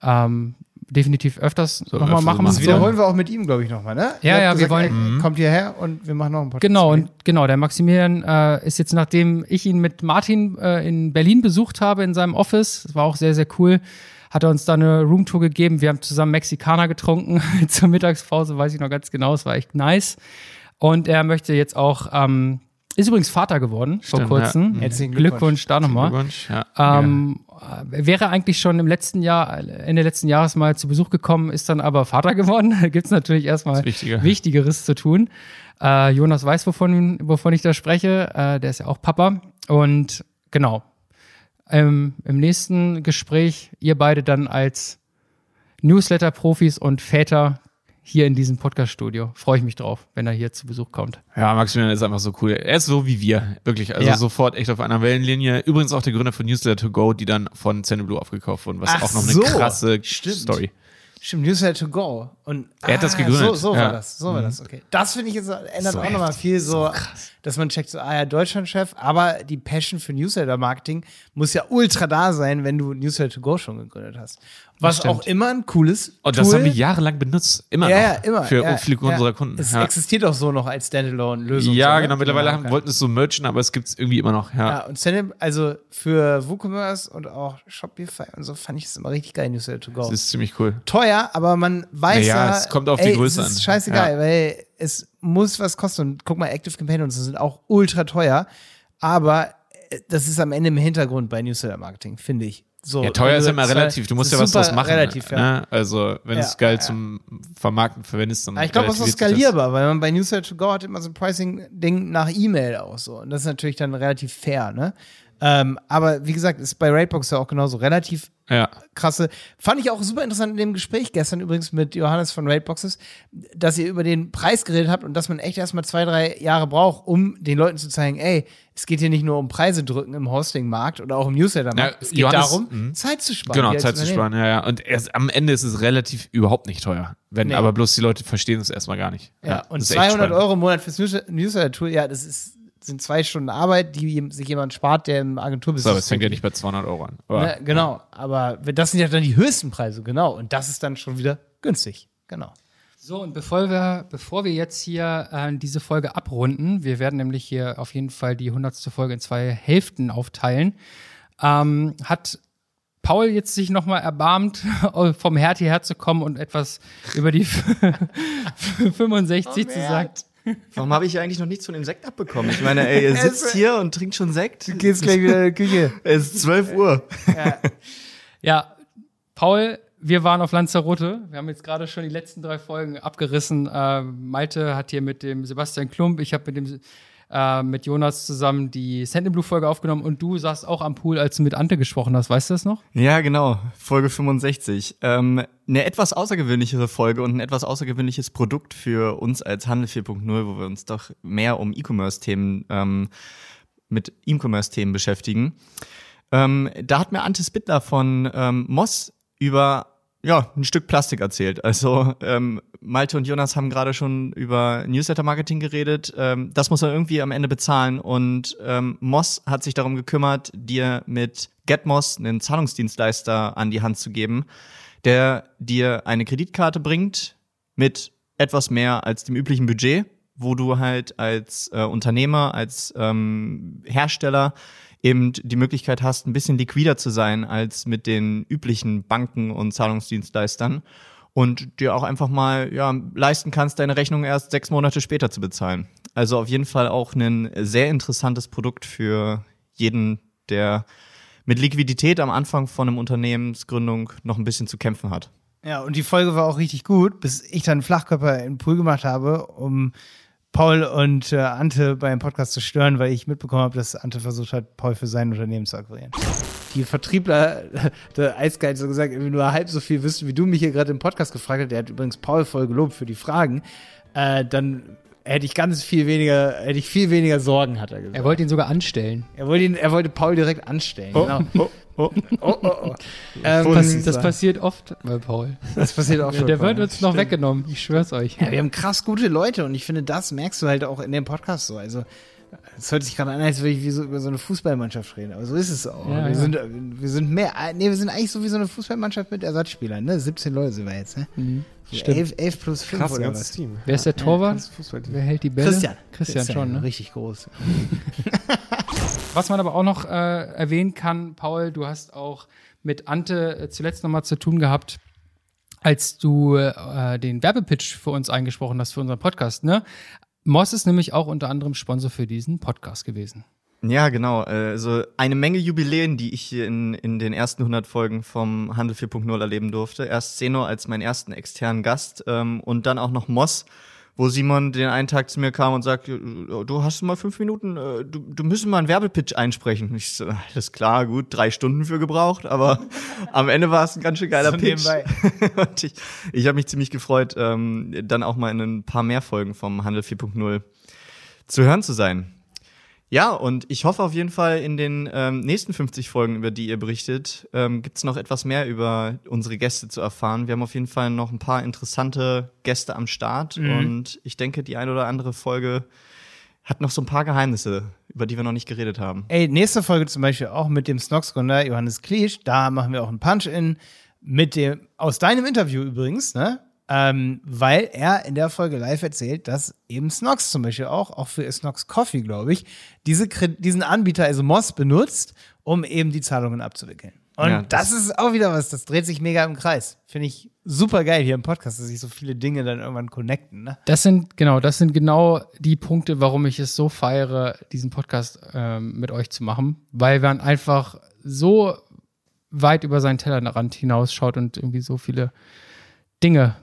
[0.02, 0.56] ähm,
[0.90, 2.46] definitiv öfters nochmal öfter machen.
[2.46, 4.12] Das wiederholen wir auch mit ihm, glaube ich, nochmal, ne?
[4.22, 6.68] Ja, ja, wir gesagt, wollen- ey, Kommt hierher und wir machen noch einen Podcast.
[6.68, 11.12] Genau, und genau, der Maximilian äh, ist jetzt, nachdem ich ihn mit Martin äh, in
[11.14, 13.82] Berlin besucht habe, in seinem Office, das war auch sehr, sehr cool,
[14.30, 15.82] hat er uns da eine Roomtour gegeben.
[15.82, 19.76] Wir haben zusammen Mexikaner getrunken zur Mittagspause, weiß ich noch ganz genau, es war echt
[19.76, 20.18] nice.
[20.80, 22.60] Und er möchte jetzt auch, ähm,
[22.98, 24.74] ist übrigens Vater geworden vor Stimmt, kurzem.
[24.76, 24.82] ja.
[24.82, 26.10] Herzlichen Glückwunsch da nochmal.
[26.10, 26.66] Glückwunsch, ja.
[26.78, 27.42] Ähm,
[27.92, 31.70] äh, wäre eigentlich schon im letzten Jahr, Ende letzten Jahres mal zu Besuch gekommen, ist
[31.70, 32.76] dann aber Vater geworden.
[32.82, 34.24] Da gibt's natürlich erstmal Wichtiger.
[34.24, 35.30] Wichtigeres zu tun.
[35.80, 38.32] Äh, Jonas weiß, wovon, wovon ich da spreche.
[38.34, 39.42] Äh, der ist ja auch Papa.
[39.68, 40.82] Und genau.
[41.70, 44.98] Ähm, Im nächsten Gespräch, ihr beide dann als
[45.84, 47.60] Newsletter-Profis und Väter
[48.10, 49.32] hier in diesem Podcast-Studio.
[49.36, 51.20] Freue ich mich drauf, wenn er hier zu Besuch kommt.
[51.36, 52.52] Ja, Maximilian ist einfach so cool.
[52.52, 53.94] Er ist so wie wir, wirklich.
[53.96, 54.16] Also Ja.
[54.16, 55.60] sofort echt auf einer Wellenlinie.
[55.66, 58.92] Übrigens auch der Gründer von Newsletter to Go, die dann von Blue aufgekauft wurden, was
[58.94, 59.42] Ach auch noch eine so.
[59.42, 60.38] krasse Stimmt.
[60.38, 60.72] Story.
[61.20, 62.30] Stimmt, Newsletter to go.
[62.46, 63.42] Und, Er hat das ah, gegründet.
[63.48, 63.92] So, so war Ja.
[63.92, 64.44] das, so war Mhm.
[64.46, 64.82] das, okay.
[64.90, 66.90] Das finde ich jetzt ändert So auch nochmal viel so,
[67.48, 72.06] dass man checkt so, ah ja, Deutschlandchef, aber die Passion für Newsletter-Marketing muss ja ultra
[72.06, 74.40] da sein, wenn du Newsletter to go schon gegründet hast.
[74.82, 76.58] Was auch immer ein cooles Und das Tool.
[76.58, 77.64] haben wir jahrelang benutzt.
[77.70, 78.04] Immer ja, noch.
[78.04, 78.44] ja, immer.
[78.44, 79.08] Für ja, viele ja.
[79.08, 79.60] unserer Kunden.
[79.62, 79.82] Es ja.
[79.82, 81.74] existiert auch so noch als Standalone-Lösung.
[81.74, 82.02] ja, so, ne?
[82.02, 82.16] genau.
[82.18, 84.54] Mittlerweile haben, wollten es so merchen, aber es gibt es irgendwie immer noch.
[84.54, 84.70] Ja.
[84.70, 89.12] Ja, und Stand also für WooCommerce und auch Shopify und so fand ich es immer
[89.12, 90.02] richtig geil, Newsletter to go.
[90.02, 90.76] Das ist ziemlich cool.
[90.86, 93.62] teuer, aber man weiß Naja, ja, es kommt auf die ey, Größe es ist an.
[93.62, 94.20] scheißegal, Ja.
[94.20, 96.02] weil es muss was kosten.
[96.02, 98.48] Und guck mal, Active Campaign und so sind auch ultra teuer,
[99.00, 99.50] aber
[99.90, 102.64] äh, das ist am Ende im Hintergrund bei Newsletter Marketing, finde ich.
[102.84, 104.08] So, ja, teuer ist ja immer zwei- relativ.
[104.08, 104.92] Du musst ja was draus machen.
[104.92, 105.38] Relativ, ja.
[105.38, 105.68] ne?
[105.72, 107.20] Also, wenn Ja, es geil ja, zum
[107.60, 108.56] Vermarkten verwendest, dann.
[108.56, 111.10] Aber ich glaube, das ist skalierbar, weil man bei Newsletter to Go hat immer so
[111.10, 113.20] ein Pricing-Ding nach E-Mail auch so.
[113.20, 114.94] Und das ist natürlich dann relativ fair, ne?
[115.40, 118.70] Ähm, aber wie gesagt, ist bei Ratebox ja auch genauso relativ Ja.
[118.96, 119.30] krasse.
[119.60, 122.98] Fand ich auch super interessant in dem Gespräch gestern übrigens mit Johannes von Rateboxes,
[123.56, 126.66] dass ihr über den Preis geredet habt und dass man echt erstmal zwei, drei Jahre
[126.66, 130.14] braucht, um den Leuten zu zeigen, ey, es geht hier nicht nur um Preise drücken
[130.16, 131.94] im Hosting-Markt oder auch im Newsletter-Markt.
[131.96, 132.94] Ja, es geht Johannes- darum, mhm.
[132.96, 133.56] Zeit zu sparen.
[133.62, 134.66] Genau, Zeit zu sparen, ja, ja.
[134.66, 137.16] Und erst, am Ende ist es relativ überhaupt nicht teuer.
[137.30, 137.54] Wenn, Nee.
[137.56, 139.34] aber bloß die Leute verstehen es erstmal gar nicht.
[139.44, 140.36] Ja, und ist echt 200 spannend.
[140.36, 142.54] Euro im Monat fürs News- Newsletter-Tool, ja, das ist,
[142.88, 146.24] sind zwei Stunden Arbeit, die sich jemand spart, der im Agenturbusiness So, aber es fängt
[146.24, 147.18] ja nicht bei 200 Euro an.
[147.30, 150.36] Ne, genau, aber das sind ja dann die höchsten Preise, genau.
[150.36, 152.52] Und das ist dann schon wieder günstig, genau.
[152.98, 157.46] So, und bevor wir, bevor wir jetzt hier äh, diese Folge abrunden, wir werden nämlich
[157.46, 158.76] hier auf jeden Fall die 100.
[158.94, 160.74] Folge in zwei Hälften aufteilen,
[161.42, 162.40] ähm, hat
[163.04, 164.58] Paul jetzt sich nochmal erbarmt,
[165.20, 166.82] vom Herd hierher zu kommen und etwas
[167.16, 167.46] über die
[168.56, 170.10] 65 zu sagen.
[170.76, 172.52] Warum habe ich eigentlich noch nichts von dem Sekt abbekommen?
[172.52, 174.68] Ich meine, ey, ihr sitzt hier und trinkt schon Sekt.
[174.68, 175.92] Du gehst gleich wieder in die Küche.
[176.04, 177.04] Es ist 12 Uhr.
[178.42, 178.76] Ja,
[179.36, 181.22] Paul, wir waren auf Lanzarote.
[181.30, 183.68] Wir haben jetzt gerade schon die letzten drei Folgen abgerissen.
[183.68, 186.80] Äh, Malte hat hier mit dem Sebastian Klump, ich habe mit dem
[187.30, 191.20] äh, mit Jonas zusammen die Sand Blue Folge aufgenommen und du saßt auch am Pool,
[191.20, 192.30] als du mit Ante gesprochen hast.
[192.30, 192.84] Weißt du das noch?
[192.94, 193.60] Ja, genau.
[193.78, 194.98] Folge 65.
[195.02, 200.48] Ähm, eine etwas außergewöhnlichere Folge und ein etwas außergewöhnliches Produkt für uns als Handel 4.0,
[200.48, 203.10] wo wir uns doch mehr um E-Commerce-Themen ähm,
[203.90, 205.56] mit E-Commerce-Themen beschäftigen.
[206.32, 211.64] Ähm, da hat mir Ante Spittler von ähm, Moss über ja, ein Stück Plastik erzählt.
[211.64, 216.14] Also ähm, Malte und Jonas haben gerade schon über Newsletter-Marketing geredet.
[216.18, 218.00] Ähm, das muss er irgendwie am Ende bezahlen.
[218.00, 223.98] Und ähm, Moss hat sich darum gekümmert, dir mit GetMoss einen Zahlungsdienstleister an die Hand
[223.98, 224.46] zu geben,
[225.06, 227.36] der dir eine Kreditkarte bringt
[227.76, 230.06] mit etwas mehr als dem üblichen Budget,
[230.36, 234.54] wo du halt als äh, Unternehmer, als ähm, Hersteller
[235.04, 239.74] eben die Möglichkeit hast, ein bisschen liquider zu sein als mit den üblichen Banken und
[239.74, 240.84] Zahlungsdienstleistern
[241.34, 245.40] und dir auch einfach mal ja, leisten kannst, deine Rechnung erst sechs Monate später zu
[245.40, 245.88] bezahlen.
[246.16, 249.46] Also auf jeden Fall auch ein sehr interessantes Produkt für
[249.76, 250.20] jeden,
[250.50, 250.86] der
[251.46, 255.32] mit Liquidität am Anfang von einem Unternehmensgründung noch ein bisschen zu kämpfen hat.
[255.64, 259.04] Ja, und die Folge war auch richtig gut, bis ich dann Flachkörper im Pool gemacht
[259.04, 259.92] habe, um
[260.52, 264.54] Paul und äh, Ante beim Podcast zu stören, weil ich mitbekommen habe, dass Ante versucht
[264.54, 266.12] hat, Paul für sein Unternehmen zu akquirieren.
[266.74, 267.64] Die Vertriebler,
[268.18, 270.92] der Eisgeil hat so gesagt, nur halb so viel wissen, wie du mich hier gerade
[270.92, 271.72] im Podcast gefragt hast.
[271.72, 273.62] Der hat übrigens Paul voll gelobt für die Fragen.
[274.14, 278.18] Äh, dann hätte ich ganz viel weniger, hätte ich viel weniger Sorgen, hat er gesagt.
[278.18, 279.26] Er wollte ihn sogar anstellen.
[279.36, 281.16] Er wollte ihn, er wollte Paul direkt anstellen.
[281.16, 281.44] Oh, genau.
[281.58, 282.96] oh, oh, oh, oh, oh.
[283.44, 285.58] Ähm, das, das passiert oft bei Paul.
[285.76, 286.48] Das passiert auch Der, schon.
[286.48, 287.22] der wird uns noch Stimmt.
[287.26, 287.66] weggenommen.
[287.70, 288.38] Ich schwör's euch.
[288.40, 291.12] Ja, wir haben krass gute Leute und ich finde, das merkst du halt auch in
[291.12, 291.78] dem Podcast so.
[291.78, 292.04] Also,
[292.78, 295.34] es hört sich gerade an, als würde ich wie so über so eine Fußballmannschaft reden,
[295.34, 296.08] aber so ist es auch.
[296.08, 296.36] Ja, wir, ja.
[296.36, 300.04] Sind, wir sind mehr, nee, wir sind eigentlich so wie so eine Fußballmannschaft mit Ersatzspielern,
[300.04, 300.20] ne?
[300.20, 301.28] 17 Leute sind wir jetzt, ne?
[301.36, 301.66] Mhm.
[301.90, 302.18] So Stimmt.
[302.18, 303.52] 11, 11 plus 5 Krass, oder was?
[303.52, 303.78] Team.
[303.86, 304.60] Wer ist der Ja, Torwart?
[304.60, 305.14] Fußballteam.
[305.14, 305.70] Wer hält die Bälle?
[305.70, 305.96] Christian.
[306.12, 306.84] Christian, schon, ne?
[306.84, 307.50] Richtig groß.
[309.34, 312.48] Was man aber auch noch äh, erwähnen kann, Paul, du hast auch
[312.84, 314.98] mit Ante äh, zuletzt nochmal zu tun gehabt,
[315.82, 319.84] als du äh, den Werbepitch für uns eingesprochen hast, für unseren Podcast, ne?
[320.48, 323.44] Moss ist nämlich auch unter anderem Sponsor für diesen Podcast gewesen.
[323.84, 324.44] Ja, genau.
[324.44, 328.78] äh, Also eine Menge Jubiläen, die ich hier in, in den ersten 100 Folgen vom
[328.78, 330.06] Handel 4.0 erleben durfte.
[330.06, 333.66] Erst Zeno als meinen ersten externen Gast ähm, und dann auch noch Moss,
[334.18, 337.78] wo Simon den einen Tag zu mir kam und sagte, du hast mal fünf Minuten,
[337.78, 339.94] äh, du, du müsstest mal einen Werbepitch einsprechen.
[339.96, 342.80] Ich so, alles klar, gut, drei Stunden für gebraucht, aber
[343.32, 344.86] am Ende war es ein ganz schön geiler So Pitch.
[345.56, 345.94] und ich,
[346.34, 349.84] ich habe mich ziemlich gefreut, ähm, dann auch mal in ein paar mehr Folgen vom
[349.84, 350.62] Handel 4.0
[351.46, 352.37] zu hören zu sein.
[353.10, 356.68] Ja, und ich hoffe auf jeden Fall in den ähm, nächsten 50 Folgen, über die
[356.68, 360.48] ihr berichtet, ähm, gibt es noch etwas mehr über unsere Gäste zu erfahren.
[360.48, 363.78] Wir haben auf jeden Fall noch ein paar interessante Gäste am Start Mhm.
[363.78, 365.86] und ich denke, die eine oder andere Folge
[366.66, 367.84] hat noch so ein paar Geheimnisse,
[368.14, 369.24] über die wir noch nicht geredet haben.
[369.30, 372.40] Ey, nächste Folge zum Beispiel auch mit dem Snox-Gründer Johannes Kliesch.
[372.44, 373.78] Da machen wir auch einen Punch-In
[374.20, 376.60] mit dem, aus deinem Interview übrigens, ne?
[376.90, 381.28] Ähm, weil er in der Folge live erzählt, dass eben Snox zum Beispiel auch, auch
[381.28, 382.66] für Snox Coffee, glaube ich,
[383.06, 385.34] diese, diesen Anbieter, also Moss, benutzt,
[385.64, 387.14] um eben die Zahlungen abzuwickeln.
[387.36, 389.98] Und Ja, das, ist auch wieder was, das dreht sich mega im Kreis.
[390.08, 393.64] Finde ich super geil hier im Podcast, dass sich so viele Dinge dann irgendwann connecten.
[393.64, 393.78] Ne?
[393.86, 398.40] Das sind, genau, das sind genau die Punkte, warum ich es so feiere, diesen Podcast
[398.54, 401.78] ähm, mit euch zu machen, weil man einfach so
[402.50, 405.32] weit über seinen Tellerrand hinausschaut und irgendwie so viele
[406.24, 406.56] Dinge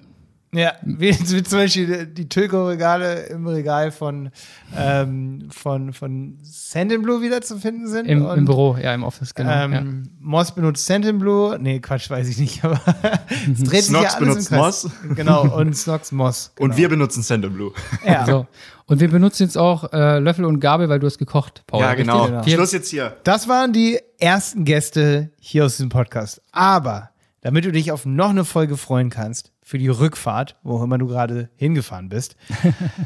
[0.55, 4.31] Ja, wie, wie zum Beispiel die Tilgo-Regale im Regal von,
[4.77, 8.07] ähm, von, von Sandinblue wieder zu finden sind.
[8.07, 9.51] im, Und, im Büro, ja, im Office, genau.
[9.51, 11.59] Ähm, Moss benutzt Sandinblue.
[11.61, 12.81] Nee, Quatsch, weiß ich nicht, aber
[13.53, 14.51] es dreht sich Snox ja alles benutzt.
[14.53, 14.91] Moss.
[15.17, 16.53] Genau, und Snox Moss.
[16.55, 16.65] Genau.
[16.71, 17.73] Und wir benutzen Sandblue.
[18.07, 18.25] Ja.
[18.35, 18.47] So.
[18.87, 21.81] Und wir benutzen jetzt auch äh, Löffel und Gabel, weil du hast gekocht, Paul.
[21.81, 22.29] ja, genau.
[22.45, 23.17] Wir- Schluss jetzt hier.
[23.25, 26.43] Das waren die ersten Gäste hier aus diesem Podcast.
[26.53, 30.99] Aber damit du dich auf noch eine Folge freuen kannst, für die Rückfahrt, wo immer
[30.99, 32.37] du gerade hingefahren bist,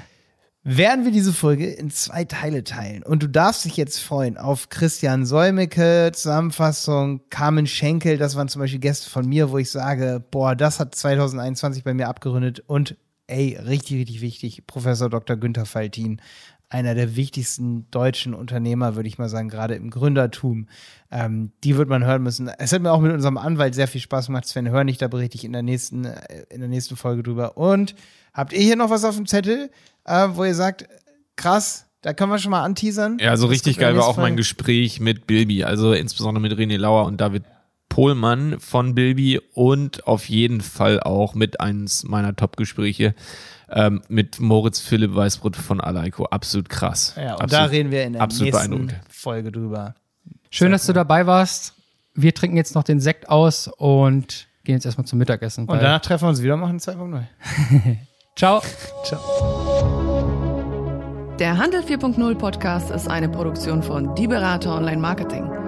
[0.64, 3.04] werden wir diese Folge in zwei Teile teilen.
[3.04, 8.60] Und du darfst dich jetzt freuen auf Christian Säumecke, Zusammenfassung, Carmen Schenkel, das waren zum
[8.60, 12.96] Beispiel Gäste von mir, wo ich sage, boah, das hat 2021 bei mir abgerundet und
[13.28, 15.36] ey, richtig, richtig wichtig, Professor Dr.
[15.36, 16.20] Günther Faltin,
[16.70, 20.68] einer der wichtigsten deutschen Unternehmer, würde ich mal sagen, gerade im Gründertum.
[21.10, 22.48] Ähm, die wird man hören müssen.
[22.58, 24.46] Es hat mir auch mit unserem Anwalt sehr viel Spaß gemacht.
[24.46, 27.56] Sven Hörnig, da berichte ich in der nächsten, äh, in der nächsten Folge drüber.
[27.56, 27.94] Und
[28.34, 29.70] habt ihr hier noch was auf dem Zettel,
[30.04, 30.86] äh, wo ihr sagt,
[31.36, 33.18] krass, da können wir schon mal anteasern?
[33.18, 34.40] Ja, so richtig geil war auch nächsten mein Folge.
[34.40, 37.44] Gespräch mit Bilby, also insbesondere mit René Lauer und David
[37.98, 43.12] Pohlmann von Bilby und auf jeden Fall auch mit eines meiner Top-Gespräche
[43.72, 46.26] ähm, mit Moritz Philipp Weißbrot von Aleiko.
[46.26, 47.14] Absolut krass.
[47.16, 48.92] Ja, und absolut, da reden wir in der nächsten.
[49.08, 49.96] Folge drüber.
[50.48, 51.74] Schön, dass du dabei warst.
[52.14, 55.64] Wir trinken jetzt noch den Sekt aus und gehen jetzt erstmal zum Mittagessen.
[55.64, 57.24] Und danach treffen wir uns wieder, machen 2.0.
[58.36, 58.62] Ciao.
[61.40, 65.67] Der Handel 4.0 Podcast ist eine Produktion von Die Berater Online Marketing.